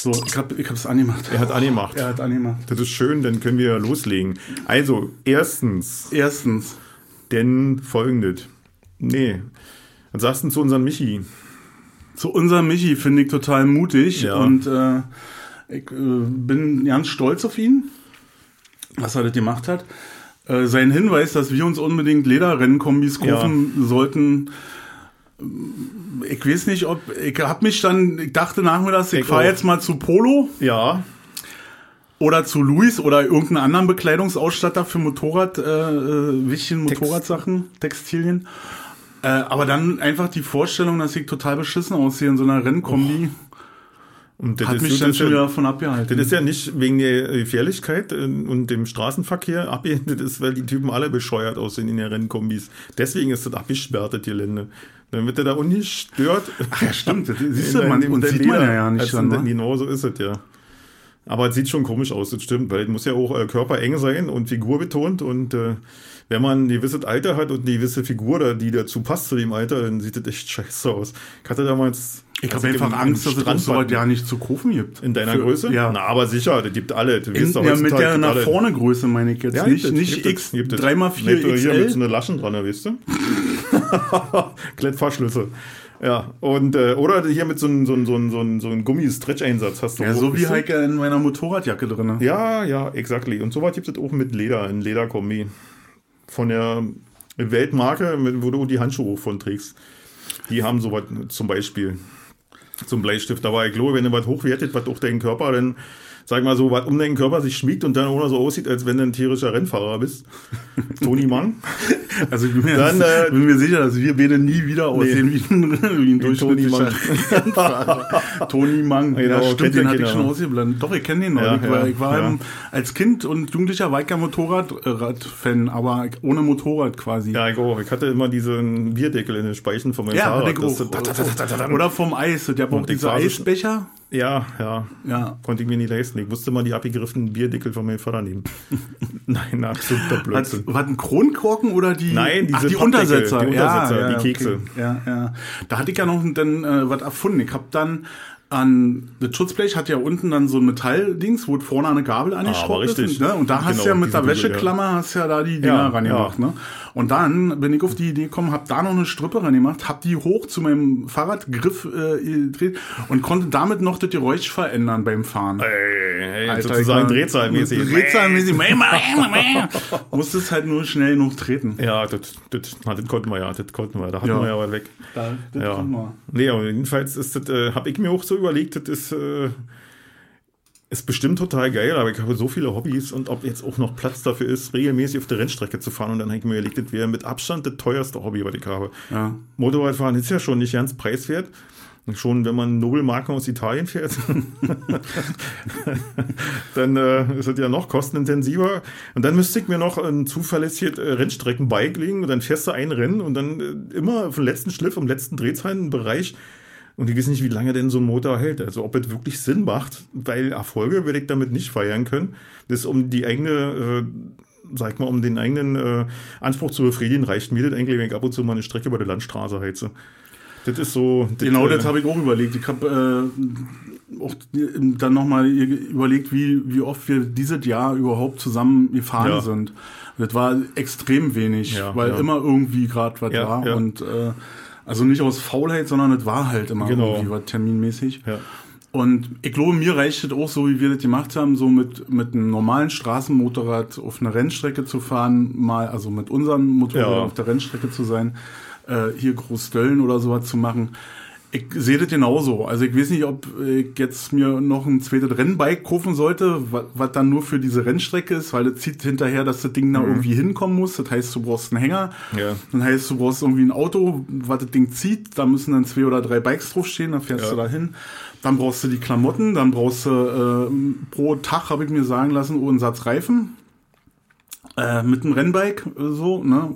So, 0.00 0.12
ich 0.26 0.36
habe 0.36 0.54
ich 0.54 0.70
es 0.70 0.86
angemacht. 0.86 1.28
Er 1.32 1.40
hat 1.40 1.50
angemacht. 1.50 1.96
Er 1.96 2.08
hat 2.08 2.20
angemacht. 2.20 2.58
Das 2.68 2.78
ist 2.78 2.88
schön, 2.88 3.22
dann 3.22 3.40
können 3.40 3.58
wir 3.58 3.78
loslegen. 3.80 4.38
Also, 4.66 5.10
erstens, 5.24 6.08
Erstens, 6.12 6.76
denn 7.32 7.80
folgendes. 7.80 8.42
Nee. 9.00 9.42
Was 10.12 10.22
sagst 10.22 10.44
du 10.44 10.48
zu 10.50 10.60
unserem 10.60 10.84
Michi? 10.84 11.20
zu 12.14 12.30
unserem 12.30 12.66
Michi 12.66 12.96
finde 12.96 13.22
ich 13.22 13.28
total 13.28 13.64
mutig 13.64 14.22
Ja. 14.22 14.34
und 14.34 14.66
äh, 14.66 15.02
ich 15.68 15.88
äh, 15.92 16.24
bin 16.26 16.84
ganz 16.84 17.06
stolz 17.06 17.44
auf 17.44 17.58
ihn, 17.58 17.84
was 18.96 19.14
er 19.14 19.22
das 19.22 19.32
gemacht 19.32 19.68
hat. 19.68 19.84
Äh, 20.46 20.66
sein 20.66 20.90
Hinweis, 20.90 21.32
dass 21.34 21.52
wir 21.52 21.64
uns 21.64 21.78
unbedingt 21.78 22.26
Lederrennkombis 22.26 23.20
Ja. 23.22 23.34
kaufen 23.36 23.86
sollten. 23.86 24.50
Ich 26.28 26.44
weiß 26.46 26.66
nicht, 26.66 26.86
ob 26.86 27.00
ich 27.16 27.38
habe 27.40 27.64
mich 27.64 27.80
dann, 27.80 28.18
ich 28.18 28.32
dachte 28.32 28.62
nachmittags, 28.62 29.12
ich 29.12 29.20
Ich 29.20 29.26
fahre 29.26 29.44
jetzt 29.44 29.64
mal 29.64 29.80
zu 29.80 29.96
Polo 29.96 30.48
Ja, 30.60 31.02
oder 32.18 32.44
zu 32.44 32.62
Luis 32.62 32.98
oder 32.98 33.22
irgendeinen 33.22 33.58
anderen 33.58 33.86
Bekleidungsausstatter 33.86 34.84
für 34.84 34.98
Motorrad, 34.98 35.58
äh, 35.58 35.62
äh, 35.62 36.50
wichtigen 36.50 36.86
Text- 36.86 37.00
Motorradsachen, 37.00 37.64
Textilien. 37.80 38.48
Äh, 39.22 39.28
aber 39.28 39.66
dann 39.66 40.00
einfach 40.00 40.28
die 40.28 40.42
Vorstellung, 40.42 40.98
dass 40.98 41.14
ich 41.16 41.26
total 41.26 41.56
beschissen 41.56 41.96
aussehe 41.96 42.28
in 42.28 42.36
so 42.36 42.44
einer 42.44 42.64
Rennkombi, 42.64 43.30
und 44.40 44.60
das 44.60 44.68
hat 44.68 44.76
ist, 44.76 44.82
mich 44.82 45.00
dann 45.00 45.12
schon 45.14 45.30
wieder 45.30 45.42
davon 45.42 45.66
abgehalten. 45.66 46.16
Das 46.16 46.26
ist 46.26 46.32
ja 46.32 46.40
nicht 46.40 46.78
wegen 46.78 46.98
der 46.98 47.26
Gefährlichkeit 47.28 48.12
äh, 48.12 48.24
und 48.24 48.68
dem 48.68 48.86
Straßenverkehr 48.86 49.68
abgehängt, 49.68 50.08
das 50.10 50.20
ist, 50.20 50.40
weil 50.40 50.54
die 50.54 50.66
Typen 50.66 50.90
alle 50.90 51.10
bescheuert 51.10 51.58
aussehen 51.58 51.88
in 51.88 51.96
den 51.96 52.06
Rennkombis. 52.06 52.70
Deswegen 52.96 53.30
ist 53.30 53.46
das 53.46 53.54
abgesperrt, 53.54 54.14
das 54.14 54.22
Damit 55.10 55.38
er 55.38 55.44
da 55.44 55.52
unten 55.52 55.74
nicht 55.74 55.90
stört. 55.90 56.50
Ach 56.70 56.82
ja, 56.82 56.92
stimmt. 56.92 57.28
Das 57.28 57.38
siehst 57.38 57.74
du, 57.74 57.82
man, 57.82 58.02
und 58.04 58.26
sieht 58.26 58.44
man 58.46 58.60
ja, 58.60 58.90
nicht 58.90 59.12
dann, 59.14 59.28
ne? 59.28 59.42
Genau 59.42 59.76
so 59.76 59.86
ist 59.86 60.04
es, 60.04 60.18
ja. 60.18 60.32
Aber 61.24 61.48
es 61.48 61.54
sieht 61.54 61.68
schon 61.68 61.82
komisch 61.82 62.12
aus, 62.12 62.30
das 62.30 62.42
stimmt, 62.42 62.70
weil 62.70 62.80
es 62.82 62.88
muss 62.88 63.04
ja 63.04 63.12
auch 63.12 63.38
äh, 63.38 63.46
körpereng 63.46 63.98
sein 63.98 64.28
und 64.30 64.48
figurbetont 64.48 65.20
und 65.20 65.52
äh, 65.54 65.76
wenn 66.28 66.42
man 66.42 66.64
ein 66.64 66.68
gewisses 66.68 67.04
Alter 67.04 67.36
hat 67.36 67.50
und 67.50 67.66
eine 67.66 67.76
gewisse 67.76 68.04
Figur, 68.04 68.38
da, 68.38 68.54
die 68.54 68.70
dazu 68.70 69.00
passt 69.02 69.28
zu 69.28 69.36
dem 69.36 69.52
Alter, 69.52 69.82
dann 69.82 70.00
sieht 70.00 70.16
das 70.16 70.26
echt 70.26 70.50
scheiße 70.50 70.90
aus. 70.90 71.12
Ich 71.44 71.50
hatte 71.50 71.64
damals... 71.64 72.22
Ich 72.40 72.54
habe 72.54 72.68
einfach 72.68 72.92
Angst, 72.92 73.26
dass 73.26 73.36
es 73.36 73.44
auch 73.46 73.58
so 73.58 73.74
was 73.74 73.90
ja 73.90 74.06
nicht 74.06 74.24
zu 74.26 74.38
kaufen 74.38 74.70
gibt. 74.70 75.00
In 75.02 75.12
deiner 75.12 75.32
Für- 75.32 75.40
Größe? 75.40 75.72
Ja. 75.72 75.90
Na, 75.92 76.02
aber 76.02 76.28
sicher, 76.28 76.62
das 76.62 76.72
gibt 76.72 76.92
alle. 76.92 77.20
Du 77.20 77.32
In, 77.32 77.50
ja, 77.52 77.74
mit 77.74 77.98
der 77.98 78.16
nach 78.16 78.28
alle. 78.30 78.42
vorne 78.42 78.72
Größe 78.72 79.08
meine 79.08 79.32
ich 79.32 79.42
jetzt. 79.42 79.56
Ja, 79.56 79.66
nicht 79.66 79.90
nicht 79.90 80.14
gibt 80.14 80.26
X, 80.26 80.52
gibt 80.52 80.72
es. 80.72 80.80
3x4 80.80 81.24
Mit, 81.24 81.44
äh, 81.44 81.56
Hier 81.58 81.72
mit 81.72 81.80
so 81.80 81.86
XL. 81.86 81.94
einer 81.96 82.08
Laschen 82.08 82.38
dran, 82.38 82.52
weißt 82.54 82.84
du? 82.86 82.90
Klettverschlüsse. 84.76 85.48
Ja, 86.00 86.32
und, 86.40 86.76
äh, 86.76 86.92
oder 86.94 87.26
hier 87.26 87.44
mit 87.44 87.58
so 87.58 87.66
einem 87.66 87.84
so 87.86 87.94
einem- 87.94 88.06
so 88.06 88.14
einem- 88.14 88.30
so 88.30 88.38
einem- 88.38 88.60
so 88.60 88.68
einem 88.68 88.84
Gummi-Stretch-Einsatz 88.84 89.82
hast 89.82 89.98
du 89.98 90.04
Ja, 90.04 90.14
so 90.14 90.36
wie? 90.36 90.46
Heike 90.46 90.74
in 90.84 90.94
meiner 90.94 91.18
Motorradjacke 91.18 91.88
drin. 91.88 92.18
Ja, 92.20 92.62
ja, 92.62 92.88
exactly. 92.90 93.40
Und 93.42 93.52
sowas 93.52 93.74
gibt 93.74 93.88
es 93.88 93.98
auch 93.98 94.12
mit 94.12 94.32
Leder, 94.32 94.62
ein 94.62 94.80
Lederkombi. 94.80 95.46
Von 96.38 96.50
der 96.50 96.84
Weltmarke, 97.36 98.16
wo 98.40 98.52
du 98.52 98.64
die 98.64 98.78
Handschuhe 98.78 99.16
von 99.16 99.40
trägst. 99.40 99.74
Die 100.50 100.62
haben 100.62 100.80
sowas 100.80 101.02
zum 101.30 101.48
Beispiel 101.48 101.98
zum 102.86 103.02
Bleistift. 103.02 103.44
Aber 103.44 103.66
ich 103.66 103.72
glaube, 103.72 103.94
wenn 103.94 104.04
du 104.04 104.12
was 104.12 104.28
hochwertet, 104.28 104.72
was 104.72 104.86
auch 104.86 105.00
deinen 105.00 105.18
Körper 105.18 105.50
dann, 105.50 105.74
sag 106.28 106.44
mal 106.44 106.56
so, 106.56 106.70
was 106.70 106.84
um 106.84 106.98
deinen 106.98 107.14
Körper 107.14 107.40
sich 107.40 107.56
schmiegt 107.56 107.84
und 107.84 107.96
dann 107.96 108.04
auch 108.08 108.18
noch 108.18 108.28
so 108.28 108.36
aussieht, 108.36 108.68
als 108.68 108.84
wenn 108.84 108.98
du 108.98 109.02
ein 109.04 109.14
tierischer 109.14 109.54
Rennfahrer 109.54 109.98
bist. 109.98 110.26
Toni 111.02 111.26
Mann. 111.26 111.54
Also 112.30 112.48
ich 112.48 112.52
bin 112.52 112.64
mir, 112.66 112.76
Dann, 112.76 113.00
äh, 113.00 113.30
bin 113.30 113.46
mir 113.46 113.56
sicher, 113.56 113.78
dass 113.78 113.96
wir 113.96 114.14
beide 114.14 114.36
nie 114.38 114.66
wieder 114.66 114.88
aussehen 114.88 115.32
wie 115.48 115.54
ein, 115.54 115.72
wie 116.06 116.12
ein 116.12 116.20
durchschnittlicher 116.20 116.90
Toni 116.90 117.18
Rennfahrer. 117.30 118.22
Toni 118.46 118.82
Mang. 118.82 119.14
Genau, 119.14 119.40
ja, 119.40 119.50
stimmt, 119.52 119.74
den 119.74 119.88
hatte 119.88 120.02
ich 120.02 120.08
schon 120.10 120.26
ausgeblendet. 120.26 120.82
Doch, 120.82 120.92
ich 120.92 121.02
kenne 121.02 121.24
den 121.24 121.34
noch. 121.34 121.42
Ja, 121.42 121.54
ich 121.56 121.70
war, 121.70 121.78
ja, 121.80 121.86
ich 121.86 121.98
war 122.00 122.18
ja. 122.18 122.38
als 122.72 122.92
Kind 122.92 123.24
und 123.24 123.50
Jugendlicher 123.50 123.90
war 123.90 124.02
ich 124.02 124.06
kein 124.06 124.20
Motorrad-Fan, 124.20 125.70
aber 125.70 126.08
ohne 126.20 126.42
Motorrad 126.42 126.98
quasi. 126.98 127.32
Ja, 127.32 127.48
ich 127.48 127.56
auch. 127.56 127.80
Ich 127.80 127.90
hatte 127.90 128.04
immer 128.04 128.28
diesen 128.28 128.92
Bierdeckel 128.92 129.34
in 129.36 129.46
den 129.46 129.54
Speichen 129.54 129.94
von 129.94 130.04
meinem 130.04 130.16
Ja, 130.16 130.24
Fahrrad. 130.24 130.58
Das- 130.58 130.80
auch. 130.82 130.90
da- 130.90 131.00
da- 131.00 131.12
da- 131.12 131.24
da- 131.24 131.46
da- 131.46 131.66
da- 131.68 131.72
Oder 131.72 131.88
vom 131.88 132.12
Eis. 132.12 132.44
Der 132.54 132.68
ich 132.70 132.86
diese 132.86 133.10
Eisbecher. 133.10 133.86
Ja, 134.10 134.46
ja. 134.58 134.86
Ja. 135.04 135.38
Konnte 135.42 135.62
ich 135.62 135.68
mir 135.68 135.76
nicht 135.76 135.90
leisten. 135.90 136.18
Ich 136.18 136.28
musste 136.28 136.50
mal 136.50 136.64
die 136.64 136.72
abgegriffenen 136.72 137.32
Bierdeckel 137.32 137.72
von 137.74 137.84
meinem 137.84 137.98
Vater 137.98 138.22
nehmen. 138.22 138.42
Nein, 139.26 139.64
absoluter 139.64 140.22
Blödsinn. 140.22 140.62
was 140.66 140.86
ein 140.86 140.96
Kronkorken 140.96 141.72
oder 141.72 141.94
die? 141.94 142.12
Nein, 142.14 142.46
diese 142.46 142.58
Ach, 142.58 142.64
die 142.64 142.76
Untersetzer. 142.76 143.40
die 143.40 143.46
Untersetzer, 143.48 144.00
ja, 144.00 144.10
ja, 144.10 144.16
die 144.16 144.22
Kekse. 144.22 144.54
Okay. 144.54 144.80
Ja, 144.80 145.02
ja. 145.06 145.34
Da 145.68 145.78
hatte 145.78 145.90
ich 145.90 145.98
ja 145.98 146.06
noch 146.06 146.24
dann 146.32 146.64
äh, 146.64 146.88
was 146.88 147.02
erfunden. 147.02 147.40
Ich 147.40 147.52
habe 147.52 147.64
dann 147.70 148.06
an 148.50 149.10
das 149.20 149.36
Schutzblech 149.36 149.76
hat 149.76 149.88
ja 149.90 149.96
unten 149.98 150.30
dann 150.30 150.48
so 150.48 150.58
ein 150.58 150.64
Metalldings, 150.64 151.46
wo 151.48 151.58
vorne 151.60 151.88
eine 151.88 152.02
Gabel 152.02 152.32
angeschraubt 152.34 152.84
ist. 152.86 152.98
richtig. 152.98 153.20
Und, 153.20 153.28
ne? 153.28 153.34
und 153.34 153.50
da 153.50 153.56
hast 153.64 153.72
Genau, 153.72 153.82
du 153.82 153.88
ja 153.90 153.94
mit 153.94 154.14
der 154.14 154.26
Wäscheklammer 154.26 154.92
hast 154.94 155.12
ja 155.14 155.26
da 155.28 155.42
die 155.42 155.60
Dinger 155.60 155.74
Ja, 155.74 155.88
ran 155.88 156.06
ja. 156.06 156.12
gemacht. 156.16 156.38
Ne? 156.38 156.52
Und 156.94 157.10
dann 157.10 157.60
bin 157.60 157.74
ich 157.74 157.82
auf 157.82 157.94
die 157.94 158.08
Idee 158.08 158.24
gekommen, 158.24 158.50
habe 158.50 158.64
da 158.66 158.82
noch 158.82 158.90
eine 158.92 159.04
Strippe 159.04 159.42
ran 159.42 159.52
gemacht, 159.52 159.88
habe 159.88 160.00
die 160.02 160.16
hoch 160.16 160.46
zu 160.46 160.62
meinem 160.62 161.08
Fahrradgriff 161.08 161.84
äh, 161.86 162.22
gedreht 162.24 162.78
und 163.08 163.20
konnte 163.22 163.48
damit 163.48 163.82
noch 163.82 163.98
das 163.98 164.08
Geräusch 164.10 164.50
verändern 164.50 165.04
beim 165.04 165.24
Fahren. 165.24 165.60
Ey, 165.60 166.44
ey, 166.44 166.48
Alter, 166.48 166.68
sozusagen 166.68 167.08
Drehzahlmäßig. 167.08 167.90
Drehzahlmäßig. 167.90 168.56
Musste 170.10 170.38
es 170.38 170.50
halt 170.50 170.66
nur 170.66 170.84
schnell 170.84 171.16
noch 171.16 171.34
treten. 171.34 171.76
Ja, 171.80 172.06
das, 172.06 172.34
das, 172.50 172.76
na, 172.84 172.94
das 172.94 173.06
konnten 173.06 173.30
wir 173.30 173.38
ja, 173.38 173.52
das 173.52 173.72
konnten 173.72 174.00
wir. 174.00 174.08
Da 174.08 174.18
hatten 174.18 174.28
Ja. 174.28 174.40
wir 174.40 174.48
ja 174.48 174.58
was 174.58 174.70
weg. 174.72 174.84
Da, 175.14 175.32
das 175.52 175.62
Ja. 175.62 175.82
man. 175.82 176.14
Nee, 176.32 176.48
aber 176.48 176.64
jedenfalls 176.64 177.16
ist 177.16 177.36
das, 177.36 177.48
äh, 177.48 177.72
habe 177.72 177.88
ich 177.90 177.98
mir 177.98 178.10
auch 178.10 178.22
so 178.22 178.37
überlegt, 178.38 178.76
das 178.76 178.88
ist, 178.88 179.12
äh, 179.12 179.50
ist 180.90 181.04
bestimmt 181.04 181.38
total 181.38 181.70
geil, 181.70 181.96
aber 181.96 182.10
ich 182.10 182.18
habe 182.18 182.34
so 182.34 182.48
viele 182.48 182.74
Hobbys 182.74 183.12
und 183.12 183.28
ob 183.28 183.44
jetzt 183.44 183.62
auch 183.62 183.76
noch 183.76 183.94
Platz 183.94 184.22
dafür 184.22 184.48
ist, 184.48 184.72
regelmäßig 184.72 185.18
auf 185.18 185.26
der 185.26 185.38
Rennstrecke 185.38 185.80
zu 185.80 185.90
fahren 185.90 186.12
und 186.12 186.18
dann 186.18 186.28
habe 186.28 186.38
ich 186.38 186.44
mir 186.44 186.54
überlegt, 186.54 186.78
das 186.78 186.92
wäre 186.92 187.06
mit 187.06 187.24
Abstand 187.24 187.66
das 187.66 187.76
teuerste 187.76 188.22
Hobby, 188.22 188.44
was 188.44 188.54
ich 188.54 188.66
habe. 188.66 188.90
Ja. 189.10 189.34
Motorradfahren 189.58 190.14
ist 190.14 190.30
ja 190.30 190.38
schon 190.38 190.58
nicht 190.58 190.72
ganz 190.72 190.94
preiswert. 190.94 191.48
Schon 192.14 192.46
wenn 192.46 192.54
man 192.54 192.78
Nobelmarken 192.78 193.34
aus 193.34 193.48
Italien 193.48 193.86
fährt, 193.86 194.16
dann 196.74 196.96
äh, 196.96 197.38
ist 197.38 197.48
es 197.48 197.58
ja 197.58 197.68
noch 197.68 197.88
kostenintensiver. 197.88 198.82
Und 199.14 199.26
dann 199.26 199.36
müsste 199.36 199.58
ich 199.58 199.68
mir 199.68 199.76
noch 199.76 199.98
ein 199.98 200.26
zuverlässiges 200.26 200.98
äh, 200.98 201.12
Rennstreckenbike 201.12 201.98
legen 201.98 202.22
und 202.22 202.28
dann 202.28 202.40
fährst 202.40 202.66
du 202.66 202.70
ein 202.70 202.92
Rennen 202.92 203.20
und 203.20 203.34
dann 203.34 203.60
äh, 203.60 203.94
immer 203.94 204.28
auf 204.28 204.36
den 204.36 204.44
letzten 204.44 204.70
Schliff, 204.70 204.96
im 204.96 205.06
letzten 205.06 205.36
Drehzahlenbereich. 205.36 206.34
Und 206.98 207.08
ich 207.08 207.16
weiß 207.16 207.28
nicht, 207.28 207.42
wie 207.44 207.48
lange 207.48 207.72
denn 207.72 207.90
so 207.90 207.98
ein 207.98 208.04
Motor 208.04 208.38
hält. 208.38 208.60
Also 208.60 208.84
ob 208.84 208.94
es 208.96 209.08
wirklich 209.08 209.40
Sinn 209.40 209.64
macht, 209.64 210.02
weil 210.12 210.50
Erfolge 210.52 211.06
werde 211.06 211.20
ich 211.20 211.26
damit 211.28 211.52
nicht 211.52 211.70
feiern 211.70 212.04
können. 212.04 212.34
Das 212.66 212.84
um 212.84 213.08
die 213.08 213.24
eigene, 213.24 213.50
äh, 213.50 214.04
sag 214.74 214.98
mal, 214.98 215.06
um 215.06 215.22
den 215.22 215.38
eigenen 215.38 215.76
äh, 215.76 216.06
Anspruch 216.40 216.72
zu 216.72 216.82
befriedigen, 216.82 217.22
reicht 217.24 217.52
mir 217.52 217.70
das 217.70 217.78
eigentlich, 217.78 217.96
wenn 217.98 218.08
ich 218.08 218.14
ab 218.14 218.24
und 218.24 218.32
zu 218.34 218.42
mal 218.42 218.52
eine 218.52 218.64
Strecke 218.64 218.88
über 218.88 218.98
der 218.98 219.06
Landstraße 219.06 219.60
heize. 219.60 219.90
Das 220.64 220.76
ist 220.78 220.92
so. 220.92 221.28
Genau, 221.38 221.66
äh, 221.68 221.70
das 221.76 221.84
habe 221.84 222.00
ich 222.00 222.04
auch 222.04 222.16
überlegt. 222.16 222.56
Ich 222.56 222.66
habe 222.66 223.30
äh, 223.32 224.20
auch 224.20 224.34
dann 224.52 225.14
nochmal 225.14 225.46
überlegt, 225.46 226.32
wie, 226.32 226.60
wie 226.66 226.80
oft 226.80 227.08
wir 227.08 227.20
dieses 227.20 227.64
Jahr 227.64 227.94
überhaupt 227.94 228.40
zusammen 228.40 228.92
gefahren 228.92 229.30
Ja. 229.30 229.40
sind. 229.40 229.72
Das 230.18 230.34
war 230.34 230.56
extrem 230.74 231.36
wenig, 231.36 231.76
Ja, 231.76 231.94
weil 231.94 232.08
ja. 232.10 232.18
immer 232.18 232.36
irgendwie 232.36 232.88
gerade 232.88 233.20
was 233.20 233.32
war. 233.32 233.76
Und 233.76 234.00
äh, 234.00 234.32
also 234.88 235.04
nicht 235.04 235.20
aus 235.22 235.38
Faulheit, 235.38 235.86
sondern 235.88 236.12
es 236.12 236.24
war 236.26 236.48
halt 236.50 236.70
immer 236.70 236.86
Genau. 236.86 237.12
irgendwie 237.14 237.30
was 237.30 237.44
terminmäßig. 237.44 238.22
Ja. 238.26 238.38
Und 238.90 239.28
ich 239.42 239.52
glaube, 239.52 239.74
mir 239.74 239.96
reicht 239.96 240.24
es 240.24 240.32
auch 240.32 240.48
so, 240.48 240.66
wie 240.68 240.80
wir 240.80 240.88
das 240.88 241.02
gemacht 241.02 241.36
haben, 241.36 241.56
so 241.56 241.68
mit, 241.68 242.08
mit 242.10 242.32
einem 242.34 242.50
normalen 242.50 242.88
Straßenmotorrad 242.90 243.98
auf 243.98 244.20
eine 244.20 244.34
Rennstrecke 244.34 244.84
zu 244.86 244.98
fahren, 245.00 245.52
mal, 245.54 245.88
also 245.88 246.10
mit 246.10 246.30
unserem 246.30 246.66
Motorrad 246.66 247.10
Ja. 247.10 247.18
auf 247.22 247.34
der 247.34 247.46
Rennstrecke 247.46 247.90
zu 247.90 248.04
sein, 248.04 248.34
äh, 248.86 249.08
hier 249.16 249.34
Großdöllen 249.34 250.00
oder 250.00 250.18
sowas 250.20 250.46
zu 250.46 250.56
machen. 250.56 250.90
Ich 251.50 251.64
sehe 251.74 251.96
das 251.96 252.08
genauso. 252.08 252.66
Also 252.66 252.84
ich 252.84 252.94
weiß 252.94 253.08
nicht, 253.08 253.24
ob 253.24 253.46
ich 253.66 253.98
jetzt 253.98 254.34
mir 254.34 254.60
noch 254.60 254.84
ein 254.86 255.00
zweites 255.00 255.38
Rennbike 255.38 255.82
kaufen 255.82 256.14
sollte, 256.14 256.70
wa- 256.70 256.84
was 256.94 257.12
dann 257.12 257.30
nur 257.30 257.40
für 257.40 257.58
diese 257.58 257.86
Rennstrecke 257.86 258.34
ist, 258.34 258.52
weil 258.52 258.64
das 258.64 258.80
zieht 258.82 259.02
hinterher, 259.02 259.44
dass 259.44 259.62
das 259.62 259.72
Ding 259.72 259.90
da 259.94 260.02
irgendwie 260.02 260.34
hinkommen 260.34 260.76
muss. 260.76 260.96
Das 260.96 261.10
heißt, 261.10 261.34
du 261.34 261.40
brauchst 261.40 261.72
einen 261.72 261.80
Hänger. 261.80 262.10
Mhm. 262.32 262.38
Ja. 262.38 262.56
Dann 262.70 262.84
heißt, 262.84 263.10
du 263.10 263.16
brauchst 263.16 263.40
irgendwie 263.40 263.62
ein 263.62 263.70
Auto, 263.72 264.26
was 264.28 264.58
das 264.58 264.70
Ding 264.72 264.90
zieht. 264.92 265.38
Da 265.38 265.46
müssen 265.46 265.72
dann 265.72 265.86
zwei 265.86 266.04
oder 266.04 266.20
drei 266.20 266.38
Bikes 266.40 266.74
draufstehen, 266.74 267.12
dann 267.12 267.22
fährst 267.22 267.44
Ja. 267.44 267.50
du 267.52 267.56
da 267.56 267.66
hin. 267.66 267.94
Dann 268.42 268.58
brauchst 268.58 268.84
du 268.84 268.88
die 268.88 268.98
Klamotten, 268.98 269.54
dann 269.54 269.70
brauchst 269.70 270.04
du 270.04 270.10
äh, 270.10 270.70
pro 271.10 271.36
Tag, 271.36 271.70
habe 271.70 271.82
ich 271.84 271.90
mir 271.90 272.04
sagen 272.04 272.30
lassen, 272.30 272.58
oh, 272.62 272.68
einen 272.68 272.78
Satz 272.78 273.06
Reifen. 273.06 273.56
Äh, 274.76 275.02
mit 275.02 275.24
einem 275.24 275.32
Rennbike, 275.32 275.82
so, 275.96 276.44
ne? 276.44 276.74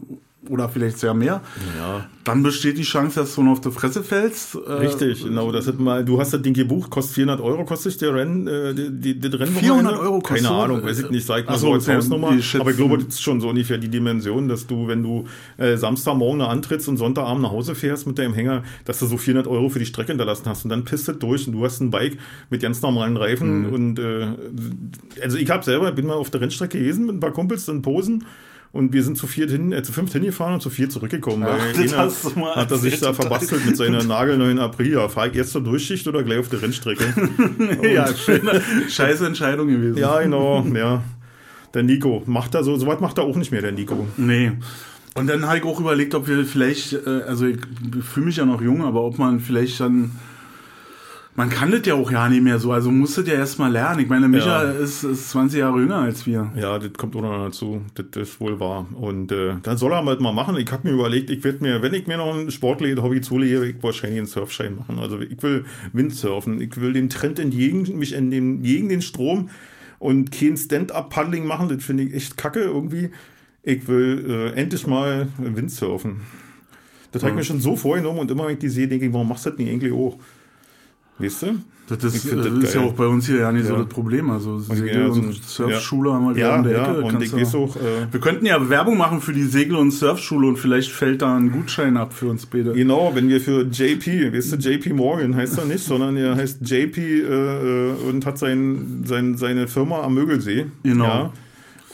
Oder 0.49 0.69
vielleicht 0.69 0.99
sehr 0.99 1.15
mehr, 1.15 1.41
Ja. 1.79 2.07
dann 2.25 2.43
besteht 2.43 2.77
die 2.77 2.83
Chance, 2.83 3.21
dass 3.21 3.35
du 3.37 3.43
noch 3.45 3.53
auf 3.53 3.61
die 3.61 3.71
Fresse 3.71 4.03
fällst. 4.03 4.57
Äh, 4.57 4.73
Richtig, 4.73 5.23
genau. 5.25 5.53
Das 5.53 5.69
hat 5.69 5.79
mal, 5.79 6.05
du 6.05 6.19
hast 6.21 6.33
das 6.33 6.43
Ding 6.43 6.53
gebucht, 6.53 6.91
kostet 6.91 7.15
400 7.15 7.41
Euro, 7.41 7.65
kostet 7.65 8.01
der 8.01 8.13
Rennen, 8.15 8.49
äh, 8.49 8.75
die, 8.75 8.91
die, 9.15 9.21
das 9.21 9.39
Rennen 9.39 9.55
400 9.55 9.97
Euro 9.99 10.19
kostet 10.19 10.47
Keine? 10.49 10.61
Ahnung, 10.63 10.83
weiß 10.83 10.99
ich 11.01 11.11
nicht, 11.11 11.25
sag 11.27 11.47
mal 11.47 11.57
so 11.59 11.73
als 11.73 11.87
Hausnummer. 11.89 12.29
Aber 12.59 12.71
ich 12.71 12.77
glaube, 12.77 12.99
das 12.99 13.07
ist 13.15 13.23
schon 13.23 13.41
so 13.41 13.49
ungefähr 13.51 13.79
die 13.79 13.89
Dimension, 13.89 14.49
dass 14.49 14.67
du, 14.67 14.89
wenn 14.89 15.03
du 15.05 15.27
äh, 15.59 15.77
Samstagmorgen 15.77 16.41
antrittst 16.43 16.89
und 16.89 16.97
Sonntagabend 16.97 17.43
nach 17.43 17.53
Hause 17.53 17.75
fährst 17.77 18.07
mit 18.09 18.19
deinem 18.19 18.35
Hänger, 18.35 18.65
dass 18.85 18.99
du 18.99 19.07
so 19.07 19.17
400 19.19 19.47
Euro 19.47 19.69
für 19.69 19.79
die 19.79 19.87
Strecke 19.87 20.09
hinterlassen 20.13 20.45
hast 20.47 20.65
und 20.65 20.71
dann 20.71 20.85
pisst 20.85 21.09
es 21.09 21.19
durch 21.19 21.47
und 21.47 21.53
du 21.53 21.65
hast 21.65 21.81
ein 21.81 21.91
Bike 21.91 22.19
mit 22.51 22.63
ganz 22.63 22.83
normalen 22.83 23.17
Reifen 23.17 23.69
Mhm. 23.69 23.73
und 23.73 23.99
äh, 24.01 24.27
also 25.23 25.37
ich 25.39 25.49
habe 25.51 25.65
selber, 25.65 25.93
bin 25.93 26.07
mal 26.07 26.15
auf 26.15 26.31
der 26.31 26.41
Rennstrecke 26.41 26.79
gewesen 26.79 27.07
mit 27.07 27.15
ein 27.17 27.21
paar 27.21 27.33
Kumpels 27.33 27.69
in 27.69 27.81
Posen 27.83 28.25
und 28.73 28.93
wir 28.93 29.03
sind 29.05 29.19
zu 29.19 29.27
viert 29.27 29.51
hin, 29.51 29.71
äh, 29.73 29.83
zu 29.83 29.93
fünft 29.93 30.15
hingefahren 30.15 30.55
und 30.55 30.61
zu 30.61 30.71
viert 30.71 30.93
zurückgekommen. 30.93 31.45
Ach, 31.47 31.59
weil 31.59 31.95
einer 31.95 32.11
mal 32.37 32.57
hat 32.57 32.71
er 32.71 32.79
sich 32.79 32.99
da 33.01 33.13
verbastelt 33.13 33.67
mit 33.67 33.77
seiner 33.77 34.03
nagelneuen 34.03 34.59
Aprilia. 34.59 35.09
Fahr 35.09 35.27
ich 35.27 35.35
jetzt 35.35 35.53
zur 35.53 35.63
Durchschicht 35.63 36.07
oder 36.09 36.23
gleich 36.23 36.39
auf 36.39 36.49
der 36.49 36.63
Rennstrecke? 36.63 37.05
ja, 37.95 38.07
schöne, 38.15 38.63
scheiße 38.89 39.27
Entscheidung 39.27 39.69
gewesen. 39.69 39.99
ja, 39.99 40.21
genau, 40.21 40.67
ja. 40.75 41.03
Der 41.75 41.83
Nico 41.83 42.23
macht 42.27 42.55
da 42.55 42.63
so, 42.63 42.77
sowas 42.77 43.01
macht 43.01 43.19
er 43.19 43.25
auch 43.25 43.37
nicht 43.37 43.51
mehr, 43.51 43.63
der 43.63 43.73
Nico. 43.73 44.07
Nee. 44.17 44.53
Und 45.15 45.27
dann 45.27 45.47
habe 45.47 45.59
ich 45.59 45.65
auch 45.65 45.79
überlegt, 45.79 46.15
ob 46.15 46.27
wir 46.27 46.45
vielleicht, 46.45 46.95
äh, 46.95 47.23
also 47.27 47.47
ich 47.47 47.59
fühle 48.03 48.27
mich 48.27 48.37
ja 48.37 48.47
noch 48.47 48.63
jung, 48.63 48.83
aber 48.83 49.03
ob 49.03 49.19
man 49.19 49.41
vielleicht 49.41 49.81
dann, 49.81 50.13
man 51.35 51.49
kann 51.49 51.71
das 51.71 51.81
ja 51.87 51.95
auch 51.95 52.11
ja 52.11 52.29
nicht 52.29 52.43
mehr 52.43 52.59
so, 52.59 52.73
also 52.73 52.91
muss 52.91 53.15
das 53.15 53.27
ja 53.27 53.35
erstmal 53.35 53.73
lernen. 53.73 54.01
Ich 54.01 54.09
meine, 54.09 54.29
Micha 54.29 54.65
Ja. 54.65 54.71
ist, 54.71 55.03
ist 55.03 55.31
20 55.31 55.61
Jahre 55.61 55.79
jünger 55.81 55.97
als 55.97 56.27
wir. 56.27 56.53
Ja, 56.57 56.79
das 56.79 56.93
kommt 56.93 57.17
auch 57.17 57.23
noch 57.23 57.45
dazu. 57.47 57.81
Das, 57.95 58.07
ist 58.23 58.39
wohl 58.41 58.61
wahr. 58.61 58.87
Und 59.01 59.33
äh, 59.33 59.55
dann 59.63 59.79
soll 59.79 59.93
er 59.93 60.05
halt 60.05 60.21
mal 60.21 60.33
machen. 60.33 60.57
Ich 60.57 60.71
habe 60.71 60.87
mir 60.87 60.95
überlegt, 60.95 61.31
ich 61.31 61.43
werde 61.43 61.63
mir, 61.63 61.81
wenn 61.81 61.95
ich 61.95 62.07
mir 62.07 62.19
noch 62.19 62.35
ein 62.37 62.51
sportliches 62.51 63.03
Hobby 63.03 63.23
zulege, 63.23 63.65
ich 63.65 63.83
wahrscheinlich 63.83 64.19
einen 64.19 64.27
Surfschein 64.27 64.77
machen. 64.77 64.99
Also 64.99 65.19
ich 65.21 65.43
will 65.43 65.65
Windsurfen. 65.95 66.61
Ich 66.61 66.79
will 66.79 66.93
dem 66.93 67.09
Trend 67.09 67.39
entgegen, 67.39 67.99
mich 67.99 68.13
in 68.13 68.31
dem, 68.31 68.63
gegen 68.63 68.91
den 68.91 69.01
Strom 69.01 69.49
und 69.99 70.33
kein 70.33 70.59
Stand-up-Paddling 70.59 71.47
machen. 71.47 71.71
Das 71.71 71.83
finde 71.83 72.03
ich 72.03 72.15
echt 72.15 72.37
kacke 72.37 72.61
irgendwie. 72.61 73.11
Ich 73.63 73.89
will 73.89 74.53
äh, 74.55 74.61
endlich 74.61 74.87
mal 74.87 75.29
Windsurfen. 75.39 76.21
Das 77.13 77.23
habe 77.23 77.31
ich 77.31 77.37
mir 77.37 77.45
schon 77.45 77.61
so 77.61 77.77
vorgenommen 77.77 78.19
und 78.19 78.31
immer 78.31 78.47
wenn 78.47 78.55
ich 78.55 78.59
die 78.59 78.69
sehe, 78.69 78.89
denke 78.89 79.07
ich, 79.07 79.13
warum 79.13 79.29
machst 79.29 79.47
du 79.47 79.51
das 79.51 79.59
nicht 79.59 79.71
eigentlich 79.71 79.93
auch? 79.93 80.19
Weißt 81.19 81.43
du? 81.43 81.47
Das 81.89 82.03
ist, 82.05 82.25
Ich 82.25 82.33
äh, 82.33 82.37
das 82.37 82.47
ist 82.47 82.75
ja 82.75 82.81
auch 82.81 82.95
bei 82.95 83.07
uns 83.07 83.27
hier 83.27 83.41
ja 83.41 83.53
nicht 83.53 83.67
so 83.67 83.73
Ja. 83.75 83.81
das 83.81 83.89
Problem. 83.89 84.31
Also 84.31 84.61
Segel- 84.61 84.87
ja, 84.89 85.07
so 85.13 85.21
und 85.21 85.29
ein- 85.29 85.33
Surfschule 85.45 86.13
haben 86.13 86.35
wir 86.35 86.41
Ja, 86.41 86.57
um 86.57 86.63
die 86.65 86.71
ja, 86.71 86.91
Ecke. 86.91 87.01
und 87.03 87.23
ich 87.23 87.33
weiß 87.37 87.55
auch, 87.57 87.77
äh, 87.77 87.81
wir 88.11 88.21
könnten 88.21 88.47
ja 88.47 88.69
Werbung 88.71 88.97
machen 88.97 89.21
für 89.21 89.33
die 89.33 89.43
Segel- 89.43 89.77
und 89.77 89.91
Surfschule 89.91 90.47
und 90.47 90.57
vielleicht 90.59 90.91
fällt 90.93 91.21
da 91.23 91.37
ein 91.37 91.51
Gutschein 91.53 91.97
ab 91.97 92.15
für 92.15 92.27
uns 92.29 92.47
beide. 92.47 92.73
Genau, 92.73 93.11
wenn 93.15 93.29
wir 93.29 93.41
für 93.41 93.63
JP, 93.71 94.33
weißt 94.33 94.53
du, 94.53 94.57
JP 94.71 94.93
Morgan 94.95 95.35
heißt 95.37 95.59
er 95.59 95.65
nicht, 95.67 95.85
sondern 95.85 96.17
er 96.17 96.37
heißt 96.37 96.61
JP 96.63 96.99
äh, 96.99 97.25
äh, 97.25 97.91
und 98.09 98.25
hat 98.27 98.39
sein, 98.39 99.03
sein, 99.05 99.37
seine 99.37 99.69
Firma 99.69 100.03
am 100.03 100.15
Mögelsee. 100.15 100.67
Genau. 100.85 101.05
Ja. 101.05 101.33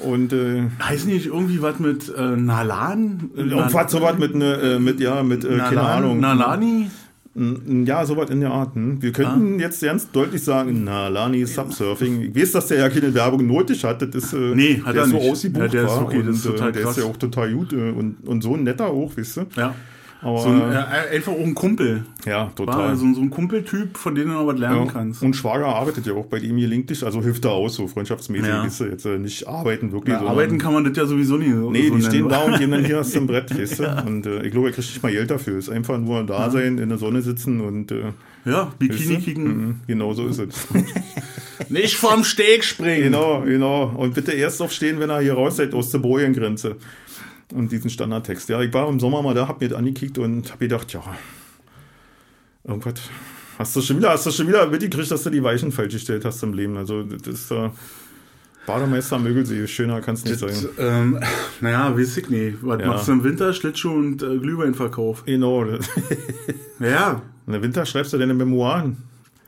Und 0.01 0.33
äh, 0.33 0.63
Heißt 0.81 1.09
nicht 1.09 1.27
irgendwie 1.27 1.61
was 1.61 1.81
mit 1.81 2.09
äh, 2.17 2.37
Nalan? 2.37 3.31
und 3.37 3.75
was 3.75 3.91
sowas 3.91 4.17
mit 4.17 4.33
ne, 4.37 4.55
äh, 4.77 4.79
mit 4.79 5.01
ja 5.01 5.25
mit 5.25 5.45
äh, 5.45 5.49
keine 5.59 5.75
Nalan- 5.77 5.87
Ahnung. 6.05 6.21
Nalani? 6.21 6.91
Ja, 7.87 8.05
sowas 8.05 8.31
in 8.31 8.41
der 8.41 8.51
Art. 8.51 8.75
Hm. 8.75 9.01
Wir 9.01 9.13
könnten 9.13 9.55
Ah. 9.59 9.61
jetzt 9.61 9.81
ganz 9.83 10.11
deutlich 10.11 10.43
sagen, 10.43 10.83
na, 10.85 11.09
Lani 11.09 11.45
Subsurfing. 11.47 12.23
Ich 12.23 12.35
weiß, 12.43 12.53
dass 12.53 12.67
der 12.69 12.79
ja 12.79 12.89
keine 12.89 13.13
Werbung 13.15 13.47
nötig 13.47 13.85
hat. 13.85 14.03
Das 14.03 14.09
ist, 14.15 14.33
äh, 14.33 14.55
Nee, 14.55 14.83
hat 14.85 14.95
der 14.95 15.03
er 15.03 15.05
ist 15.07 15.11
so 15.13 15.17
nicht. 15.19 15.31
ausgebucht 15.31 15.63
Ja, 15.63 15.69
der 15.69 15.85
ist 15.85 15.91
okay, 15.93 16.23
das 16.27 16.37
ist 16.37 16.47
und, 16.47 16.53
total 16.57 16.69
äh, 16.69 16.73
Der 16.73 16.83
krass. 16.83 16.97
ist 16.97 17.05
ja 17.05 17.11
auch 17.11 17.17
total 17.17 17.53
gut 17.53 17.73
äh, 17.73 17.91
und, 17.91 18.17
und 18.27 18.43
so 18.43 18.55
ein 18.55 18.65
netter 18.65 18.87
auch, 18.89 19.17
weißt 19.17 19.37
du. 19.39 19.41
Ja. 19.57 19.75
Aber, 20.21 20.41
So 20.41 20.49
ein, 20.49 20.73
äh, 20.73 21.15
einfach 21.15 21.31
auch 21.33 21.39
ein 21.45 21.55
Kumpel. 21.55 22.05
ja, 22.27 22.51
total. 22.57 22.89
also 22.89 23.13
so 23.15 23.21
ein 23.21 23.31
Kumpeltyp, 23.31 23.97
von 23.97 24.17
dem 24.17 24.29
du 24.29 24.35
noch 24.35 24.47
was 24.49 24.59
lernen 24.59 24.87
Ja. 24.87 24.93
kannst. 24.93 25.23
Und 25.23 25.37
Schwager 25.37 25.67
arbeitet 25.67 26.07
ja 26.07 26.15
auch 26.15 26.27
bei 26.27 26.39
ihm 26.39 26.57
gelingt 26.59 26.91
dich, 26.91 27.05
also 27.05 27.23
hilft 27.23 27.45
er 27.45 27.53
aus, 27.53 27.75
so 27.77 27.87
freundschaftsmäßig. 27.87 28.49
Ja. 28.49 28.67
Du, 28.67 28.85
jetzt 28.85 29.05
äh, 29.07 29.17
nicht 29.19 29.47
arbeiten 29.47 29.93
wirklich. 29.93 30.15
Ja, 30.17 30.23
arbeiten 30.27 30.59
kann 30.59 30.73
man 30.75 30.83
das 30.85 30.97
ja 30.97 31.07
sowieso 31.07 31.37
nicht. 31.37 31.53
So 31.53 31.71
Nee, 31.71 31.89
so 31.89 31.95
die 31.97 32.03
stehen 32.03 32.29
da 32.29 32.41
und 32.43 32.59
gehen 32.59 32.71
dann 32.73 32.85
hier 32.85 32.99
aus 32.99 33.11
dem 33.13 33.29
Brett, 33.29 33.57
weißt 33.57 33.79
du? 33.79 34.05
Und 34.07 34.27
äh, 34.27 34.43
ich 34.43 34.51
glaube, 34.51 34.69
er 34.69 34.73
kriegt 34.73 34.89
nicht 34.89 35.03
mal 35.03 35.13
Geld 35.13 35.31
dafür. 35.31 35.57
Ist 35.59 35.69
einfach 35.71 35.99
nur 35.99 36.25
da 36.25 36.51
sein, 36.51 36.79
in 36.79 36.89
der 36.89 36.99
Sonne 36.99 37.23
sitzen 37.23 37.61
und 37.61 37.93
äh, 37.93 38.13
Ja, 38.45 38.73
Bikini 38.79 39.19
kicken. 39.19 39.45
Mhm, 39.47 39.75
Genau 39.87 40.15
so 40.15 40.27
ist 40.27 40.41
es. 40.41 40.67
Nicht 41.71 41.97
vorm 41.97 42.25
Steg 42.25 42.65
springen. 42.65 43.03
genau, 43.05 43.43
genau. 43.43 43.93
Und 43.97 44.15
bitte 44.15 44.33
erst 44.33 44.63
aufstehen, 44.63 45.01
wenn 45.01 45.11
er 45.11 45.21
hier 45.21 45.35
raus 45.35 45.57
seid 45.57 45.75
aus 45.75 45.91
der 45.91 45.99
Bojen-Grenze. 45.99 46.77
Und 47.55 47.73
diesen 47.73 47.89
Standardtext. 47.91 48.49
Ja, 48.51 48.61
ich 48.61 48.73
war 48.75 48.89
im 48.89 49.01
Sommer 49.01 49.23
mal 49.23 49.35
da, 49.35 49.49
hab 49.49 49.61
mir 49.61 49.69
das 49.69 49.79
angekickt 49.79 50.19
und 50.19 50.51
hab 50.53 50.61
gedacht, 50.61 50.93
ja, 50.93 51.03
irgendwas. 52.65 52.95
Hast 53.59 53.75
du 53.75 53.81
schon 53.81 53.97
wieder, 53.97 54.11
hast 54.11 54.27
du 54.27 54.31
schon 54.31 54.47
wieder 54.47 54.67
mitgekriegt, 54.69 55.11
dass 55.11 55.23
du 55.25 55.31
die 55.31 55.43
Weichen 55.43 55.73
falsch 55.73 55.95
gestellt 55.95 56.25
hast 56.25 56.43
im 56.43 56.53
Leben. 56.53 56.77
Also, 56.77 57.03
das 57.03 57.27
ist 57.27 57.51
äh, 57.51 57.71
Bademeister 58.67 59.19
Mögelsee. 59.19 59.67
Schöner 59.67 60.01
kann 60.01 60.15
es 60.15 60.25
nicht 60.25 60.39
sein. 60.39 60.51
Das, 60.51 60.69
ähm, 60.79 61.19
naja, 61.61 61.97
weiß 61.97 62.19
ich 62.19 62.29
nicht. 62.29 62.59
Was 62.61 62.81
Ja. 62.81 62.87
machst 62.89 63.09
du 63.09 63.13
im 63.13 63.25
Winter? 63.25 63.53
Schlittschuh 63.53 63.91
und 63.93 64.23
äh, 64.23 64.39
Glühweinverkauf. 64.39 65.25
Genau. 65.25 65.65
Ja. 66.81 67.23
Der 67.49 67.63
Winter 67.63 67.85
schreibst 67.87 68.13
du 68.13 68.19
deine 68.19 68.35
Memoiren. 68.35 68.99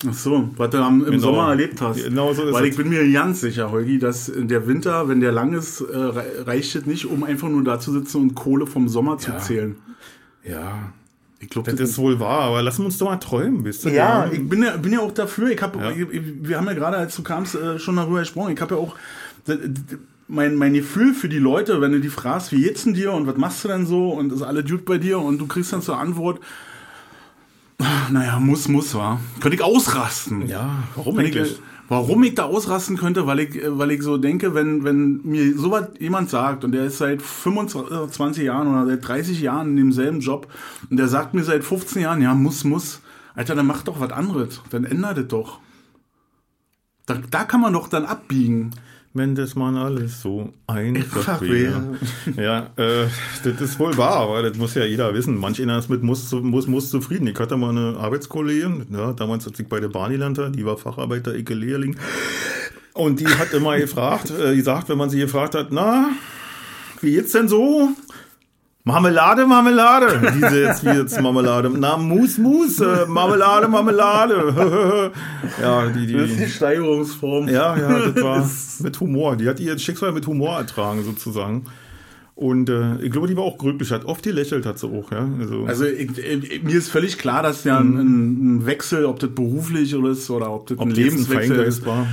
Ach 0.09 0.15
so, 0.15 0.49
was 0.57 0.71
du 0.71 0.79
am, 0.79 1.01
im 1.05 1.11
Genau. 1.11 1.19
Sommer 1.23 1.49
erlebt 1.51 1.81
hast. 1.83 2.03
Genau 2.03 2.33
so 2.33 2.45
ist 2.45 2.55
Weil 2.55 2.65
es. 2.65 2.71
ich 2.71 2.77
bin 2.77 2.89
mir 2.89 3.07
ganz 3.13 3.41
sicher, 3.43 3.71
Holgi, 3.71 3.99
dass 3.99 4.33
der 4.35 4.67
Winter, 4.67 5.09
wenn 5.09 5.21
der 5.21 5.31
lang 5.33 5.53
ist, 5.53 5.83
äh, 5.83 5.95
rei- 5.97 6.43
reicht 6.47 6.75
es 6.75 6.87
nicht, 6.87 7.05
um 7.05 7.23
einfach 7.23 7.49
nur 7.51 7.63
da 7.65 7.79
zu 7.79 7.93
sitzen 7.93 8.17
und 8.23 8.35
Kohle 8.35 8.67
vom 8.67 8.89
Sommer 8.89 9.19
zu 9.19 9.31
Ja. 9.33 9.39
zählen. 9.39 9.77
Ja, 10.43 10.93
Ich 11.43 11.49
glaube, 11.49 11.71
das 11.71 11.81
ist 11.81 11.99
wohl 11.99 12.21
wahr, 12.21 12.41
aber 12.43 12.63
lassen 12.63 12.83
wir 12.83 12.87
uns 12.87 12.99
doch 12.99 13.07
mal 13.09 13.17
träumen, 13.17 13.65
wisst 13.65 13.85
ihr? 13.87 13.93
Ja, 13.93 14.27
ich 14.31 14.47
bin 14.47 14.63
ja, 14.63 14.77
bin 14.77 14.93
ja 14.93 15.01
auch 15.01 15.13
dafür. 15.13 15.51
Ich 15.51 15.61
hab, 15.63 15.75
Ja. 15.77 15.91
ich, 15.91 16.07
wir 16.13 16.57
haben 16.59 16.67
ja 16.67 16.75
gerade, 16.75 16.97
als 16.99 17.17
du 17.17 17.23
kamst, 17.23 17.55
äh, 17.55 17.79
schon 17.79 17.97
darüber 17.97 18.21
gesprochen. 18.21 18.53
Ich 18.55 18.61
habe 18.61 18.75
ja 18.75 18.81
auch 18.81 18.95
mein, 20.29 20.55
mein 20.57 20.75
Gefühl 20.75 21.13
für 21.15 21.29
die 21.29 21.39
Leute, 21.39 21.81
wenn 21.81 21.93
du 21.93 22.01
die 22.01 22.09
fragst, 22.09 22.53
wie 22.53 22.63
geht's 22.63 22.85
denn 22.85 22.95
dir 22.95 23.13
und 23.13 23.27
was 23.27 23.37
machst 23.37 23.65
du 23.65 23.69
denn 23.69 23.87
so 23.87 24.11
und 24.11 24.33
ist 24.33 24.43
alles 24.43 24.65
gut 24.71 24.85
bei 24.85 24.99
dir 24.99 25.19
und 25.19 25.39
du 25.39 25.47
kriegst 25.47 25.73
dann 25.73 25.83
zur 25.83 25.99
Antwort, 25.99 26.41
naja, 28.11 28.39
muss, 28.39 28.69
muss, 28.69 28.95
wa? 28.95 29.21
Könnte 29.41 29.57
ich 29.57 29.63
ausrasten. 29.63 30.47
Ja, 30.47 30.85
warum 30.95 31.17
Wenn 31.17 31.27
ich, 31.27 31.37
eigentlich? 31.37 31.61
warum 31.89 32.23
ich 32.23 32.35
da 32.35 32.45
ausrasten 32.45 32.97
könnte, 32.97 33.27
weil 33.27 33.41
ich, 33.41 33.57
äh, 33.57 33.79
weil 33.79 33.91
ich 33.91 34.03
so 34.03 34.17
denke, 34.17 34.55
wenn, 34.55 34.85
wenn 34.85 35.21
mir 35.25 35.57
sowas 35.59 35.89
jemand 35.99 36.31
sagt 36.31 36.65
und 36.65 36.73
der 36.73 36.85
ist 36.85 36.99
seit 36.99 37.23
25 37.23 38.45
Jahren 38.45 38.69
oder 38.69 38.87
seit 38.87 39.07
30 39.07 39.41
Jahren 39.41 39.71
in 39.71 39.77
demselben 39.77 40.21
Job 40.21 40.47
und 40.91 40.97
der 40.97 41.09
sagt 41.09 41.35
mir 41.35 41.45
seit 41.45 41.65
15 41.65 42.03
Jahren, 42.03 42.23
ja, 42.23 42.35
muss, 42.35 42.65
muss, 42.65 43.01
Alter, 43.35 43.55
dann 43.55 43.67
mach 43.67 43.83
doch 43.83 44.01
was 44.01 44.13
anderes, 44.13 44.61
dann 44.71 44.85
ändert 44.85 45.19
es 45.19 45.29
doch. 45.29 45.61
Da, 47.07 47.19
da 47.31 47.45
kann 47.45 47.61
man 47.61 47.73
doch 47.73 47.89
dann 47.89 48.05
abbiegen. 48.05 48.71
Wenn 49.13 49.35
das 49.35 49.57
mal 49.57 49.77
alles 49.77 50.23
so 50.23 50.53
einfach 50.69 51.41
wäre. 51.41 51.99
Ja, 52.37 52.71
äh, 52.77 53.07
das 53.43 53.61
ist 53.61 53.81
wohl 53.81 53.97
wahr, 53.97 54.19
aber 54.19 54.43
das 54.43 54.57
muss 54.57 54.77
ja 54.77 54.85
jeder 54.85 55.13
wissen. 55.15 55.37
Manch 55.37 55.61
einer 55.61 55.79
ist 55.79 55.91
mit 55.91 56.05
muss, 56.05 56.31
muss, 56.31 56.69
muss 56.69 56.91
zufrieden. 56.91 57.27
Ich 57.27 57.39
hatte 57.39 57.57
mal 57.57 57.71
eine 57.71 57.99
Arbeitskollegin, 57.99 58.87
ja, 58.93 59.13
damals 59.13 59.49
als 59.49 59.59
ich 59.59 59.67
bei 59.67 59.81
der 59.81 59.89
Bahn 59.89 60.15
lernte, 60.15 60.53
die 60.53 60.65
war 60.65 60.77
Facharbeiter, 60.77 61.35
ich 61.35 61.49
Lehrling. 61.49 61.97
Und 62.95 63.19
die 63.19 63.27
hat 63.27 63.53
immer 63.53 63.77
gefragt, 63.79 64.31
äh, 64.31 64.55
gesagt, 64.55 64.89
wenn 64.89 64.99
man 64.99 65.11
sie 65.11 65.19
gefragt 65.19 65.57
hat, 65.57 65.69
na, 65.71 66.11
wie 67.01 67.13
geht's 67.13 67.33
denn 67.33 67.49
so? 67.49 67.89
Marmelade, 68.85 69.47
Marmelade. 69.47 70.33
Diese 70.35 70.61
jetzt 70.63 70.85
wie 70.85 70.89
jetzt 70.89 71.21
Marmelade. 71.21 71.71
Na, 71.71 71.97
Mus, 71.99 72.39
Mus, 72.39 72.81
äh, 72.81 73.05
Marmelade, 73.07 73.69
Marmelade. 73.69 75.13
ja, 75.63 75.87
die, 75.87 76.07
die. 76.07 76.15
Das 76.15 76.31
ist 76.31 76.41
die 76.41 76.49
Steigerungsform. 76.49 77.49
Ja, 77.49 77.77
ja, 77.77 78.09
das 78.09 78.23
war 78.23 78.51
mit 78.83 78.99
Humor. 79.01 79.37
Die 79.37 79.49
hat 79.49 79.61
ihr 79.61 79.79
Schicksal 79.79 80.13
mit 80.13 80.27
Humor 80.27 80.57
ertragen, 80.57 81.05
sozusagen. 81.05 81.67
Und 82.35 82.71
äh, 82.71 82.97
ich 83.03 83.11
glaube, 83.11 83.27
die 83.27 83.37
war 83.37 83.45
auch 83.45 83.59
glücklich, 83.59 83.91
hat 83.91 84.07
oft 84.07 84.23
gelächelt, 84.23 84.65
hat 84.65 84.79
sie 84.79 84.87
auch, 84.87 85.13
ja. 85.13 85.29
Also, 85.39 85.67
Also 85.67 85.85
ich, 85.85 86.17
ich, 86.17 86.63
mir 86.63 86.79
ist 86.79 86.89
völlig 86.89 87.19
klar, 87.19 87.43
dass 87.43 87.65
ja 87.65 87.79
ein, 87.79 87.99
ein 88.57 88.67
Wechsel, 88.67 89.05
ob 89.05 89.19
das 89.19 89.29
beruflich 89.35 89.95
oder 89.95 90.13
ist 90.13 90.31
oder 90.31 90.51
ob 90.51 90.67
das 90.67 90.79
ob 90.79 90.87
ein 90.87 90.91
Lebenswechsel 90.91 91.61
ist, 91.61 91.85
war. 91.85 92.07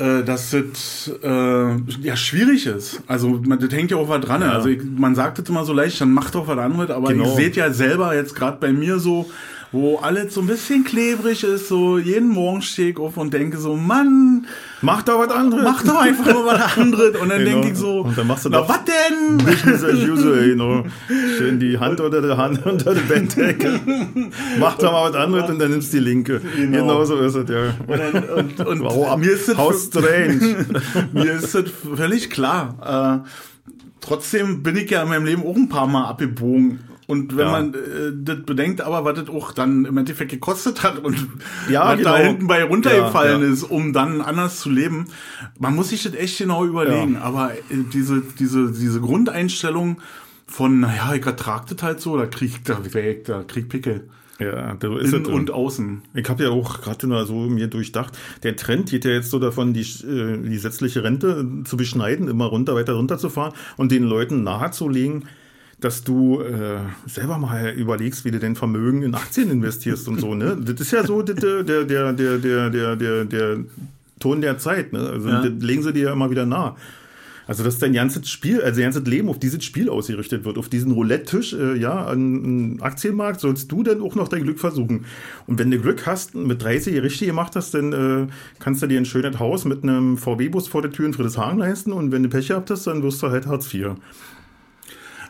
Äh, 0.00 0.24
dass 0.24 0.50
das 0.50 1.10
äh, 1.22 1.76
ja 2.02 2.16
schwierig 2.16 2.66
ist. 2.66 3.02
Also 3.06 3.40
man, 3.44 3.58
das 3.60 3.70
hängt 3.72 3.90
ja 3.90 3.98
auch 3.98 4.08
was 4.08 4.20
dran. 4.24 4.40
Ja. 4.40 4.52
Also 4.52 4.68
ich, 4.68 4.80
man 4.82 5.14
sagt 5.14 5.38
das 5.38 5.48
immer 5.48 5.64
so 5.64 5.72
leicht, 5.72 6.00
dann 6.00 6.12
macht 6.12 6.34
doch 6.34 6.48
was 6.48 6.58
anderes, 6.58 6.90
aber 6.90 7.08
Genau. 7.08 7.24
ihr 7.24 7.34
seht 7.36 7.56
ja 7.56 7.70
selber 7.72 8.14
jetzt 8.14 8.34
gerade 8.34 8.56
bei 8.60 8.72
mir 8.72 8.98
so, 8.98 9.30
wo 9.72 9.98
alles 9.98 10.34
so 10.34 10.40
ein 10.40 10.46
bisschen 10.46 10.84
klebrig 10.84 11.44
ist, 11.44 11.68
so 11.68 11.98
jeden 11.98 12.28
Morgen 12.30 12.62
stehe 12.62 12.90
ich 12.90 12.98
auf 12.98 13.16
und 13.16 13.32
denke 13.34 13.58
so, 13.58 13.76
Mann, 13.76 14.46
Mach 14.82 15.02
doch 15.02 15.18
was 15.18 15.28
anderes. 15.30 15.62
mach 15.62 15.82
doch 15.82 16.00
einfach 16.00 16.24
mal 16.32 16.44
was 16.58 16.78
anderes. 16.78 17.16
Und 17.20 17.28
dann 17.28 17.38
Genau. 17.44 17.50
denke 17.60 17.68
ich 17.68 17.76
so, 17.76 18.00
Und 18.00 18.16
dann 18.16 18.26
machst 18.26 18.46
du 18.46 18.48
na 18.48 18.66
was 18.66 18.78
denn? 18.84 19.36
Business 19.38 19.84
as 19.84 19.94
usual, 20.08 20.46
you 20.48 20.54
know. 20.54 20.84
Schön 21.36 21.60
die 21.60 21.78
Hand 21.78 22.00
unter 22.00 22.22
der 22.22 22.36
Hand 22.36 22.64
unter 22.66 22.94
der 22.94 23.02
Bettdecke. 23.02 23.78
Mach 24.58 24.78
doch 24.78 24.90
mal 24.92 25.10
was 25.10 25.16
anderes 25.16 25.50
und 25.50 25.58
dann 25.58 25.70
nimmst 25.70 25.92
du 25.92 25.98
die 25.98 26.04
linke. 26.04 26.40
Genau. 26.56 26.78
Genau, 26.78 27.04
so 27.04 27.16
ist 27.18 27.34
es, 27.34 27.48
ja. 27.50 27.74
Und, 27.86 27.98
dann, 27.98 28.24
und, 28.30 28.66
und 28.66 28.80
Wow, 28.84 29.16
mir 29.18 29.32
ist 29.32 29.56
how 29.56 29.74
strange. 29.74 30.64
mir 31.12 31.32
ist 31.32 31.54
das 31.54 31.64
völlig 31.96 32.30
klar. 32.30 33.22
Äh, 33.24 33.28
trotzdem 34.00 34.62
bin 34.62 34.76
ich 34.76 34.90
ja 34.90 35.02
in 35.02 35.08
meinem 35.10 35.26
Leben 35.26 35.42
auch 35.46 35.56
ein 35.56 35.68
paar 35.68 35.86
Mal 35.86 36.06
abgebogen. 36.06 36.80
Und 37.10 37.36
wenn 37.36 37.46
Ja. 37.46 37.50
man 37.52 37.74
äh, 37.74 38.12
das 38.14 38.42
bedenkt, 38.46 38.80
aber 38.80 39.04
was 39.04 39.18
das 39.18 39.28
auch 39.28 39.52
dann 39.52 39.84
im 39.84 39.96
Endeffekt 39.98 40.30
gekostet 40.30 40.82
hat 40.82 40.98
und 41.04 41.16
Ja, 41.68 41.88
was 41.88 41.98
genau. 41.98 42.12
da 42.12 42.18
hinten 42.18 42.46
bei 42.46 42.62
runtergefallen 42.64 43.42
Ja, 43.42 43.48
ist, 43.48 43.64
um 43.64 43.92
dann 43.92 44.20
anders 44.20 44.60
zu 44.60 44.70
leben, 44.70 45.06
man 45.58 45.74
muss 45.74 45.90
sich 45.90 46.02
das 46.02 46.14
echt 46.14 46.38
genau 46.38 46.64
überlegen. 46.64 47.16
Aber 47.16 47.52
äh, 47.52 47.58
diese, 47.92 48.22
diese, 48.38 48.72
diese 48.72 49.00
Grundeinstellung 49.00 50.00
von, 50.46 50.80
naja, 50.80 51.14
ich 51.14 51.24
ertrag 51.26 51.66
das 51.68 51.82
halt 51.82 52.00
so, 52.00 52.16
da 52.16 52.26
krieg 52.26 52.50
ich 52.56 52.62
da 52.62 52.78
weg, 52.94 53.24
da 53.26 53.42
krieg 53.42 53.68
Pickel. 53.68 54.08
Ja, 54.38 54.74
da 54.74 54.98
ist 54.98 55.12
es. 55.12 55.28
und 55.28 55.50
außen. 55.50 56.00
Ich 56.14 56.26
habe 56.30 56.44
ja 56.44 56.48
auch 56.48 56.80
gerade 56.80 57.06
nur 57.06 57.26
so 57.26 57.34
mir 57.34 57.66
durchdacht, 57.66 58.16
der 58.42 58.56
Trend 58.56 58.88
geht 58.88 59.04
ja 59.04 59.10
jetzt 59.10 59.30
so 59.30 59.38
davon, 59.38 59.74
die, 59.74 59.82
äh, 59.82 60.38
die 60.42 60.48
gesetzliche 60.50 61.04
Rente 61.04 61.46
zu 61.64 61.76
beschneiden, 61.76 62.26
immer 62.26 62.46
runter, 62.46 62.74
weiter 62.74 62.94
runter 62.94 63.18
zu 63.18 63.28
fahren 63.28 63.52
und 63.76 63.92
den 63.92 64.02
Leuten 64.04 64.42
nahezulegen, 64.42 65.26
dass 65.80 66.04
du 66.04 66.40
äh, 66.40 66.78
selber 67.06 67.38
mal 67.38 67.70
überlegst, 67.70 68.24
wie 68.24 68.30
du 68.30 68.38
dein 68.38 68.56
Vermögen 68.56 69.02
in 69.02 69.14
Aktien 69.14 69.50
investierst 69.50 70.08
und 70.08 70.20
so, 70.20 70.34
ne? 70.34 70.56
Das 70.64 70.80
ist 70.80 70.92
ja 70.92 71.04
so 71.04 71.22
der, 71.22 71.34
der, 71.34 71.84
der, 71.84 72.12
der, 72.12 72.38
der, 72.38 72.70
der, 72.70 72.96
der, 72.96 73.24
der 73.24 73.58
Ton 74.18 74.40
der 74.40 74.58
Zeit, 74.58 74.92
ne? 74.92 75.00
Also 75.00 75.28
Ja. 75.28 75.42
das 75.48 75.62
legen 75.62 75.82
sie 75.82 75.92
dir 75.92 76.04
ja 76.04 76.12
immer 76.12 76.30
wieder 76.30 76.46
nah. 76.46 76.76
Also, 77.46 77.64
dass 77.64 77.78
dein 77.78 77.94
ganzes 77.94 78.30
Spiel, 78.30 78.62
also 78.62 78.76
dein 78.80 78.92
ganzes 78.92 79.10
Leben 79.10 79.28
auf 79.28 79.40
dieses 79.40 79.64
Spiel 79.64 79.88
ausgerichtet 79.90 80.44
wird, 80.44 80.56
auf 80.56 80.68
diesen 80.68 80.92
Roulette-Tisch, 80.92 81.52
äh, 81.54 81.74
ja, 81.76 82.04
an 82.06 82.44
an 82.44 82.80
Aktienmarkt, 82.80 83.40
sollst 83.40 83.72
du 83.72 83.82
dann 83.82 84.00
auch 84.02 84.14
noch 84.14 84.28
dein 84.28 84.44
Glück 84.44 84.60
versuchen. 84.60 85.04
Und 85.48 85.58
wenn 85.58 85.68
du 85.68 85.80
Glück 85.80 86.06
hast, 86.06 86.36
mit 86.36 86.62
30 86.62 87.02
richtig 87.02 87.26
gemacht 87.26 87.56
hast, 87.56 87.74
dann 87.74 87.92
äh, 87.92 88.26
kannst 88.60 88.82
du 88.82 88.86
dir 88.86 89.00
ein 89.00 89.04
schönes 89.04 89.40
Haus 89.40 89.64
mit 89.64 89.82
einem 89.82 90.16
VW-Bus 90.16 90.68
vor 90.68 90.82
der 90.82 90.92
Tür 90.92 91.06
in 91.06 91.12
Friedrichshagen 91.12 91.58
leisten 91.58 91.92
und 91.92 92.12
wenn 92.12 92.22
du 92.22 92.28
Pech 92.28 92.46
gehabt 92.48 92.70
hast, 92.70 92.86
dann 92.86 93.02
wirst 93.02 93.20
du 93.20 93.30
halt 93.30 93.48
Hartz 93.48 93.74
IV. 93.74 93.96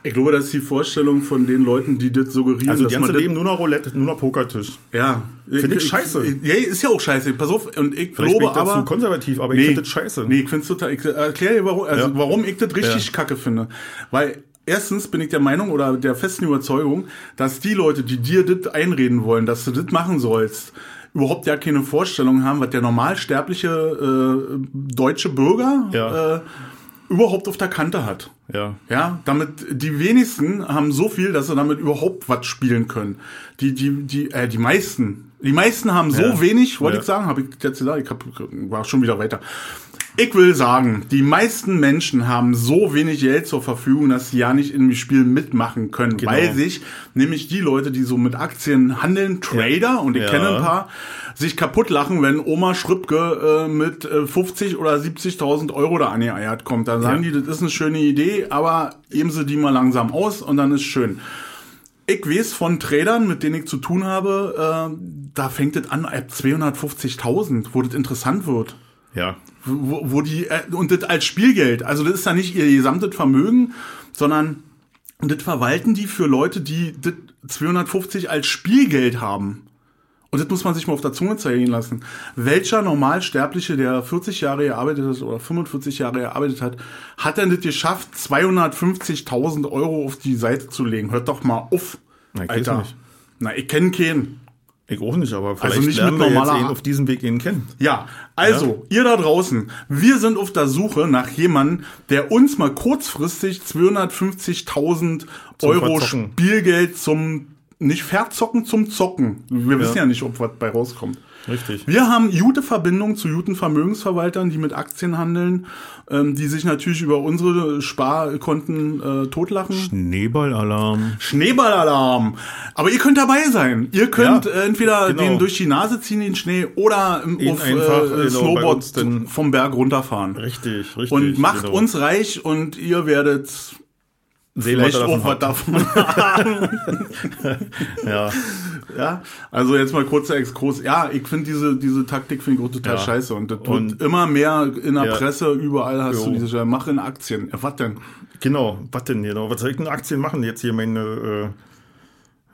Ich 0.03 0.15
glaube, 0.15 0.33
das 0.33 0.45
ist 0.45 0.53
die 0.55 0.61
Vorstellung 0.61 1.21
von 1.21 1.47
den 1.47 1.63
Leuten, 1.63 1.99
die 1.99 2.11
das 2.11 2.33
suggerieren, 2.33 2.71
Also, 2.71 2.85
man 2.85 2.93
ganze 2.93 3.13
Leben 3.13 3.35
nur 3.35 3.45
noch 3.45 3.59
Roulette, 3.59 3.91
nur 3.97 4.07
noch 4.07 4.19
Pokertisch. 4.19 4.79
Ja. 4.93 5.23
Find 5.51 5.75
ich 5.75 5.83
scheiße. 5.89 6.25
Ja, 6.43 6.55
ist 6.55 6.83
ja 6.83 6.89
auch 6.89 7.01
scheiße. 7.01 7.35
Pass 7.35 7.51
auf, 7.51 7.67
und 7.77 7.93
ich 7.99 8.15
Vielleicht 8.15 8.17
bin 8.17 8.27
ich 8.27 8.39
glaube 8.39 8.53
dazu 8.55 8.71
aber. 8.73 8.85
konservativ, 8.87 9.41
aber 9.41 9.55
ich 9.55 9.67
finde 9.67 9.83
das 9.83 9.91
scheiße. 9.91 10.25
Nee, 10.27 10.41
ich 10.41 10.49
finde 10.49 10.63
es 10.63 10.69
total. 10.69 10.93
Ich 10.95 11.05
erkläre 11.05 11.55
dir, 11.57 11.65
warum, 11.67 11.85
also 11.85 12.09
Ja. 12.09 12.11
warum 12.15 12.45
ich 12.45 12.57
das 12.57 12.75
richtig 12.75 13.07
Ja. 13.07 13.13
kacke 13.13 13.37
finde. 13.37 13.69
Weil 14.11 14.43
erstens 14.65 15.07
bin 15.09 15.21
ich 15.21 15.29
der 15.29 15.41
Meinung 15.41 15.71
oder 15.71 15.95
der 15.99 16.15
festen 16.15 16.47
Überzeugung, 16.47 17.05
dass 17.37 17.61
die 17.61 17.75
Leute, 17.75 18.03
die 18.03 18.17
dir 18.19 18.45
das 18.47 18.73
einreden 18.73 19.25
wollen, 19.25 19.45
dass 19.45 19.67
du 19.67 19.71
das 19.71 19.91
machen 19.93 20.19
sollst, 20.19 20.73
überhaupt 21.13 21.45
ja 21.47 21.57
keine 21.59 21.83
Vorstellung 21.83 22.45
haben, 22.45 22.61
was 22.61 22.71
der 22.71 22.81
normalsterbliche 22.81 23.69
äh, 23.69 24.67
deutsche 24.73 25.29
Bürger 25.29 25.91
Ja. 25.93 26.37
äh, 26.37 26.41
überhaupt 27.11 27.49
auf 27.49 27.57
der 27.59 27.69
Kante 27.69 28.07
hat. 28.07 28.31
Ja. 28.53 28.75
Ja, 28.89 29.21
damit 29.27 29.67
die 29.71 29.99
wenigsten 29.99 30.67
haben 30.67 30.93
so 30.93 31.09
viel, 31.09 31.33
dass 31.33 31.49
sie 31.49 31.55
damit 31.57 31.79
überhaupt 31.81 32.29
was 32.29 32.47
spielen 32.47 32.89
können. 32.89 33.17
Die 33.61 33.75
die 33.75 33.91
die 34.05 34.31
äh, 34.31 34.49
die 34.49 34.59
meisten, 34.59 35.33
die 35.43 35.53
meisten 35.53 35.93
haben 35.93 36.11
so 36.13 36.23
Ja. 36.23 36.41
wenig, 36.41 36.81
wollte 36.81 36.97
Ja. 36.97 37.01
ich 37.01 37.07
sagen, 37.07 37.27
habe 37.27 37.43
ich 37.43 37.49
jetzt 37.63 37.79
gesagt, 37.81 38.03
ich 38.03 38.11
hab, 38.11 38.25
war 38.71 38.85
schon 38.85 39.03
wieder 39.03 39.19
weiter. 39.19 39.41
Ich 40.17 40.35
will 40.35 40.55
sagen, 40.55 41.05
die 41.11 41.23
meisten 41.23 41.79
Menschen 41.81 42.27
haben 42.29 42.55
so 42.55 42.93
wenig 42.95 43.21
Geld 43.21 43.47
zur 43.47 43.63
Verfügung, 43.63 44.09
dass 44.11 44.31
sie 44.31 44.39
ja 44.39 44.53
nicht 44.53 44.75
in 44.75 44.89
dem 44.89 44.95
Spiel 44.97 45.25
mitmachen 45.25 45.93
können, 45.93 46.17
Genau. 46.17 46.33
weil 46.33 46.53
sich 46.53 46.83
nämlich 47.15 47.49
die 47.49 47.61
Leute, 47.61 47.91
die 47.91 48.03
so 48.03 48.19
mit 48.19 48.35
Aktien 48.35 49.03
handeln, 49.03 49.41
Trader, 49.41 50.03
und 50.03 50.17
ich 50.17 50.25
Ja. 50.25 50.31
kenne 50.31 50.57
ein 50.57 50.63
paar, 50.63 50.89
sich 51.35 51.57
kaputt 51.57 51.91
lachen, 51.91 52.21
wenn 52.23 52.41
Oma 52.41 52.75
Schröpke 52.75 53.67
äh, 53.67 53.69
mit 53.69 54.05
äh, 54.05 54.27
50 54.27 54.77
oder 54.79 54.97
70.000 54.97 55.73
Euro 55.73 55.97
da 55.99 56.09
angeeiert 56.09 56.65
kommt. 56.65 56.89
Dann 56.89 57.01
sagen 57.03 57.23
Ja. 57.23 57.31
die, 57.31 57.41
das 57.41 57.57
ist 57.57 57.63
eine 57.63 57.71
schöne 57.71 58.01
Idee, 58.01 58.47
aber 58.51 58.97
eben 59.11 59.31
sie 59.31 59.47
die 59.47 59.57
mal 59.57 59.71
langsam 59.71 60.13
aus 60.13 60.43
und 60.43 60.57
dann 60.57 60.73
ist 60.73 60.83
schön. 60.83 61.21
Ich 62.07 62.27
weiß 62.27 62.53
von 62.53 62.81
Tradern, 62.81 63.29
mit 63.29 63.43
denen 63.45 63.55
ich 63.55 63.67
zu 63.69 63.77
tun 63.77 64.05
habe, 64.05 64.91
äh, 64.93 65.31
da 65.35 65.49
fängt 65.49 65.77
es 65.77 65.89
an 65.91 66.05
ab 66.05 66.27
250.000, 66.31 67.69
wo 67.73 67.83
das 67.83 67.95
interessant 67.95 68.47
wird. 68.47 68.77
Ja. 69.15 69.37
Wo, 69.65 70.01
wo 70.05 70.23
die, 70.23 70.47
äh, 70.47 70.63
und 70.73 70.91
das 70.91 71.05
als 71.05 71.25
Spielgeld. 71.25 71.83
Also 71.83 72.05
das 72.05 72.15
ist 72.15 72.27
ja 72.27 72.33
nicht 72.33 72.55
ihr 72.55 72.67
gesamtes 72.67 73.15
Vermögen, 73.15 73.75
sondern 74.13 74.63
das 75.21 75.43
verwalten 75.43 75.95
die 75.95 76.07
für 76.07 76.27
Leute, 76.27 76.61
die 76.61 76.95
das 77.01 77.15
250 77.49 78.31
als 78.31 78.47
Spielgeld 78.47 79.21
haben. 79.21 79.63
Und 80.31 80.39
das 80.41 80.49
muss 80.49 80.63
man 80.63 80.75
sich 80.75 80.87
mal 80.87 80.93
auf 80.93 81.01
der 81.01 81.13
Zunge 81.13 81.37
zergehen 81.37 81.71
lassen. 81.71 82.05
Welcher 82.37 82.83
Normalsterbliche, 82.83 83.77
der 83.77 84.03
40 84.03 84.41
Jahre 84.41 84.65
gearbeitet 84.65 85.05
hat 85.05 85.23
oder 85.23 85.41
45 85.41 85.99
Jahre 85.99 86.21
gearbeitet 86.21 86.63
hat, 86.63 86.77
hat 87.19 87.37
denn 87.37 87.51
das 87.51 87.61
geschafft, 87.61 88.11
250.000 88.15 89.69
Euro 89.71 90.05
auf 90.05 90.17
die 90.17 90.37
Seite 90.37 90.69
zu 90.69 90.85
legen? 90.85 91.11
Hört 91.11 91.27
doch 91.27 91.43
mal 91.43 91.67
auf, 91.73 91.99
Na, 92.33 92.45
Alter. 92.47 92.87
Na, 93.41 93.57
ich 93.57 93.67
kenne 93.67 93.91
keinen. 93.91 94.40
Ich 94.93 95.01
auch 95.01 95.17
nicht, 95.17 95.33
aber 95.33 95.57
vielleicht 95.57 95.81
nicht 95.83 95.97
lernen 95.99 96.19
mit 96.19 96.21
wir 96.29 96.35
jetzt 96.35 96.39
normaler- 96.47 96.61
ihn 96.61 96.67
auf 96.67 96.83
diesem 96.83 97.07
Weg 97.07 97.23
ihn 97.23 97.39
kennen. 97.39 97.67
Ja, 97.79 98.07
also, 98.35 98.85
ihr 98.91 99.05
da 99.05 99.17
draußen, 99.17 99.71
wir 99.89 100.19
sind 100.19 100.37
auf 100.37 100.53
der 100.53 100.67
Suche 100.67 101.07
nach 101.07 101.29
jemandem, 101.29 101.85
der 102.09 102.33
uns 102.33 102.59
mal 102.59 102.75
kurzfristig 102.75 103.61
250.000 103.63 105.27
Euro. 105.63 106.01
Spielgeld 106.01 106.97
zum, 106.99 107.47
nicht 107.79 108.03
verzocken, 108.03 108.65
zum 108.65 108.91
Zocken. 108.91 109.45
Wir 109.49 109.79
wissen 109.79 109.97
ja 109.97 110.07
nicht, 110.07 110.23
ob 110.23 110.39
was 110.41 110.51
bei 110.59 110.71
rauskommt. 110.71 111.19
Richtig. 111.49 111.87
Wir 111.87 112.09
haben 112.09 112.31
gute 112.39 112.63
Verbindungen 112.63 113.17
zu 113.17 113.29
guten 113.29 113.57
Vermögensverwaltern, 113.57 114.51
die 114.51 114.59
mit 114.59 114.73
Aktien 114.73 115.17
handeln, 115.19 115.67
ähm, 116.11 116.35
die 116.35 116.47
sich 116.47 116.65
natürlich 116.65 117.03
über 117.03 117.19
unsere 117.19 117.81
Sparkonten 117.83 119.01
äh, 119.01 119.27
totlachen. 119.29 119.75
Schneeballalarm. 119.77 121.13
Schneeballalarm. 121.19 122.37
Aber 122.75 122.91
ihr 122.91 122.99
könnt 122.99 123.19
dabei 123.19 123.45
sein. 123.51 123.89
Ihr 123.93 124.11
könnt 124.11 124.45
Ja, 124.45 124.53
äh, 124.53 124.67
entweder 124.67 125.09
genau. 125.09 125.23
den 125.23 125.39
durch 125.39 125.57
die 125.57 125.67
Nase 125.67 126.01
ziehen, 126.01 126.21
den 126.21 126.35
Schnee, 126.35 126.67
oder 126.77 127.23
Ihn 127.39 127.53
auf 127.53 127.63
einfach, 127.63 128.05
äh, 128.05 128.09
genau, 128.09 128.29
Snowboard 128.29 128.85
vom 129.27 129.51
Berg 129.51 129.75
runterfahren. 129.75 130.37
Richtig, 130.37 130.97
richtig. 130.97 131.13
Und 131.13 131.39
macht 131.39 131.63
genau. 131.63 131.75
uns 131.77 131.99
reich 131.99 132.45
und 132.45 132.77
ihr 132.79 133.07
werdet 133.07 133.51
Sehen, 134.57 134.79
vielleicht 134.81 134.99
er 134.99 135.07
auch 135.07 135.25
was 135.25 135.39
davon 135.39 135.75
davon 135.75 136.69
Ja, 138.05 138.31
Ja, 138.97 139.23
also 139.53 139.77
jetzt 139.77 139.93
mal 139.93 140.05
kurzer 140.05 140.37
Exkurs. 140.37 140.83
Ja, 140.83 141.09
ich 141.13 141.27
finde 141.29 141.45
diese, 141.47 141.77
diese 141.77 142.05
Taktik 142.07 142.43
finde 142.43 142.61
ich 142.61 142.67
auch 142.69 142.73
total 142.73 142.95
Ja. 142.97 143.01
scheiße. 143.01 143.35
Und 143.35 143.51
das 143.51 143.61
Und- 143.61 143.93
wird 143.93 144.03
immer 144.03 144.27
mehr 144.27 144.69
in 144.83 144.95
der 144.95 145.05
Ja. 145.07 145.15
Presse, 145.17 145.53
überall 145.53 146.03
hast 146.03 146.27
du 146.27 146.31
Jo. 146.33 146.39
diese, 146.41 146.65
mach 146.65 146.89
in 146.89 146.99
Aktien. 146.99 147.49
Ja, 147.53 147.63
was 147.63 147.77
denn? 147.77 147.99
genau. 148.41 148.81
Was 148.91 149.05
denn 149.05 149.23
genau? 149.23 149.49
Was 149.51 149.61
soll 149.61 149.71
ich 149.71 149.77
denn 149.77 149.87
Aktien 149.87 150.19
machen? 150.21 150.43
Jetzt 150.43 150.63
hier 150.63 150.73
meine, 150.73 151.01
äh, 151.01 151.49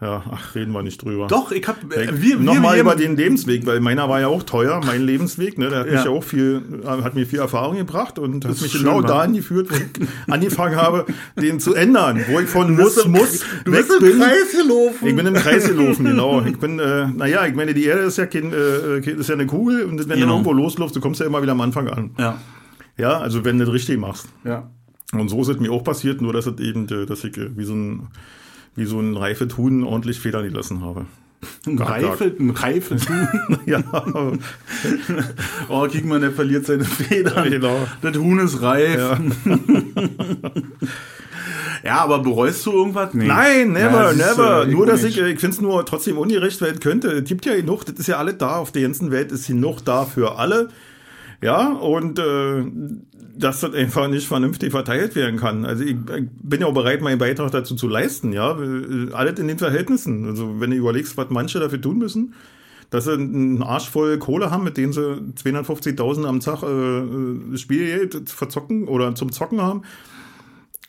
ja, 0.01 0.23
ach, 0.31 0.55
reden 0.55 0.73
wir 0.73 0.83
nicht 0.83 1.03
drüber. 1.03 1.27
Doch, 1.27 1.53
ich 1.53 1.67
hab, 1.67 1.77
äh, 1.91 2.21
Wir, 2.21 2.37
Nochmal 2.39 2.75
wir, 2.75 2.83
über 2.83 2.97
den 2.97 3.17
Lebensweg, 3.17 3.65
weil 3.67 3.81
meiner 3.81 4.09
war 4.11 4.21
ja 4.21 4.29
auch 4.29 4.43
teuer, 4.43 4.81
mein 4.85 5.01
Lebensweg, 5.07 5.57
ne? 5.57 5.71
Der 5.71 5.79
hat 5.81 5.87
mich 5.87 5.95
Ja. 5.95 6.05
ja 6.05 6.11
auch 6.11 6.23
viel, 6.23 6.61
hat 6.87 7.15
mir 7.15 7.27
viel 7.27 7.39
Erfahrung 7.39 7.77
gebracht 7.79 8.19
und 8.19 8.45
hat 8.45 8.53
ist 8.53 8.61
mich 8.63 8.73
schön, 8.73 8.83
genau 8.83 8.99
Mann. 8.99 9.07
dahin 9.07 9.33
geführt, 9.35 9.69
wo 9.71 9.75
ich 9.77 10.09
angefangen 10.31 10.77
habe, 10.77 11.07
den 11.41 11.61
zu 11.61 11.75
ändern, 11.75 12.23
wo 12.29 12.39
ich 12.41 12.47
von 12.49 12.77
Du 12.77 12.83
muss, 12.83 12.99
im- 12.99 13.13
muss, 13.13 13.41
du 13.65 13.73
weg 13.73 13.87
bist 13.89 13.93
im 14.03 14.07
bin. 14.07 14.19
Kreis 14.21 14.53
gelaufen. 14.53 15.07
Ich 15.09 15.17
bin 15.17 15.27
im 15.27 15.35
Kreis 15.35 15.67
gelaufen, 15.69 16.05
genau. 16.05 16.43
Ich 16.45 16.59
bin, 16.59 16.79
äh, 16.79 17.07
naja, 17.09 17.47
ich 17.47 17.55
meine, 17.55 17.73
die 17.73 17.85
Erde 17.87 18.03
ist 18.03 18.19
ja 18.19 18.27
kein, 18.27 18.53
äh, 18.53 18.99
ist 18.99 19.29
ja 19.29 19.35
eine 19.35 19.47
Kugel 19.47 19.85
und 19.85 19.99
wenn 20.01 20.09
du 20.09 20.15
Genau. 20.17 20.33
irgendwo 20.35 20.53
losläufst, 20.53 20.95
du 20.95 21.01
kommst 21.01 21.21
ja 21.21 21.27
immer 21.27 21.41
wieder 21.41 21.53
am 21.53 21.61
Anfang 21.63 21.89
an. 21.89 22.11
Ja, 22.19 22.39
Ja, 22.99 23.19
also 23.19 23.45
wenn 23.47 23.59
du 23.59 23.65
das 23.65 23.73
richtig 23.73 23.99
machst. 23.99 24.29
ja. 24.45 24.71
Und 25.13 25.29
so 25.29 25.41
ist 25.41 25.49
es 25.49 25.61
mir 25.61 25.71
auch 25.71 25.85
passiert, 25.85 26.21
nur 26.21 26.33
dass 26.33 26.47
es 26.47 26.59
eben, 26.61 26.87
äh, 26.89 27.07
dass 27.07 27.23
ich 27.25 27.37
äh, 27.39 27.57
wie 27.57 27.65
so 27.65 27.75
ein, 27.75 28.09
wie 28.77 28.85
so 28.85 29.01
ein 29.01 29.17
reifes 29.17 29.57
Huhn 29.57 29.83
ordentlich 29.85 30.21
Federn 30.21 30.45
gelassen 30.49 30.83
habe. 30.83 31.07
Ein 31.67 31.79
Reife, 31.79 32.35
ein 32.39 32.51
Reife. 32.51 32.97
ja, 33.67 33.83
oh, 35.69 35.87
guck 35.91 36.05
mal, 36.05 36.21
der 36.21 36.33
verliert 36.33 36.67
seine 36.67 36.85
Federn. 36.85 37.51
genau. 37.51 37.87
Das 38.03 38.17
Huhn 38.17 38.39
ist 38.39 38.63
reif. 38.63 38.97
Ja. 38.99 39.19
Ja, 41.85 41.99
aber 41.99 42.19
bereust 42.19 42.67
du 42.67 42.73
irgendwas? 42.73 43.15
Nee. 43.15 43.29
Nein, 43.29 43.73
never, 43.73 44.07
Ja, 44.07 44.13
siehst 44.13 44.39
du, 44.39 44.43
never. 44.43 44.67
nur, 44.67 44.87
dass 44.87 45.05
ich, 45.05 45.21
äh, 45.21 45.31
ich 45.31 45.39
finde 45.39 45.55
es 45.55 45.61
nur 45.61 45.87
trotzdem 45.87 46.19
ungerecht 46.19 46.61
werden 46.61 46.81
könnte. 46.81 47.09
Es 47.13 47.25
gibt 47.25 47.47
ja 47.47 47.55
genug, 47.55 47.85
das 47.85 47.95
ist 48.01 48.09
ja 48.09 48.17
alles 48.17 48.39
da, 48.39 48.57
auf 48.57 48.73
der 48.73 48.83
ganzen 48.83 49.13
Welt 49.13 49.31
ist 49.31 49.47
genug 49.47 49.85
da 49.85 50.05
für 50.05 50.37
alle. 50.37 50.69
Ja, 51.43 51.73
und 51.73 52.19
äh, 52.19 52.65
dass 53.37 53.61
das 53.61 53.75
einfach 53.75 54.09
nicht 54.09 54.27
vernünftig 54.27 54.71
verteilt 54.71 55.15
werden 55.15 55.39
kann. 55.39 55.65
Also 55.65 55.85
ich, 55.85 55.91
ich 55.93 56.29
bin 56.43 56.61
ja 56.61 56.67
auch 56.67 56.75
bereit, 56.75 57.03
meinen 57.03 57.19
Beitrag 57.19 57.51
dazu 57.51 57.75
zu 57.75 57.89
leisten, 57.89 58.33
ja. 58.33 58.59
Äh, 58.59 59.13
Alles 59.13 59.39
in 59.39 59.49
den 59.49 59.59
Verhältnissen. 59.59 60.27
Also 60.27 60.61
wenn 60.61 60.71
du 60.71 60.77
überlegst, 60.77 61.17
was 61.17 61.27
manche 61.31 61.61
dafür 61.61 61.81
tun 61.81 61.99
müssen, 61.99 62.35
dass 62.91 63.05
sie 63.05 63.13
einen 63.13 63.63
Arsch 63.63 63.91
voll 63.91 64.19
Kohle 64.19 64.51
haben, 64.51 64.65
mit 64.65 64.77
denen 64.77 64.93
sie 64.93 65.01
250.000 65.01 66.25
am 66.25 66.41
Tag 66.41 66.63
äh, 66.63 67.55
äh, 67.55 67.57
Spielgeld 67.57 68.29
verzocken 68.31 68.89
oder 68.89 69.15
zum 69.15 69.33
Zocken 69.33 69.61
haben. 69.61 69.83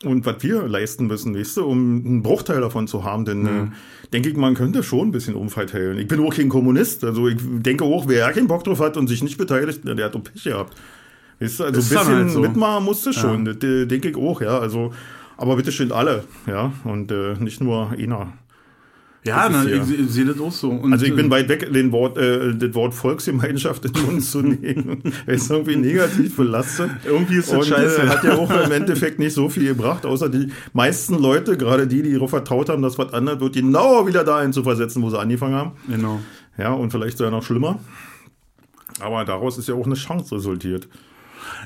Und 0.06 0.26
was 0.28 0.44
wir 0.44 0.68
leisten 0.68 1.08
müssen, 1.08 1.36
weißt 1.36 1.58
du, 1.58 1.66
um 1.66 2.06
einen 2.06 2.22
Bruchteil 2.24 2.62
davon 2.62 2.88
zu 2.88 3.04
haben, 3.04 3.26
denn 3.26 3.46
äh, 3.46 3.68
denke 4.14 4.30
ich, 4.30 4.38
man 4.38 4.54
könnte 4.54 4.84
schon 4.84 5.08
ein 5.08 5.12
bisschen 5.12 5.34
umverteilen. 5.34 5.98
Ich 5.98 6.08
bin 6.08 6.20
auch 6.20 6.34
kein 6.36 6.50
Kommunist, 6.50 7.04
also 7.04 7.28
ich 7.28 7.38
denke 7.42 7.84
auch, 7.84 8.08
wer 8.08 8.32
keinen 8.32 8.48
Bock 8.48 8.64
drauf 8.64 8.80
hat 8.80 8.96
und 8.96 9.08
sich 9.08 9.24
nicht 9.24 9.38
beteiligt, 9.38 9.82
der 9.84 10.06
hat 10.06 10.14
doch 10.14 10.24
Pech 10.24 10.44
gehabt. 10.44 10.78
Weißt 11.40 11.60
du, 11.60 11.64
also 11.64 11.80
Ist 11.80 11.92
ein 11.92 11.98
bisschen 11.98 12.16
halt 12.16 12.32
so. 12.32 12.40
mitmachen 12.42 12.86
musste 12.86 13.12
schon, 13.12 13.46
das 13.46 13.58
äh, 13.64 13.86
denke 13.88 14.10
ich 14.10 14.16
auch, 14.16 14.40
ja, 14.42 14.60
also 14.60 14.94
Aber 15.36 15.56
bitteschön 15.56 15.92
alle, 15.92 16.24
ja, 16.48 16.74
und 16.84 17.12
äh, 17.12 17.34
nicht 17.40 17.62
nur 17.62 17.92
einer. 17.92 18.34
Ja, 19.28 19.50
Das 19.50 19.66
ist 19.66 19.90
ich, 19.92 20.00
ich 20.00 20.10
sehe 20.12 20.26
das 20.26 20.40
auch 20.40 20.52
so. 20.52 20.70
Und, 20.72 20.92
Also 20.94 21.06
ich 21.06 21.16
bin 21.16 21.28
äh, 21.28 21.32
weit 21.32 21.50
weg, 21.50 21.72
den 21.72 21.92
Wort, 21.92 22.18
äh, 22.18 22.56
das 22.56 22.74
Wort 22.74 22.94
Volksgemeinschaft 22.94 23.86
in 23.86 23.94
den 23.94 24.06
Mund 24.06 24.24
zu 24.24 24.42
nehmen. 24.42 25.02
Er 25.26 25.34
ist 25.36 25.52
irgendwie 25.52 25.76
negativ 25.76 26.36
belastet. 26.36 26.90
Irgendwie 27.06 27.38
ist 27.38 27.52
das 27.52 27.58
Und 27.60 27.66
scheiße. 27.66 28.02
äh, 28.02 28.08
hat 28.08 28.24
ja 28.24 28.36
auch 28.38 28.50
im 28.66 28.72
Endeffekt 28.72 29.20
nicht 29.20 29.34
so 29.34 29.50
viel 29.50 29.66
gebracht, 29.68 30.06
außer 30.06 30.30
die 30.30 30.52
meisten 30.74 31.22
Leute, 31.22 31.58
gerade 31.58 31.86
die, 31.88 32.02
die 32.02 32.14
darauf 32.14 32.32
vertraut 32.32 32.70
haben, 32.70 32.82
dass 32.82 32.98
was 32.98 33.14
anderes 33.14 33.40
wird, 33.40 33.54
genauer 33.54 34.08
wieder 34.08 34.24
dahin 34.24 34.54
zu 34.54 34.64
versetzen, 34.64 35.02
wo 35.04 35.10
sie 35.10 35.20
angefangen 35.20 35.56
haben. 35.56 35.72
Genau. 35.88 36.20
Ja, 36.58 36.74
und 36.74 36.92
vielleicht 36.92 37.18
sogar 37.18 37.32
noch 37.32 37.44
schlimmer. 37.44 37.80
Aber 39.00 39.24
daraus 39.26 39.58
ist 39.58 39.68
ja 39.68 39.76
auch 39.76 39.86
eine 39.86 39.96
Chance 39.96 40.36
resultiert. 40.36 40.88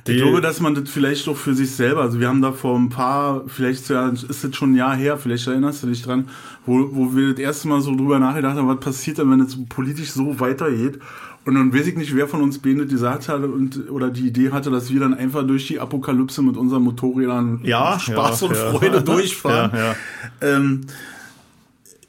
Die, 0.07 0.13
Ich 0.13 0.21
glaube, 0.21 0.41
dass 0.41 0.59
man 0.59 0.75
das 0.75 0.89
vielleicht 0.89 1.27
doch 1.27 1.37
für 1.37 1.53
sich 1.53 1.71
selber, 1.71 2.01
also 2.01 2.19
wir 2.19 2.27
haben 2.27 2.41
da 2.41 2.51
vor 2.51 2.77
ein 2.77 2.89
paar, 2.89 3.43
vielleicht 3.47 3.89
ist 3.89 4.43
das 4.43 4.55
schon 4.55 4.73
ein 4.73 4.75
Jahr 4.75 4.95
her, 4.95 5.17
vielleicht 5.17 5.47
erinnerst 5.47 5.83
du 5.83 5.87
dich 5.87 6.01
dran, 6.01 6.29
wo, 6.65 6.89
wo 6.91 7.15
wir 7.15 7.31
das 7.31 7.39
erste 7.39 7.67
Mal 7.67 7.81
so 7.81 7.95
drüber 7.95 8.19
nachgedacht 8.19 8.57
haben, 8.57 8.67
was 8.67 8.79
passiert 8.79 9.17
denn, 9.17 9.29
wenn 9.31 9.41
es 9.41 9.57
politisch 9.69 10.11
so 10.11 10.39
weitergeht. 10.39 10.99
Und 11.43 11.55
dann 11.55 11.73
weiß 11.73 11.87
ich 11.87 11.97
nicht, 11.97 12.15
wer 12.15 12.27
von 12.27 12.41
uns 12.41 12.61
das 12.61 12.87
gesagt 12.87 13.27
hatte 13.27 13.47
und, 13.47 13.89
oder 13.89 14.09
die 14.11 14.27
Idee 14.27 14.51
hatte, 14.51 14.69
dass 14.69 14.91
wir 14.91 14.99
dann 14.99 15.15
einfach 15.15 15.45
durch 15.45 15.67
die 15.67 15.79
Apokalypse 15.79 16.43
mit 16.43 16.55
unseren 16.55 16.83
Motorrädern 16.83 17.61
ja, 17.63 17.99
Spaß 17.99 18.41
ja, 18.41 18.47
und 18.47 18.55
ja. 18.55 18.71
Freude 18.71 19.01
durchfahren. 19.03 19.95
Ähm, 20.41 20.81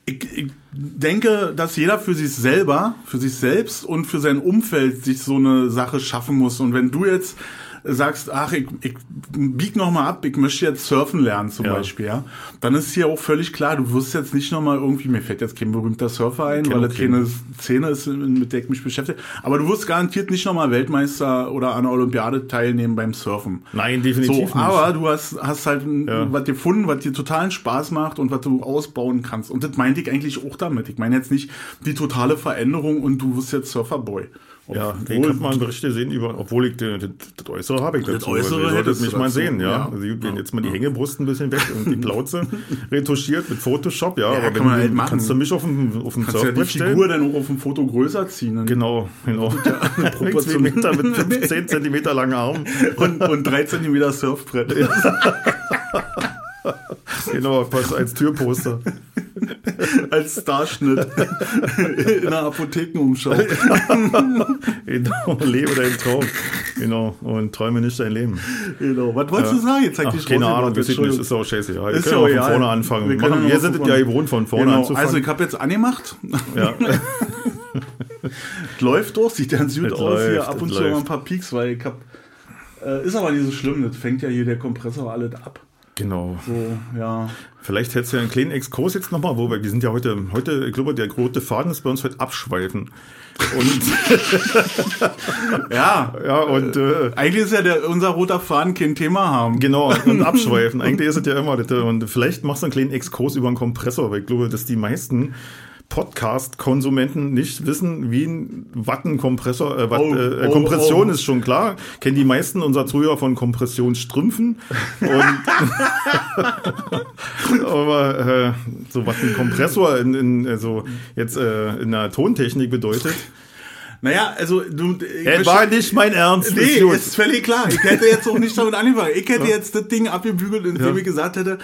ich, 0.04 0.26
ich 0.36 0.52
denke, 0.72 1.54
dass 1.56 1.76
jeder 1.76 1.98
für 1.98 2.14
sich 2.14 2.34
selber, 2.34 2.94
für 3.06 3.18
sich 3.18 3.34
selbst 3.34 3.84
und 3.84 4.04
für 4.04 4.18
sein 4.18 4.38
Umfeld 4.38 5.04
sich 5.04 5.22
so 5.22 5.36
eine 5.36 5.70
Sache 5.70 6.00
schaffen 6.00 6.36
muss. 6.36 6.60
Und 6.60 6.74
wenn 6.74 6.90
du 6.90 7.06
jetzt 7.06 7.36
sagst, 7.84 8.30
ach, 8.32 8.52
ich, 8.52 8.66
ich 8.82 8.94
bieg 9.32 9.74
noch 9.76 9.90
mal 9.90 10.06
ab, 10.08 10.24
ich 10.24 10.36
möchte 10.36 10.66
jetzt 10.66 10.86
surfen 10.86 11.20
lernen 11.20 11.50
zum 11.50 11.66
Ja. 11.66 11.74
Beispiel, 11.74 12.06
ja, 12.06 12.24
dann 12.60 12.74
ist 12.74 12.92
hier 12.94 13.08
auch 13.08 13.18
völlig 13.18 13.52
klar, 13.52 13.76
du 13.76 13.92
wirst 13.92 14.14
jetzt 14.14 14.34
nicht 14.34 14.52
noch 14.52 14.60
mal 14.60 14.76
irgendwie, 14.78 15.08
mir 15.08 15.20
fällt 15.22 15.40
jetzt 15.40 15.56
kein 15.58 15.72
berühmter 15.72 16.08
Surfer 16.08 16.46
ein, 16.46 16.70
weil 16.72 16.80
das 16.82 16.94
keine 16.96 17.26
Szene 17.58 17.88
ist, 17.88 18.06
mit 18.06 18.52
der 18.52 18.60
ich 18.60 18.68
mich 18.68 18.84
beschäftige, 18.84 19.18
aber 19.42 19.58
du 19.58 19.68
wirst 19.68 19.86
garantiert 19.86 20.30
nicht 20.30 20.44
noch 20.46 20.54
mal 20.54 20.70
Weltmeister 20.70 21.50
oder 21.52 21.74
an 21.74 21.82
der 21.84 21.92
Olympiade 21.92 22.46
teilnehmen 22.46 22.94
beim 22.94 23.14
Surfen. 23.14 23.62
Nein, 23.72 24.02
definitiv 24.02 24.34
So, 24.36 24.42
nicht. 24.42 24.56
aber 24.56 24.92
du 24.92 25.08
hast, 25.08 25.36
hast 25.42 25.66
halt 25.66 25.82
Ja. 25.82 26.32
was 26.32 26.44
gefunden, 26.44 26.86
was 26.86 27.00
dir 27.00 27.12
totalen 27.12 27.50
Spaß 27.50 27.90
macht 27.90 28.18
und 28.18 28.30
was 28.30 28.40
du 28.42 28.62
ausbauen 28.62 29.22
kannst. 29.22 29.50
Und 29.50 29.64
das 29.64 29.76
meinte 29.76 30.00
ich 30.00 30.10
eigentlich 30.10 30.44
auch 30.44 30.56
damit. 30.56 30.88
Ich 30.88 30.98
meine 30.98 31.16
jetzt 31.16 31.30
nicht 31.30 31.50
die 31.84 31.94
totale 31.94 32.36
Veränderung 32.36 33.00
und 33.02 33.18
du 33.18 33.36
wirst 33.36 33.52
jetzt 33.52 33.70
Surferboy. 33.72 34.28
Ja, 34.68 34.94
ich 35.08 35.16
Obwohl- 35.16 35.28
habe 35.30 35.40
mal 35.40 35.50
einen 35.50 35.58
Bericht 35.58 35.82
gesehen 35.82 36.12
über, 36.12 36.38
obwohl 36.38 36.66
ich 36.66 36.80
äh, 36.80 36.96
das, 36.96 37.10
das 37.36 37.48
Äußere 37.48 37.82
habe 37.82 37.98
ich 37.98 38.06
dazu. 38.06 38.28
Äußere 38.30 38.64
also, 38.66 38.76
hättest 38.76 39.00
mich 39.02 39.10
du 39.10 39.18
mal 39.18 39.28
sehen, 39.28 39.58
ja. 39.60 39.70
ja. 39.70 39.88
Also, 39.92 40.04
ich 40.04 40.20
gehen 40.20 40.36
jetzt 40.36 40.54
mal 40.54 40.60
die 40.60 40.70
Hängebrust 40.70 41.18
ein 41.20 41.26
bisschen 41.26 41.50
weg 41.50 41.60
und 41.74 41.90
die 41.90 41.96
Plauze 42.00 42.46
retuschiert 42.90 43.50
mit 43.50 43.58
Photoshop, 43.58 44.18
ja. 44.18 44.32
Ja, 44.32 44.38
aber 44.38 44.46
kann 44.46 44.54
wenn 44.54 44.64
man 44.64 44.74
du, 44.76 44.80
halt 44.82 44.94
machen. 44.94 45.08
kannst 45.10 45.28
du 45.28 45.34
mich 45.34 45.52
auf 45.52 45.62
dem, 45.62 46.00
auf 46.02 46.14
dem 46.14 46.26
kannst 46.26 46.44
ja 46.44 46.52
die 46.52 46.64
stellen. 46.64 46.90
Figur 46.90 47.08
dann 47.08 47.28
auch 47.30 47.34
auf 47.40 47.46
dem 47.48 47.58
Foto 47.58 47.84
größer 47.84 48.28
ziehen. 48.28 48.64
Genau, 48.64 49.08
genau. 49.26 49.50
Zwei 49.50 50.10
Proportion. 50.10 50.62
Meter 50.62 50.94
mit 50.96 51.16
15 51.16 51.66
Zentimeter 51.68 52.14
langen 52.14 52.34
Armen. 52.34 52.64
Und, 52.96 53.20
und 53.20 53.42
3 53.42 53.64
cm 53.64 54.12
Surfbrett. 54.12 54.74
Genau, 57.30 57.68
als 57.96 58.14
Türposter. 58.14 58.80
Als 60.10 60.40
Starschnitt. 60.40 61.06
In 62.20 62.26
einer 62.28 62.42
Apothekenumschau. 62.44 63.34
Genau, 64.86 65.38
lebe 65.40 65.74
deinen 65.74 65.96
Traum. 65.98 66.24
Genau, 66.78 67.16
und 67.22 67.54
träume 67.54 67.80
nicht 67.80 67.98
dein 67.98 68.12
Leben. 68.12 68.38
Genau. 68.78 69.14
Was 69.14 69.30
wolltest 69.30 69.54
du 69.54 69.58
sagen? 69.60 69.84
Jetzt 69.84 69.96
zeig 69.96 70.06
Ach, 70.08 70.12
dich 70.12 70.26
keine 70.26 70.44
raus, 70.44 70.58
Ahnung, 70.58 70.74
Entschuldigung. 70.76 71.20
ist 71.20 71.32
auch 71.32 71.44
scheiße. 71.44 71.74
Ja. 71.74 71.88
Ist 71.90 72.06
ja 72.06 72.16
auch 72.16 72.22
von 72.22 72.30
egal. 72.30 72.50
vorne 72.50 72.66
anfangen. 72.68 73.08
Wir 73.08 73.16
machen, 73.20 73.48
wir 73.48 73.60
sind 73.60 73.86
ja 73.86 73.96
gewohnt, 73.98 74.28
von 74.28 74.46
vorne 74.46 74.66
Genau. 74.66 74.78
anzufangen. 74.78 75.06
Also 75.06 75.16
ich 75.18 75.26
habe 75.26 75.42
jetzt 75.42 75.60
angemacht. 75.60 76.16
ja. 76.54 76.74
läuft 78.80 79.16
doch, 79.16 79.30
sieht 79.30 79.50
ganz 79.50 79.78
gut 79.78 79.92
aus 79.92 80.20
hier. 80.20 80.34
läuft, 80.36 80.48
Ab 80.48 80.56
es 80.56 80.62
und 80.62 80.68
zu 80.72 80.80
mal 80.82 80.88
läuft. 80.90 81.02
ein 81.02 81.04
paar 81.04 81.24
Peaks, 81.24 81.52
weil 81.52 81.68
ich 81.70 81.84
hab. 81.84 82.00
Äh, 82.84 83.04
ist 83.06 83.14
aber 83.16 83.30
nicht 83.32 83.44
so 83.44 83.52
schlimm, 83.52 83.82
das 83.82 83.96
fängt 83.96 84.22
ja 84.22 84.28
hier 84.28 84.44
der 84.44 84.58
Kompressor 84.58 85.12
alles 85.12 85.34
ab. 85.34 85.60
Genau. 85.94 86.38
So, 86.46 86.98
ja. 86.98 87.28
Vielleicht 87.60 87.94
hättest 87.94 88.12
du 88.12 88.16
ja 88.16 88.22
einen 88.22 88.30
kleinen 88.30 88.50
Exkurs 88.50 88.94
jetzt 88.94 89.12
nochmal, 89.12 89.36
wo 89.36 89.50
wir, 89.50 89.62
wir 89.62 89.70
sind 89.70 89.82
ja 89.82 89.90
heute, 89.92 90.16
heute, 90.32 90.64
ich 90.66 90.72
glaube, 90.72 90.94
der 90.94 91.10
rote 91.12 91.40
Faden 91.40 91.70
ist 91.70 91.82
bei 91.82 91.90
uns 91.90 92.02
heute 92.02 92.18
abschweifen. 92.18 92.90
Und, 93.58 93.82
Ja. 95.70 96.14
ja, 96.24 96.40
und, 96.40 96.76
äh, 96.76 97.10
Eigentlich 97.14 97.44
ist 97.44 97.52
ja 97.52 97.62
der, 97.62 97.88
unser 97.88 98.08
roter 98.08 98.40
Faden 98.40 98.74
kein 98.74 98.94
Thema 98.94 99.28
haben. 99.28 99.60
Genau, 99.60 99.92
und 100.06 100.22
abschweifen. 100.26 100.80
Eigentlich 100.80 101.08
ist 101.08 101.18
es 101.18 101.26
ja 101.26 101.38
immer 101.38 101.56
das. 101.56 101.70
Und 101.70 102.08
vielleicht 102.08 102.42
machst 102.42 102.62
du 102.62 102.66
einen 102.66 102.72
kleinen 102.72 102.90
Exkurs 102.92 103.36
über 103.36 103.48
einen 103.48 103.56
Kompressor, 103.56 104.10
weil 104.10 104.20
ich 104.20 104.26
glaube, 104.26 104.48
dass 104.48 104.64
die 104.64 104.76
meisten 104.76 105.34
Podcast-Konsumenten 105.92 107.34
nicht 107.34 107.66
wissen, 107.66 108.10
wie 108.10 108.24
ein 108.24 108.66
Wattenkompressor, 108.74 109.78
äh, 109.78 109.90
Watt, 109.90 110.00
Oh, 110.00 110.14
äh, 110.14 110.46
oh, 110.48 110.50
Kompression 110.50 111.08
oh. 111.08 111.12
ist 111.12 111.22
schon 111.22 111.42
klar. 111.42 111.76
Kennen 112.00 112.16
die 112.16 112.24
meisten 112.24 112.62
unserer 112.62 112.86
Zuhörer 112.86 113.18
von 113.18 113.34
Kompressionsstrümpfen. 113.34 114.56
Und 115.00 115.38
aber 117.66 118.18
äh, 118.18 118.52
so 118.90 119.06
was 119.06 119.16
ein 119.22 119.34
Kompressor 119.34 119.98
in, 119.98 120.14
in 120.14 120.48
also 120.48 120.84
jetzt 121.14 121.36
äh, 121.36 121.76
in 121.76 121.90
der 121.90 122.10
Tontechnik 122.10 122.70
bedeutet. 122.70 123.14
Naja, 124.00 124.34
also 124.36 124.60
du. 124.62 124.96
möchte- 125.24 125.46
war 125.46 125.66
nicht 125.66 125.92
mein 125.92 126.12
Ernst. 126.12 126.56
Nee, 126.56 126.62
ist 126.62 127.06
ist 127.08 127.16
völlig 127.16 127.44
klar. 127.44 127.66
Ich 127.68 127.80
hätte 127.84 128.06
jetzt 128.06 128.26
auch 128.26 128.38
nicht 128.38 128.56
damit 128.58 128.74
angefangen. 128.74 129.10
Ich 129.14 129.28
hätte 129.28 129.46
jetzt 129.46 129.74
das 129.74 129.86
Ding 129.88 130.08
abgebügelt, 130.08 130.66
indem 130.66 130.86
Ja. 130.88 130.96
ich 130.96 131.04
gesagt 131.04 131.36
hätte, 131.36 131.58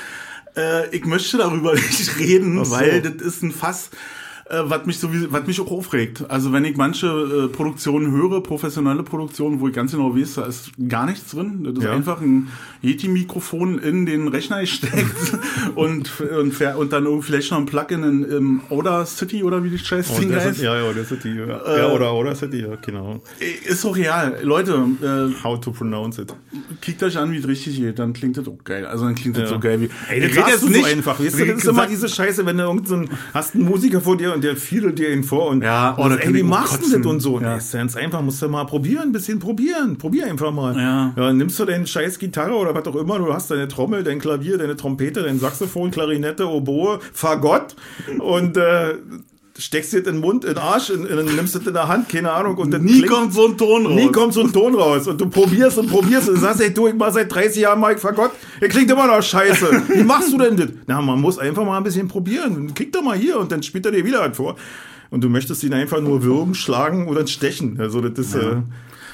äh, 0.56 0.94
ich 0.94 1.04
möchte 1.04 1.38
darüber 1.38 1.74
nicht 1.74 2.18
reden, 2.18 2.64
so. 2.64 2.70
weil 2.70 3.02
das 3.02 3.22
ist 3.22 3.42
ein 3.42 3.52
Fass, 3.52 3.90
äh, 4.50 4.60
was 4.64 4.86
mich 4.86 4.98
sowieso, 4.98 5.30
was 5.30 5.46
mich 5.46 5.60
auch 5.60 5.70
aufregt. 5.70 6.24
Also 6.28 6.52
wenn 6.52 6.64
ich 6.64 6.76
manche 6.76 7.06
äh, 7.06 7.48
Produktionen 7.48 8.12
höre, 8.12 8.42
professionelle 8.42 9.02
Produktionen, 9.02 9.60
wo 9.60 9.68
ich 9.68 9.74
ganz 9.74 9.92
genau 9.92 10.14
weiß, 10.16 10.34
da 10.34 10.46
ist 10.46 10.70
gar 10.88 11.06
nichts 11.06 11.30
drin. 11.32 11.64
Das 11.64 11.74
ist 11.78 11.84
Ja. 11.84 11.92
einfach 11.92 12.20
ein 12.20 12.48
Yeti-Mikrofon 12.82 13.78
in 13.78 14.06
den 14.06 14.28
Rechner 14.28 14.60
gesteckt 14.60 15.38
und, 15.74 16.20
und, 16.20 16.60
und 16.60 16.92
dann 16.92 17.04
irgendwie 17.04 17.26
vielleicht 17.26 17.50
noch 17.50 17.58
ein 17.58 17.66
Plugin 17.66 18.02
in, 18.02 18.24
im 18.24 18.60
Outer 18.70 19.04
City 19.06 19.42
oder 19.42 19.62
wie 19.64 19.70
die 19.70 19.78
scheiß 19.78 20.16
Ding 20.16 20.30
das 20.32 20.44
heißt. 20.44 20.56
ist, 20.58 20.62
ja, 20.64 20.76
ja, 20.76 20.92
das 20.92 21.10
ist 21.10 21.24
die, 21.24 21.30
ja, 21.34 21.76
ja 21.78 21.88
oder, 21.92 22.14
oder 22.14 22.34
City, 22.34 22.62
ja, 22.62 22.76
genau. 22.84 23.20
Ist 23.66 23.84
doch 23.84 23.96
real. 23.96 24.38
Leute, 24.42 24.72
äh, 25.02 25.42
How 25.44 25.60
to 25.60 25.70
pronounce 25.72 26.20
it. 26.20 26.34
Kickt 26.80 27.02
euch 27.02 27.16
an, 27.18 27.30
wie 27.32 27.38
es 27.38 27.46
richtig 27.48 27.76
geht, 27.76 27.98
dann 27.98 28.12
klingt 28.12 28.36
das 28.36 28.46
auch 28.48 28.58
geil. 28.64 28.86
Also 28.86 29.04
dann 29.04 29.14
klingt 29.14 29.36
das 29.36 29.44
Ja. 29.44 29.48
so 29.56 29.58
geil 29.60 29.80
wie. 29.80 29.90
Ey, 30.10 30.20
das 30.20 30.30
Ich 30.30 30.36
red 30.36 30.44
sagst 30.46 30.62
du 30.62 30.72
so 30.72 30.84
einfach. 30.84 31.20
Weißt 31.20 31.38
du, 31.38 31.46
das 31.46 31.58
ist 31.58 31.64
immer 31.68 31.86
diese 31.86 32.08
Scheiße, 32.08 32.44
wenn 32.46 32.56
du 32.58 32.64
irgend 32.64 32.88
so 32.88 33.04
hast 33.34 33.54
einen 33.54 33.64
Musiker 33.64 34.00
vor 34.00 34.16
dir 34.16 34.37
und 34.38 34.44
der 34.44 34.56
fiedelt 34.56 35.00
dir 35.00 35.12
ihn 35.12 35.24
vor 35.24 35.48
und 35.48 35.64
Ja, 35.64 35.90
und 35.90 36.12
oh, 36.12 36.16
ey, 36.16 36.32
wie 36.32 36.44
machst 36.44 36.80
du 36.84 36.96
das 36.96 37.04
und 37.04 37.18
so? 37.18 37.40
Ja. 37.40 37.56
Ist 37.56 37.72
ganz 37.72 37.96
einfach, 37.96 38.22
musst 38.22 38.40
du 38.40 38.48
mal 38.48 38.64
probieren, 38.66 39.08
ein 39.08 39.12
bisschen 39.12 39.40
probieren. 39.40 39.98
Probier 39.98 40.26
einfach 40.26 40.52
mal. 40.52 40.76
Ja. 40.76 41.12
ja 41.16 41.32
nimmst 41.32 41.58
du 41.58 41.64
deine 41.64 41.88
scheiß 41.88 42.20
Gitarre 42.20 42.54
oder 42.54 42.72
was 42.72 42.86
auch 42.86 42.94
immer, 42.94 43.18
du 43.18 43.34
hast 43.34 43.50
deine 43.50 43.66
Trommel, 43.66 44.04
dein 44.04 44.20
Klavier, 44.20 44.56
deine 44.56 44.76
Trompete, 44.76 45.24
dein 45.24 45.40
Saxophon, 45.40 45.90
Klarinette, 45.90 46.48
Oboe, 46.48 47.00
Fagott 47.12 47.74
und 48.20 48.56
äh, 48.56 48.94
steckst 49.58 49.92
dir 49.92 50.02
den 50.02 50.20
Mund, 50.20 50.44
in 50.44 50.54
den 50.54 50.58
Arsch, 50.62 50.90
in, 50.90 51.04
in, 51.04 51.34
nimmst 51.36 51.56
es 51.56 51.66
in 51.66 51.74
der 51.74 51.88
Hand, 51.88 52.08
keine 52.08 52.30
Ahnung, 52.32 52.56
und 52.56 52.70
dann 52.70 52.84
Nie 52.84 52.98
klingt- 53.00 53.08
kommt 53.10 53.34
so 53.34 53.46
ein 53.46 53.58
Ton 53.58 53.86
raus. 53.86 53.94
Nie 53.94 54.12
kommt 54.12 54.32
so 54.34 54.40
ein 54.42 54.52
Ton 54.52 54.74
raus 54.74 55.06
und 55.08 55.20
du 55.20 55.28
probierst 55.28 55.78
und 55.78 55.88
probierst 55.90 56.28
und 56.28 56.36
sagst, 56.36 56.60
ey, 56.60 56.72
du, 56.72 56.86
ich 56.88 56.94
mach 56.94 57.12
seit 57.12 57.32
30 57.34 57.62
Jahren 57.62 57.80
Mike 57.80 57.98
Fagott, 57.98 58.30
der 58.60 58.68
klingt 58.68 58.90
immer 58.90 59.06
noch 59.06 59.22
scheiße. 59.22 59.82
Wie 59.94 60.04
machst 60.04 60.32
du 60.32 60.38
denn 60.38 60.56
das? 60.56 60.68
Na, 60.86 61.00
man 61.02 61.20
muss 61.20 61.38
einfach 61.38 61.64
mal 61.64 61.76
ein 61.76 61.84
bisschen 61.84 62.08
probieren. 62.08 62.72
Klick 62.74 62.92
doch 62.92 63.02
mal 63.02 63.16
hier 63.18 63.38
und 63.38 63.50
dann 63.52 63.62
spielt 63.62 63.84
er 63.86 63.92
dir 63.92 64.04
wieder 64.04 64.20
was 64.28 64.36
vor. 64.36 64.56
Und 65.10 65.24
du 65.24 65.28
möchtest 65.28 65.64
ihn 65.64 65.72
einfach 65.72 66.00
nur 66.00 66.22
würgen, 66.22 66.54
schlagen 66.54 67.08
oder 67.08 67.26
stechen. 67.26 67.78
Also 67.80 68.00
das 68.02 68.18
ist, 68.26 68.34
äh, 68.34 68.56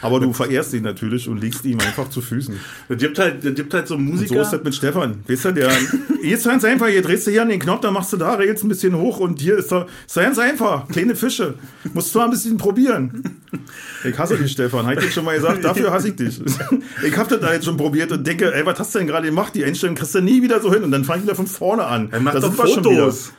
aber 0.05 0.21
du 0.21 0.33
verehrst 0.33 0.75
ihn 0.75 0.83
natürlich 0.85 1.29
und 1.29 1.40
legst 1.40 1.64
ihm 1.64 1.81
einfach 1.81 2.09
zu 2.11 2.21
Füßen. 2.21 2.55
Das 2.88 2.99
gibt 2.99 3.19
halt, 3.19 3.45
das 3.45 3.55
gibt 3.55 3.73
halt 3.73 3.88
so 3.88 3.95
Und 3.97 4.07
so 4.07 4.12
Musiker. 4.12 4.43
ist 4.43 4.51
das 4.51 4.62
mit 4.62 4.75
Stefan. 4.75 5.21
Weißt 5.27 5.47
du, 5.47 5.53
der, 5.53 5.71
jetzt 6.23 6.45
ganz 6.45 6.64
einfach, 6.64 6.88
hier 6.88 7.03
drehst 7.03 7.27
du 7.27 7.31
hier 7.31 7.43
an 7.43 7.49
den 7.49 7.59
Knopf, 7.61 7.81
dann 7.81 7.95
machst 7.95 8.12
du 8.12 8.17
da, 8.17 8.35
regelst 8.35 8.62
ein 8.62 8.69
bisschen 8.69 8.95
hoch 8.97 9.19
und 9.19 9.40
hier 9.40 9.57
ist 9.57 9.73
da, 9.73 9.87
ist 10.07 10.14
ganz 10.14 10.38
einfach. 10.38 10.87
Kleine 10.88 11.17
Fische. 11.17 11.55
Musst 11.95 12.14
du 12.14 12.19
mal 12.19 12.27
ein 12.27 12.31
bisschen 12.31 12.57
probieren. 12.59 13.40
Ich 14.05 14.19
hasse 14.19 14.37
dich, 14.37 14.53
Stefan. 14.53 14.87
Hab 14.87 14.99
ich 14.99 15.07
dir 15.07 15.11
schon 15.11 15.25
mal 15.25 15.35
gesagt, 15.35 15.64
dafür 15.64 15.90
hasse 15.93 16.09
ich 16.09 16.17
dich. 16.17 16.40
Ich 17.05 17.17
hab 17.17 17.29
das 17.29 17.40
da 17.40 17.53
jetzt 17.53 17.64
schon 17.64 17.77
probiert 17.77 18.12
und 18.12 18.27
denke, 18.27 18.55
ey, 18.55 18.64
was 18.67 18.79
hast 18.79 18.95
du 18.95 18.99
denn 18.99 19.09
gerade 19.09 19.27
gemacht? 19.27 19.55
Die 19.55 19.64
Einstellung 19.64 19.95
kriegst 19.97 20.14
du 20.14 20.21
nie 20.21 20.43
wieder 20.43 20.61
so 20.61 20.73
hin 20.73 20.83
und 20.83 20.90
dann 20.90 21.05
fang 21.05 21.19
ich 21.19 21.25
wieder 21.25 21.35
von 21.35 21.47
vorne 21.47 21.85
an. 21.87 22.09
Er 22.12 22.21
macht 22.21 22.37
Da 22.37 22.40
doch. 22.40 22.55
Fotos. 22.55 23.33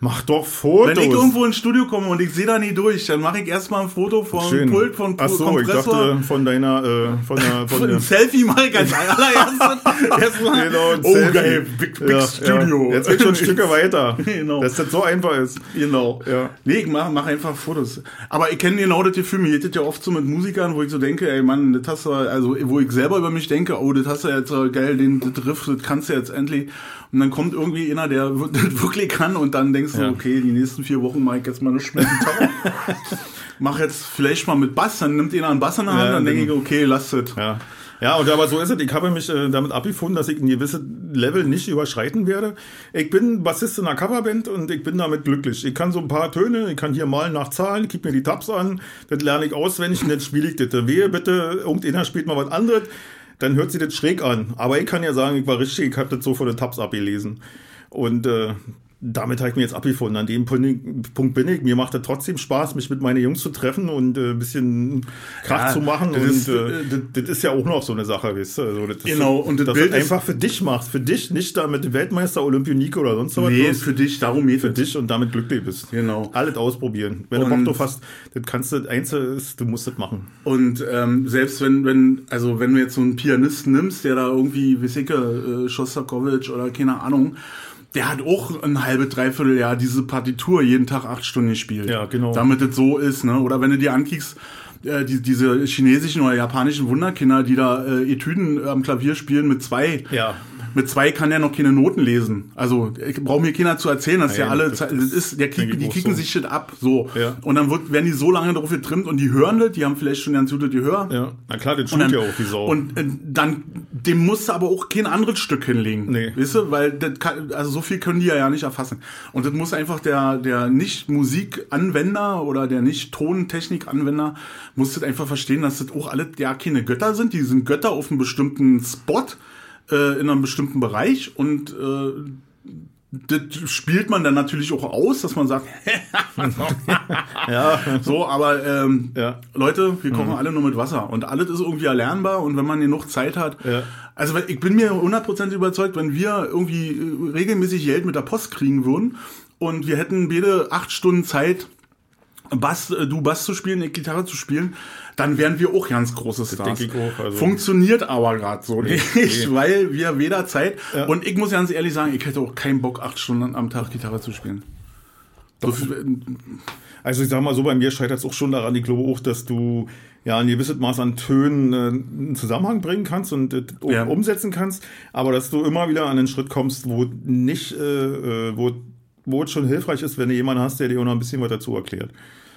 Mach 0.00 0.22
doch 0.22 0.46
Fotos. 0.46 0.96
Wenn 0.96 1.02
ich 1.02 1.10
irgendwo 1.10 1.44
ins 1.44 1.56
Studio 1.56 1.86
komme 1.86 2.06
und 2.06 2.20
ich 2.20 2.32
sehe 2.32 2.46
da 2.46 2.56
nie 2.56 2.72
durch, 2.72 3.06
dann 3.06 3.20
mache 3.20 3.40
ich 3.40 3.48
erstmal 3.48 3.82
ein 3.82 3.88
Foto 3.88 4.22
vom 4.22 4.48
Schön. 4.48 4.70
Pult, 4.70 4.94
von 4.94 5.16
Ach 5.18 5.28
so, 5.28 5.58
ich 5.58 5.66
dachte 5.66 6.18
von 6.22 6.44
deiner, 6.44 6.84
äh, 6.84 7.24
von 7.26 7.36
der, 7.36 7.66
von 7.66 7.82
ein 7.82 7.88
der, 7.88 8.00
Selfie 8.00 8.44
mache 8.44 8.68
ich 8.68 8.78
als 8.78 8.92
allererstes. 8.94 10.22
Erstmal. 10.22 10.68
Genau, 10.68 10.90
ein 10.92 11.00
oh 11.02 11.12
Selfie. 11.12 11.32
geil, 11.32 11.66
Big, 11.80 11.98
Big 11.98 12.10
Ja, 12.10 12.20
Studio. 12.28 12.90
Ja. 12.90 12.96
Jetzt 12.96 13.08
geht 13.08 13.22
schon 13.22 13.34
Stücke 13.34 13.68
weiter. 13.70 14.16
Genau. 14.24 14.62
Dass 14.62 14.76
das 14.76 14.88
so 14.92 15.02
einfach 15.02 15.36
ist. 15.36 15.58
Genau. 15.74 16.20
Ja. 16.30 16.50
Nee, 16.64 16.74
ich 16.74 16.86
mach, 16.86 17.10
mach 17.10 17.26
einfach 17.26 17.56
Fotos. 17.56 18.00
Aber 18.28 18.52
ich 18.52 18.58
kenne 18.58 18.76
genau 18.76 19.02
das 19.02 19.14
Gefühl, 19.16 19.40
mir 19.40 19.58
geht 19.58 19.74
ja 19.74 19.82
oft 19.82 20.04
so 20.04 20.12
mit 20.12 20.24
Musikern, 20.24 20.76
wo 20.76 20.82
ich 20.84 20.92
so 20.92 20.98
denke, 20.98 21.28
ey 21.28 21.42
Mann, 21.42 21.72
das 21.72 21.88
hast 21.88 22.06
du, 22.06 22.12
also 22.12 22.56
wo 22.62 22.78
ich 22.78 22.92
selber 22.92 23.18
über 23.18 23.30
mich 23.30 23.48
denke, 23.48 23.80
oh, 23.82 23.92
das 23.92 24.06
hast 24.06 24.22
du 24.22 24.28
jetzt 24.28 24.52
äh, 24.52 24.68
geil, 24.68 24.96
den 24.96 25.18
das 25.18 25.44
Riff, 25.44 25.64
das 25.66 25.82
kannst 25.82 26.08
du 26.08 26.12
jetzt 26.12 26.30
endlich. 26.30 26.68
Und 27.12 27.20
dann 27.20 27.30
kommt 27.30 27.54
irgendwie 27.54 27.90
einer, 27.90 28.08
der 28.08 28.30
das 28.52 28.82
wirklich 28.82 29.08
kann 29.08 29.36
und 29.36 29.54
dann 29.54 29.72
denkst 29.72 29.92
du, 29.94 30.02
Ja. 30.02 30.10
okay, 30.10 30.40
die 30.40 30.52
nächsten 30.52 30.84
vier 30.84 31.00
Wochen 31.02 31.22
mache 31.24 31.38
ich 31.38 31.46
jetzt 31.46 31.62
mal 31.62 31.72
mit 31.72 31.82
Gitarre. 31.82 32.50
mach 33.58 33.78
jetzt 33.78 34.04
vielleicht 34.04 34.46
mal 34.46 34.56
mit 34.56 34.74
Bass, 34.74 34.98
dann 35.00 35.16
nimmt 35.16 35.34
einer 35.34 35.48
einen 35.48 35.60
Bass 35.60 35.78
in 35.78 35.86
der 35.86 35.94
Hand, 35.94 36.04
Ja, 36.04 36.12
dann 36.12 36.24
denke 36.24 36.42
ich, 36.42 36.48
genau. 36.48 36.60
okay, 36.60 36.84
lass 36.84 37.10
das. 37.10 37.34
Ja. 37.36 37.58
Ja, 38.00 38.14
und 38.14 38.30
aber 38.30 38.46
so 38.46 38.60
ist 38.60 38.70
es. 38.70 38.80
Ich 38.80 38.92
habe 38.92 39.10
mich 39.10 39.28
äh, 39.28 39.48
damit 39.48 39.72
abgefunden, 39.72 40.14
dass 40.14 40.28
ich 40.28 40.38
ein 40.40 40.46
gewisses 40.46 40.80
Level 41.12 41.42
nicht 41.42 41.66
überschreiten 41.66 42.28
werde. 42.28 42.54
Ich 42.92 43.10
bin 43.10 43.42
Bassist 43.42 43.76
in 43.80 43.88
einer 43.88 43.96
Coverband 43.96 44.46
und 44.46 44.70
ich 44.70 44.84
bin 44.84 44.98
damit 44.98 45.24
glücklich. 45.24 45.64
Ich 45.64 45.74
kann 45.74 45.90
so 45.90 45.98
ein 45.98 46.06
paar 46.06 46.30
Töne, 46.30 46.70
ich 46.70 46.76
kann 46.76 46.94
hier 46.94 47.06
malen 47.06 47.32
nach 47.32 47.48
Zahlen, 47.48 47.88
kick 47.88 48.04
mir 48.04 48.12
die 48.12 48.22
Tabs 48.22 48.50
an, 48.50 48.80
das 49.08 49.20
lerne 49.22 49.46
ich 49.46 49.52
auswendig 49.52 50.02
und 50.04 50.10
dann 50.10 50.20
spiele 50.20 50.48
ich 50.48 50.54
das. 50.54 50.86
Wehe 50.86 51.08
bitte, 51.08 51.58
irgendeiner 51.64 52.04
spielt 52.04 52.28
mal 52.28 52.36
was 52.36 52.52
anderes, 52.52 52.84
dann 53.38 53.54
hört 53.54 53.70
sich 53.70 53.80
das 53.80 53.94
schräg 53.94 54.22
an. 54.22 54.54
Aber 54.56 54.78
ich 54.78 54.86
kann 54.86 55.02
ja 55.02 55.12
sagen, 55.12 55.36
ich 55.36 55.46
war 55.46 55.58
richtig, 55.58 55.90
ich 55.90 55.96
habe 55.96 56.14
das 56.14 56.24
so 56.24 56.34
von 56.34 56.46
den 56.46 56.56
Tabs 56.56 56.78
abgelesen. 56.78 57.40
Und 57.90 58.26
äh, 58.26 58.54
damit 59.00 59.38
habe 59.38 59.50
ich 59.50 59.54
mir 59.56 59.62
jetzt 59.62 59.74
abgefunden. 59.74 60.16
An 60.16 60.26
dem 60.26 60.44
Punkt 60.44 61.34
bin 61.34 61.46
ich. 61.48 61.62
Mir 61.62 61.76
macht 61.76 61.94
es 61.94 62.02
trotzdem 62.02 62.36
Spaß, 62.36 62.74
mich 62.74 62.90
mit 62.90 63.00
meinen 63.00 63.22
Jungs 63.22 63.40
zu 63.40 63.50
treffen 63.50 63.88
und 63.88 64.18
äh, 64.18 64.30
ein 64.32 64.38
bisschen 64.40 65.06
Kraft 65.44 65.68
Ja, 65.68 65.72
zu 65.72 65.80
machen. 65.80 66.10
das 66.12 66.22
und 66.22 66.30
ist, 66.30 66.48
äh, 66.48 66.52
äh, 66.52 66.84
das, 66.90 67.00
das 67.12 67.28
ist 67.30 67.42
ja 67.44 67.50
auch 67.52 67.64
noch 67.64 67.82
so 67.84 67.92
eine 67.92 68.04
Sache, 68.04 68.34
weißt 68.36 68.58
du? 68.58 68.62
Also, 68.62 68.86
das 68.88 68.96
ist, 68.96 69.04
Genau, 69.06 69.36
und 69.36 69.60
das 69.60 69.66
dass 69.66 69.74
Bild 69.74 69.92
du 69.92 69.96
ist- 69.96 70.02
einfach 70.02 70.22
für 70.24 70.34
dich 70.34 70.60
machst. 70.62 70.88
Für 70.90 70.98
dich, 71.00 71.30
nicht 71.30 71.56
da 71.56 71.68
mit 71.68 71.92
Weltmeister, 71.92 72.42
Olympionik 72.42 72.96
oder 72.96 73.14
sonst 73.14 73.36
was. 73.36 73.50
Nee, 73.50 73.72
für 73.74 73.92
dich, 73.92 74.18
darum 74.18 74.46
geht 74.48 74.62
für 74.62 74.68
es. 74.68 74.74
dich 74.74 74.96
und 74.96 75.08
damit 75.08 75.30
glücklich 75.30 75.62
bist. 75.64 75.90
Genau. 75.92 76.30
Alles 76.34 76.56
ausprobieren. 76.56 77.24
Wenn 77.30 77.40
du 77.40 77.46
Und- 77.46 77.64
Bock 77.64 77.64
drauf 77.66 77.80
hast, 77.80 78.02
das 78.34 78.42
kannst 78.46 78.72
du, 78.72 78.80
das 78.80 78.88
Einzige 78.88 79.22
ist, 79.22 79.60
du 79.60 79.64
musst 79.64 79.86
das 79.86 79.96
machen. 79.96 80.26
Und 80.42 80.84
ähm, 80.90 81.28
selbst 81.28 81.60
wenn, 81.60 81.84
wenn, 81.84 82.22
also 82.30 82.58
wenn 82.58 82.74
du 82.74 82.80
jetzt 82.80 82.94
so 82.96 83.00
einen 83.00 83.14
Pianisten 83.14 83.72
nimmst, 83.74 84.02
der 84.04 84.16
da 84.16 84.26
irgendwie, 84.26 84.82
weiß 84.82 84.96
ich, 84.96 85.08
äh, 85.10 85.68
Schostakowitsch 85.68 86.50
oder 86.50 86.70
keine 86.70 87.00
Ahnung, 87.00 87.36
der 87.94 88.08
hat 88.08 88.20
auch 88.22 88.62
ein 88.62 88.84
halbe, 88.84 89.06
dreiviertel 89.06 89.58
Jahr 89.58 89.76
diese 89.76 90.02
Partitur 90.02 90.62
jeden 90.62 90.86
Tag 90.86 91.04
acht 91.04 91.24
Stunden 91.24 91.50
gespielt. 91.50 91.88
Ja, 91.88 92.04
genau. 92.04 92.32
Damit 92.32 92.60
es 92.60 92.76
so 92.76 92.98
ist, 92.98 93.24
ne? 93.24 93.40
Oder 93.40 93.60
wenn 93.60 93.70
du 93.70 93.78
dir 93.78 93.92
ankickst, 93.94 94.36
äh, 94.84 95.04
die, 95.04 95.20
diese 95.22 95.64
chinesischen 95.64 96.22
oder 96.22 96.34
japanischen 96.34 96.88
Wunderkinder, 96.88 97.42
die 97.42 97.56
da 97.56 97.84
äh, 97.84 98.12
Etüden 98.12 98.66
am 98.66 98.82
Klavier 98.82 99.14
spielen 99.14 99.48
mit 99.48 99.62
zwei. 99.62 100.04
Ja. 100.10 100.34
Mit 100.74 100.88
zwei 100.88 101.12
kann 101.12 101.30
der 101.30 101.38
noch 101.38 101.52
keine 101.52 101.72
Noten 101.72 102.00
lesen. 102.00 102.50
Also 102.54 102.92
ich 103.06 103.22
brauche 103.22 103.40
mir 103.42 103.52
keiner 103.52 103.78
zu 103.78 103.88
erzählen, 103.88 104.20
dass 104.20 104.36
ja 104.36 104.46
Nein, 104.46 104.60
alle, 104.60 104.70
das- 104.70 104.80
ist, 104.92 105.40
der 105.40 105.50
kick, 105.50 105.78
die 105.78 105.88
kicken 105.88 106.12
so. 106.12 106.16
sich 106.18 106.30
shit 106.30 106.44
ab, 106.46 106.72
so. 106.80 107.08
Ja. 107.14 107.36
Und 107.42 107.54
dann 107.54 107.70
wird, 107.70 107.92
werden 107.92 108.06
die 108.06 108.12
so 108.12 108.30
lange 108.30 108.52
darauf 108.54 108.70
getrimmt 108.70 109.06
und 109.06 109.16
die 109.18 109.30
hören 109.30 109.58
das, 109.58 109.72
die 109.72 109.84
haben 109.84 109.96
vielleicht 109.96 110.22
schon 110.22 110.32
ganz 110.34 110.50
gutes 110.50 110.70
Gehör. 110.70 111.08
Ja. 111.10 111.32
Na 111.48 111.56
klar, 111.56 111.76
tut 111.76 111.92
dann, 112.00 112.10
ja 112.12 112.18
auch 112.18 112.38
wie 112.38 112.44
Sau. 112.44 112.66
und 112.66 112.96
äh, 112.98 113.04
dann, 113.24 113.62
dem 113.92 114.24
musst 114.24 114.48
du 114.48 114.52
aber 114.52 114.68
auch 114.68 114.88
kein 114.88 115.06
anderes 115.06 115.38
Stück 115.38 115.64
hinlegen. 115.64 116.06
Nee. 116.10 116.32
Weißt 116.36 116.54
du, 116.54 116.70
weil 116.70 116.92
das 116.92 117.18
kann, 117.18 117.52
also 117.52 117.70
so 117.70 117.80
viel 117.80 117.98
können 117.98 118.20
die 118.20 118.26
ja, 118.26 118.36
ja 118.36 118.50
nicht 118.50 118.62
erfassen. 118.62 118.98
Und 119.32 119.44
das 119.46 119.52
muss 119.52 119.72
einfach 119.72 120.00
der, 120.00 120.36
der 120.38 120.68
Nicht-Musik-Anwender 120.68 122.42
oder 122.44 122.66
der 122.66 122.82
Nicht-Tontechnik-Anwender 122.82 124.34
muss 124.76 124.94
das 124.94 125.02
einfach 125.02 125.26
verstehen, 125.26 125.62
dass 125.62 125.78
das 125.78 125.90
auch 125.92 126.08
alle 126.08 126.28
ja 126.38 126.54
keine 126.54 126.84
Götter 126.84 127.14
sind. 127.14 127.32
Die 127.32 127.42
sind 127.42 127.64
Götter 127.64 127.90
auf 127.90 128.10
einem 128.10 128.18
bestimmten 128.18 128.82
Spot, 128.84 129.24
äh, 129.90 130.20
in 130.20 130.30
einem 130.30 130.42
bestimmten 130.42 130.80
Bereich 130.80 131.36
und 131.36 131.70
äh, 131.70 132.30
das 133.10 133.70
spielt 133.70 134.10
man 134.10 134.22
dann 134.22 134.34
natürlich 134.34 134.70
auch 134.72 134.84
aus, 134.84 135.22
dass 135.22 135.34
man 135.34 135.46
sagt, 135.46 135.66
ja. 137.48 137.80
so, 138.02 138.26
aber 138.26 138.64
ähm, 138.66 139.12
Ja. 139.16 139.40
Mhm. 139.54 139.60
Leute, 139.60 139.96
wir 140.02 140.10
kochen 140.10 140.32
alle 140.32 140.52
nur 140.52 140.62
mit 140.62 140.76
Wasser 140.76 141.08
und 141.10 141.24
alles 141.24 141.48
ist 141.48 141.60
irgendwie 141.60 141.86
erlernbar 141.86 142.42
und 142.42 142.56
wenn 142.56 142.66
man 142.66 142.80
genug 142.80 143.10
Zeit 143.10 143.36
hat. 143.36 143.56
Ja. 143.64 143.82
Also 144.14 144.36
ich 144.46 144.60
bin 144.60 144.76
mir 144.76 144.92
100% 144.92 145.52
überzeugt, 145.52 145.96
wenn 145.96 146.12
wir 146.12 146.48
irgendwie 146.50 146.88
äh, 146.90 147.32
regelmäßig 147.32 147.84
Geld 147.84 148.04
mit 148.04 148.14
der 148.14 148.22
Post 148.22 148.50
kriegen 148.50 148.84
würden 148.84 149.16
und 149.58 149.86
wir 149.86 149.96
hätten 149.96 150.28
beide 150.28 150.70
acht 150.70 150.92
Stunden 150.92 151.24
Zeit, 151.24 151.68
Bass, 152.50 152.90
äh, 152.90 153.06
du 153.06 153.20
Bass 153.22 153.44
zu 153.44 153.54
spielen, 153.54 153.82
ich 153.82 153.92
Gitarre 153.92 154.24
zu 154.24 154.36
spielen, 154.36 154.74
dann 155.16 155.36
wären 155.38 155.58
wir 155.58 155.74
auch 155.74 155.88
ganz 155.88 156.14
große 156.14 156.44
Stars. 156.46 156.80
auch, 156.82 157.24
also- 157.24 157.36
Funktioniert 157.36 158.02
aber 158.08 158.36
gerade 158.36 158.64
so 158.64 158.82
nicht, 158.82 159.04
nee. 159.14 159.28
weil 159.50 159.92
wir 159.92 160.18
weder 160.18 160.46
Zeit 160.46 160.78
Ja. 160.94 161.06
und 161.06 161.26
ich 161.26 161.36
muss 161.36 161.50
ganz 161.50 161.70
ehrlich 161.70 161.92
sagen, 161.92 162.14
ich 162.14 162.24
hätte 162.24 162.40
auch 162.40 162.54
keinen 162.54 162.80
Bock, 162.80 163.00
acht 163.00 163.18
Stunden 163.18 163.54
am 163.54 163.70
Tag 163.70 163.90
Gitarre 163.90 164.20
zu 164.20 164.32
spielen. 164.32 164.62
So, 165.60 165.74
Also 167.02 167.22
ich 167.22 167.28
sag 167.28 167.42
mal 167.42 167.54
so, 167.54 167.62
bei 167.62 167.74
mir 167.74 167.90
scheitert 167.90 168.18
es 168.18 168.24
auch 168.24 168.32
schon 168.32 168.52
daran, 168.52 168.74
ich 168.74 168.84
glaube 168.84 169.10
auch, 169.10 169.18
dass 169.20 169.44
du 169.44 169.88
ja 170.24 170.38
ein 170.38 170.46
gewisses 170.46 170.76
Maß 170.76 171.00
an 171.00 171.16
Tönen 171.16 171.72
äh, 171.72 171.76
einen 171.88 172.36
Zusammenhang 172.36 172.80
bringen 172.80 173.04
kannst 173.04 173.32
und 173.32 173.54
äh, 173.54 173.64
auch 173.80 173.90
Ja. 173.90 174.04
umsetzen 174.04 174.50
kannst, 174.50 174.84
aber 175.12 175.32
dass 175.32 175.50
du 175.50 175.64
immer 175.64 175.88
wieder 175.88 176.06
an 176.06 176.16
den 176.16 176.26
Schritt 176.28 176.48
kommst, 176.48 176.88
wo 176.88 177.06
nicht, 177.24 177.72
äh, 177.72 178.48
äh, 178.48 178.56
wo, 178.56 178.72
wo 179.30 179.42
es 179.42 179.50
schon 179.50 179.66
hilfreich 179.66 180.02
ist, 180.02 180.18
wenn 180.18 180.28
du 180.28 180.34
jemanden 180.34 180.62
hast, 180.62 180.80
der 180.80 180.88
dir 180.88 181.00
auch 181.00 181.04
noch 181.04 181.12
ein 181.12 181.18
bisschen 181.18 181.40
was 181.40 181.48
dazu 181.48 181.76
erklärt. 181.76 182.10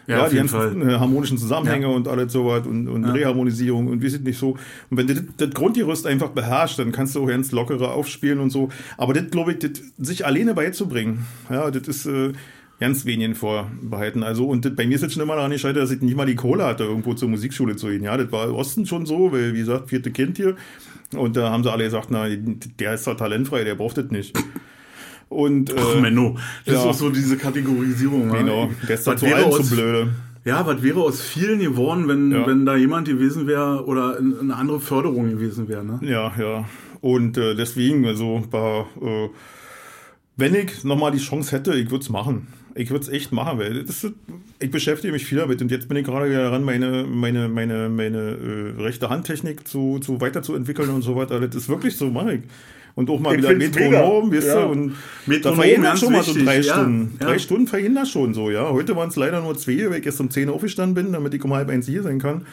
Ja, 0.07 0.23
Ja, 0.23 0.29
die 0.29 0.35
ganzen 0.37 0.89
äh, 0.89 0.93
harmonischen 0.95 1.37
Zusammenhänge 1.37 1.85
Ja. 1.85 1.91
und 1.91 2.07
alles 2.07 2.33
sowas 2.33 2.65
und, 2.65 2.87
und 2.87 3.05
Reharmonisierung 3.05 3.87
und 3.87 4.01
wie 4.01 4.09
sieht 4.09 4.23
nicht 4.23 4.39
so. 4.39 4.51
Und 4.89 4.97
wenn 4.97 5.05
du 5.07 5.13
das, 5.15 5.23
das 5.37 5.49
Grundgerüst 5.51 6.07
einfach 6.07 6.29
beherrschst, 6.29 6.79
dann 6.79 6.91
kannst 6.91 7.15
du 7.15 7.23
auch 7.23 7.27
ganz 7.27 7.51
lockere 7.51 7.91
aufspielen 7.91 8.39
und 8.39 8.49
so. 8.49 8.69
Aber 8.97 9.13
das, 9.13 9.29
glaube 9.29 9.51
ich, 9.53 9.59
das, 9.59 9.71
sich 9.99 10.25
alleine 10.25 10.53
beizubringen, 10.55 11.25
ja, 11.51 11.69
das 11.69 11.87
ist 11.87 12.05
äh, 12.07 12.31
ganz 12.79 13.05
wenigen 13.05 13.35
vorbehalten. 13.35 14.23
Also, 14.23 14.47
und 14.47 14.65
das, 14.65 14.75
bei 14.75 14.87
mir 14.87 14.95
ist 14.95 15.01
jetzt 15.03 15.13
schon 15.13 15.21
immer 15.21 15.35
daran 15.35 15.51
gescheitert, 15.51 15.83
dass 15.83 15.91
ich 15.91 16.01
nicht 16.01 16.17
mal 16.17 16.25
die 16.25 16.35
Kohle 16.35 16.65
hatte, 16.65 16.83
irgendwo 16.85 17.13
zur 17.13 17.29
Musikschule 17.29 17.75
zu 17.75 17.87
gehen. 17.87 18.03
Ja, 18.03 18.17
das 18.17 18.31
war 18.31 18.47
im 18.47 18.55
Osten 18.55 18.87
schon 18.87 19.05
so, 19.05 19.31
weil, 19.31 19.53
wie 19.53 19.59
gesagt, 19.59 19.89
vierte 19.89 20.09
Kind 20.09 20.37
hier. 20.37 20.55
Und 21.15 21.37
da 21.37 21.51
haben 21.51 21.61
sie 21.63 21.71
alle 21.71 21.83
gesagt, 21.83 22.07
na, 22.09 22.25
der 22.79 22.95
ist 22.95 23.05
doch 23.05 23.15
talentfrei, 23.15 23.63
der 23.63 23.75
braucht 23.75 23.97
das 23.97 24.09
nicht. 24.09 24.35
Und, 25.31 25.69
äh, 25.71 25.75
Ach, 25.79 26.01
Menno. 26.01 26.35
Das 26.65 26.75
ja. 26.75 26.81
ist 26.81 26.87
auch 26.87 26.93
so 26.93 27.09
diese 27.09 27.37
Kategorisierung. 27.37 28.29
genau, 28.31 28.69
ist 28.87 29.07
doch 29.07 29.13
Was 29.13 29.21
zu 29.21 29.25
aus- 29.27 29.69
zu 29.69 29.75
blöde. 29.75 30.09
Ja, 30.43 30.65
was 30.65 30.83
wäre 30.83 30.99
aus 31.01 31.21
vielen 31.21 31.59
geworden, 31.59 32.07
wenn, 32.09 32.31
Ja. 32.31 32.45
wenn 32.47 32.65
da 32.65 32.75
jemand 32.75 33.07
gewesen 33.07 33.47
wäre 33.47 33.85
oder 33.85 34.17
in- 34.19 34.37
eine 34.39 34.55
andere 34.55 34.79
Förderung 34.81 35.29
gewesen 35.29 35.69
wäre, 35.69 35.85
ne? 35.85 35.99
Ja, 36.01 36.33
ja. 36.37 36.65
Und 36.99 37.37
äh, 37.37 37.55
deswegen, 37.55 38.05
also, 38.05 38.43
war, 38.51 38.87
äh, 39.01 39.29
wenn 40.35 40.53
ich 40.55 40.83
nochmal 40.83 41.11
die 41.11 41.19
Chance 41.19 41.55
hätte, 41.55 41.75
ich 41.75 41.89
würde 41.91 42.03
es 42.03 42.09
machen. 42.09 42.47
Ich 42.75 42.89
würde 42.89 43.03
es 43.03 43.09
echt 43.09 43.31
machen, 43.31 43.59
weil 43.59 43.83
das 43.83 44.05
ich 44.59 44.71
beschäftige 44.71 45.13
mich 45.13 45.25
viel 45.25 45.37
damit 45.37 45.61
und 45.61 45.71
jetzt 45.71 45.87
bin 45.87 45.97
ich 45.97 46.05
gerade 46.05 46.29
wieder 46.29 46.43
daran, 46.43 46.63
meine, 46.63 47.05
meine, 47.09 47.47
meine, 47.49 47.89
meine 47.89 48.17
äh, 48.77 48.81
rechte 48.81 49.09
Handtechnik 49.09 49.67
zu, 49.67 49.99
zu 49.99 50.19
weiterzuentwickeln 50.21 50.89
und 50.89 51.01
so 51.03 51.15
weiter. 51.15 51.39
Das 51.39 51.55
ist 51.55 51.69
wirklich 51.69 51.95
so, 51.97 52.09
mache 52.11 52.35
ich. 52.35 52.41
Und 52.95 53.09
auch 53.09 53.19
mal 53.19 53.31
Ich 53.33 53.37
wieder 53.39 53.53
Metronom, 53.55 54.31
weißt 54.33 54.47
Ja. 54.47 54.61
du, 54.63 54.67
und 54.69 54.95
Metronom, 55.25 55.57
da 55.57 55.63
verhindert 55.63 55.99
schon 55.99 56.11
mal 56.13 56.23
so 56.23 56.29
wichtig. 56.35 56.45
drei 56.45 56.57
Ja, 56.61 56.73
Stunden. 56.73 57.17
ja. 57.19 57.25
Drei 57.27 57.39
Stunden 57.39 57.67
verhindert 57.67 58.07
schon 58.07 58.33
so, 58.33 58.49
ja. 58.51 58.69
Heute 58.69 58.95
waren 58.95 59.09
es 59.09 59.15
leider 59.15 59.41
nur 59.41 59.57
zwei, 59.57 59.89
weil 59.89 59.99
ich 59.99 60.05
erst 60.05 60.19
um 60.19 60.29
10 60.29 60.49
Uhr 60.49 60.55
aufgestanden 60.55 60.93
bin, 60.93 61.13
damit 61.13 61.33
ich 61.33 61.43
um 61.43 61.53
halb 61.53 61.69
eins 61.69 61.85
hier 61.87 62.03
sein 62.03 62.19
kann. 62.19 62.45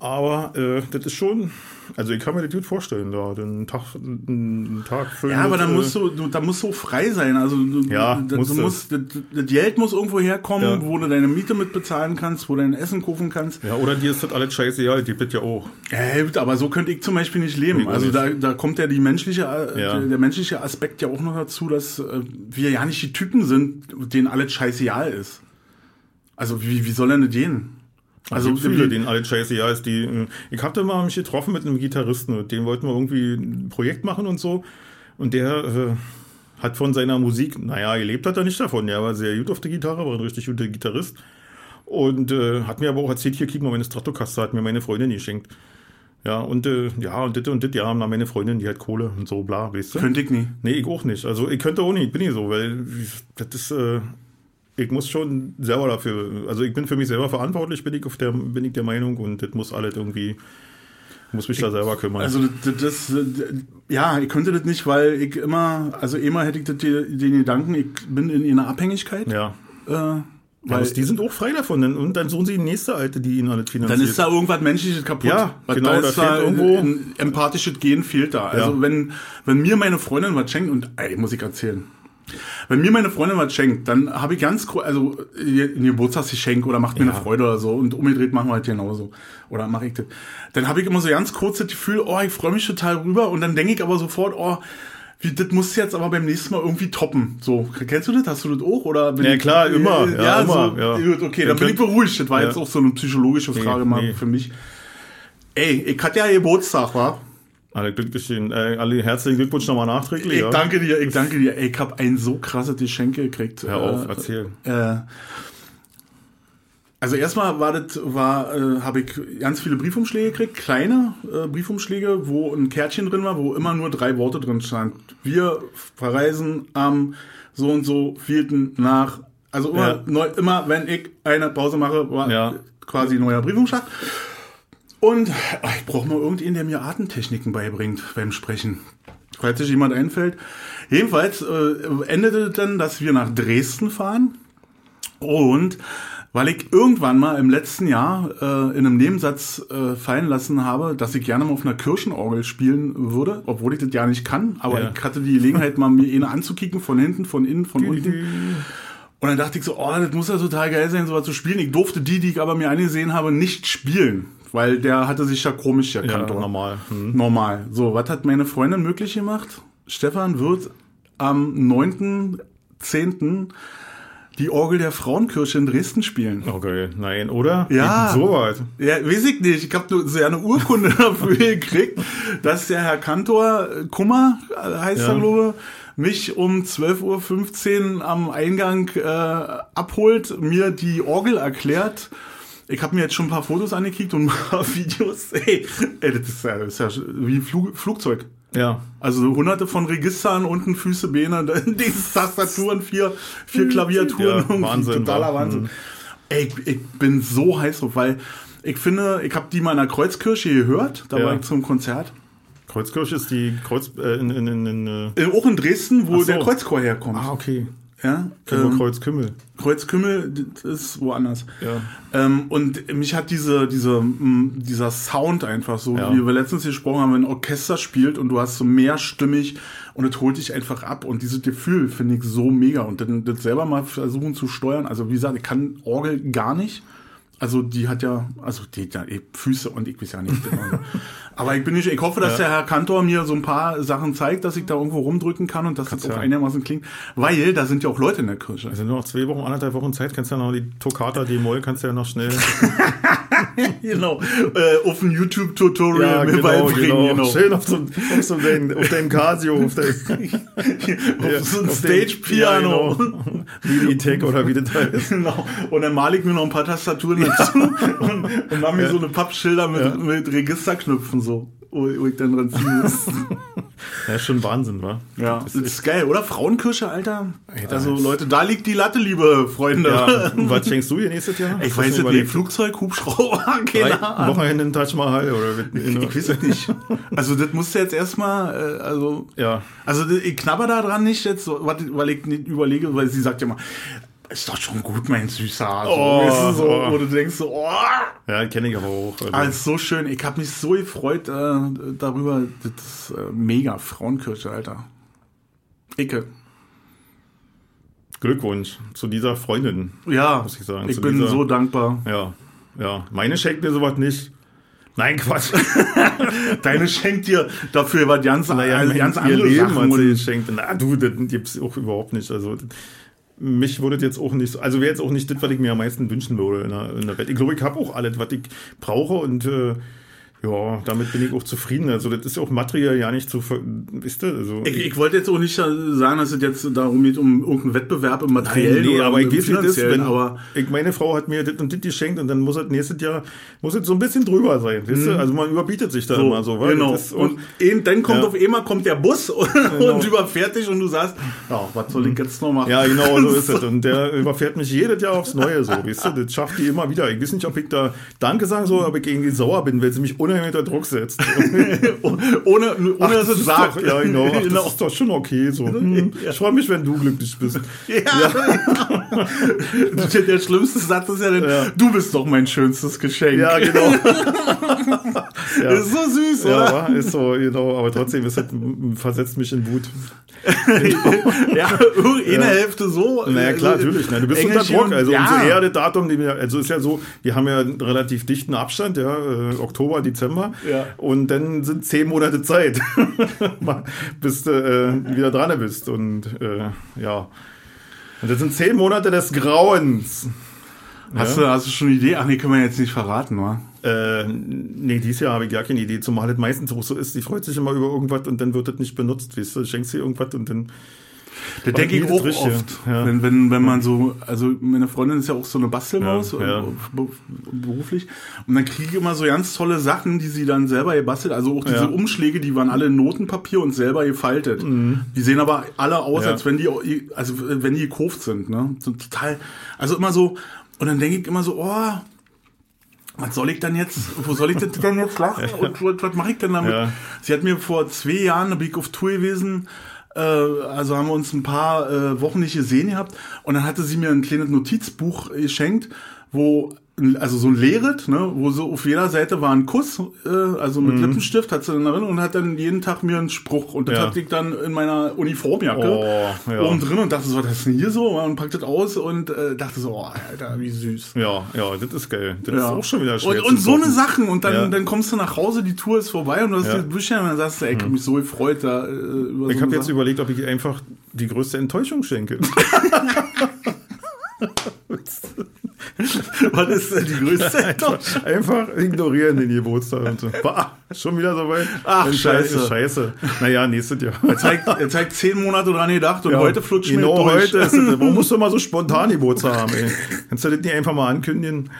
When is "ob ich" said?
357.44-357.68, 358.86-359.06, 470.20-470.44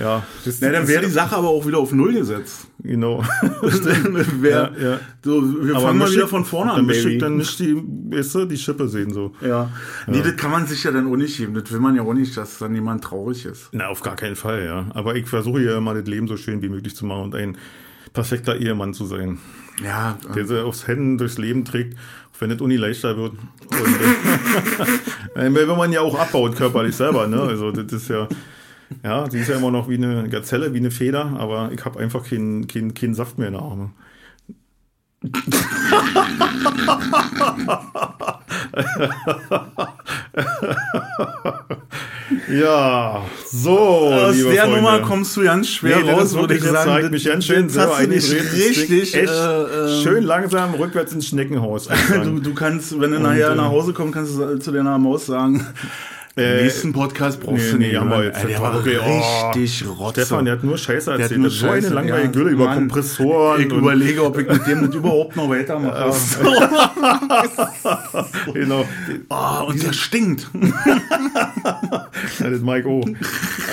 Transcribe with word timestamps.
Ja, 0.00 0.22
das, 0.44 0.60
Na, 0.60 0.70
dann 0.70 0.82
das- 0.82 0.88
wäre 0.90 1.04
die 1.04 1.10
Sache 1.10 1.36
aber 1.36 1.48
auch 1.48 1.66
wieder 1.66 1.78
auf 1.78 1.92
Null 1.92 2.14
gesetzt. 2.14 2.68
Genau. 2.78 3.22
Wär, 3.62 4.72
Ja, 4.80 4.90
ja. 4.90 5.00
So, 5.24 5.42
wir 5.64 5.74
Aber 5.74 5.86
fangen 5.86 5.98
mal 5.98 6.10
wieder 6.12 6.28
von 6.28 6.44
vorne 6.44 6.70
an, 6.72 6.86
Dann 6.86 6.86
Baby. 6.86 7.18
dann 7.18 7.36
nicht 7.36 7.58
die, 7.58 7.74
weißt 7.76 8.34
du, 8.36 8.44
die 8.44 8.56
Schippe 8.56 8.88
sehen 8.88 9.12
so. 9.12 9.32
ja. 9.40 9.70
Nee, 10.06 10.22
das 10.22 10.36
kann 10.36 10.50
man 10.52 10.66
sich 10.66 10.84
ja 10.84 10.92
dann 10.92 11.08
auch 11.10 11.16
nicht 11.16 11.36
geben. 11.36 11.54
Das 11.54 11.70
will 11.72 11.80
man 11.80 11.96
ja 11.96 12.02
auch 12.02 12.14
nicht, 12.14 12.36
dass 12.36 12.58
dann 12.58 12.74
jemand 12.74 13.02
traurig 13.04 13.44
ist. 13.44 13.68
Na, 13.72 13.88
auf 13.88 14.00
gar 14.02 14.14
keinen 14.16 14.36
Fall, 14.36 14.64
ja. 14.64 14.86
Aber 14.94 15.16
ich 15.16 15.26
versuche 15.26 15.62
ja 15.62 15.76
immer 15.78 15.94
das 15.94 16.06
Leben 16.06 16.28
so 16.28 16.36
schön 16.36 16.62
wie 16.62 16.68
möglich 16.68 16.94
zu 16.94 17.04
machen 17.04 17.24
und 17.24 17.34
ein 17.34 17.56
perfekter 18.12 18.56
Ehemann 18.56 18.94
zu 18.94 19.04
sein. 19.06 19.38
Ja, 19.84 20.18
der 20.34 20.46
sie 20.46 20.64
aufs 20.64 20.86
Händen 20.88 21.18
durchs 21.18 21.38
Leben 21.38 21.64
trägt, 21.64 21.94
auch 22.34 22.40
wenn 22.40 22.50
es 22.50 22.60
uni 22.60 22.76
leichter 22.76 23.16
wird. 23.16 23.32
Und, 23.32 23.78
äh, 25.36 25.54
wenn 25.68 25.68
man 25.68 25.92
ja 25.92 26.00
auch 26.00 26.18
abbaut 26.18 26.56
körperlich 26.56 26.96
selber, 26.96 27.28
ne? 27.28 27.40
Also 27.42 27.70
das 27.70 27.92
ist 27.92 28.08
ja, 28.08 28.26
ja, 29.02 29.30
sie 29.30 29.40
ist 29.40 29.48
ja 29.48 29.56
immer 29.56 29.70
noch 29.70 29.88
wie 29.88 29.94
eine 29.96 30.28
Gazelle, 30.28 30.72
wie 30.74 30.78
eine 30.78 30.90
Feder, 30.90 31.36
aber 31.38 31.70
ich 31.72 31.84
habe 31.84 32.00
einfach 32.00 32.24
keinen 32.24 32.66
keinen 32.66 32.94
keinen 32.94 33.14
Saft 33.14 33.38
mehr 33.38 33.48
in 33.48 33.54
den 33.54 33.62
Armen. 33.62 33.92
ja, 42.48 43.22
so. 43.50 43.78
Aus 43.78 44.36
der 44.36 44.44
Freunde. 44.44 44.76
Nummer 44.76 45.00
kommst 45.00 45.36
du 45.36 45.42
ganz 45.42 45.68
schwer 45.68 45.98
Nee, 46.02 46.10
raus, 46.10 46.34
würde 46.34 46.54
ich 46.54 46.62
sagen. 46.62 46.90
zeigt 46.90 47.10
mich 47.10 47.24
ganz 47.24 47.44
schön 47.44 47.68
selber 47.68 47.92
hast 47.96 48.04
du 48.04 48.08
nicht 48.08 48.32
richtig. 48.32 49.14
echt 49.14 49.30
äh, 49.30 49.62
äh, 49.62 50.02
schön 50.02 50.24
langsam 50.24 50.74
rückwärts 50.74 51.12
ins 51.12 51.26
Schneckenhaus. 51.28 51.88
Du, 52.24 52.40
du 52.40 52.54
kannst, 52.54 52.98
wenn 53.00 53.10
du 53.12 53.20
nachher 53.20 53.50
äh, 53.50 53.54
nach 53.54 53.68
Hause 53.68 53.92
kommst, 53.92 54.14
kannst 54.14 54.38
du 54.38 54.58
zu 54.58 54.72
deiner 54.72 54.98
Maus 54.98 55.26
sagen, 55.26 55.66
Äh, 56.38 56.62
nächsten 56.62 56.92
Podcast 56.92 57.40
brauchst 57.40 57.64
nee, 57.64 57.70
du 57.70 57.78
nicht. 57.78 57.92
nee, 57.92 57.98
haben 57.98 58.10
wir 58.10 58.24
jetzt. 58.24 58.42
Der 58.42 58.50
Das 58.50 58.60
war 58.60 58.74
wirklich, 58.74 58.98
oh, 59.00 59.48
richtig 59.48 59.84
rotze. 59.88 60.20
Stefan, 60.20 60.44
der 60.44 60.54
hat 60.54 60.64
nur 60.64 60.78
Scheiße 60.78 61.12
hat 61.12 61.20
erzählt. 61.20 61.40
nur 61.40 61.48
Das 61.48 61.54
ist 61.54 61.60
so 61.60 61.66
eine 61.68 61.82
Scheiße, 61.82 61.94
langweilige 61.94 62.26
ja. 62.26 62.32
Gülle 62.32 62.50
über 62.50 62.64
Mann, 62.66 62.78
Kompressoren. 62.78 63.60
Ich 63.60 63.72
überlege, 63.72 64.24
ob 64.24 64.38
ich 64.38 64.48
mit 64.48 64.66
dem 64.66 64.86
das 64.86 64.94
überhaupt 64.94 65.36
noch 65.36 65.48
weitermache. 65.50 66.12
genau. 68.54 68.84
Oh, 69.28 69.64
und 69.66 69.82
der 69.82 69.92
stinkt. 69.92 70.48
Das 72.38 72.60
Mike 72.60 72.88
O. 72.88 73.04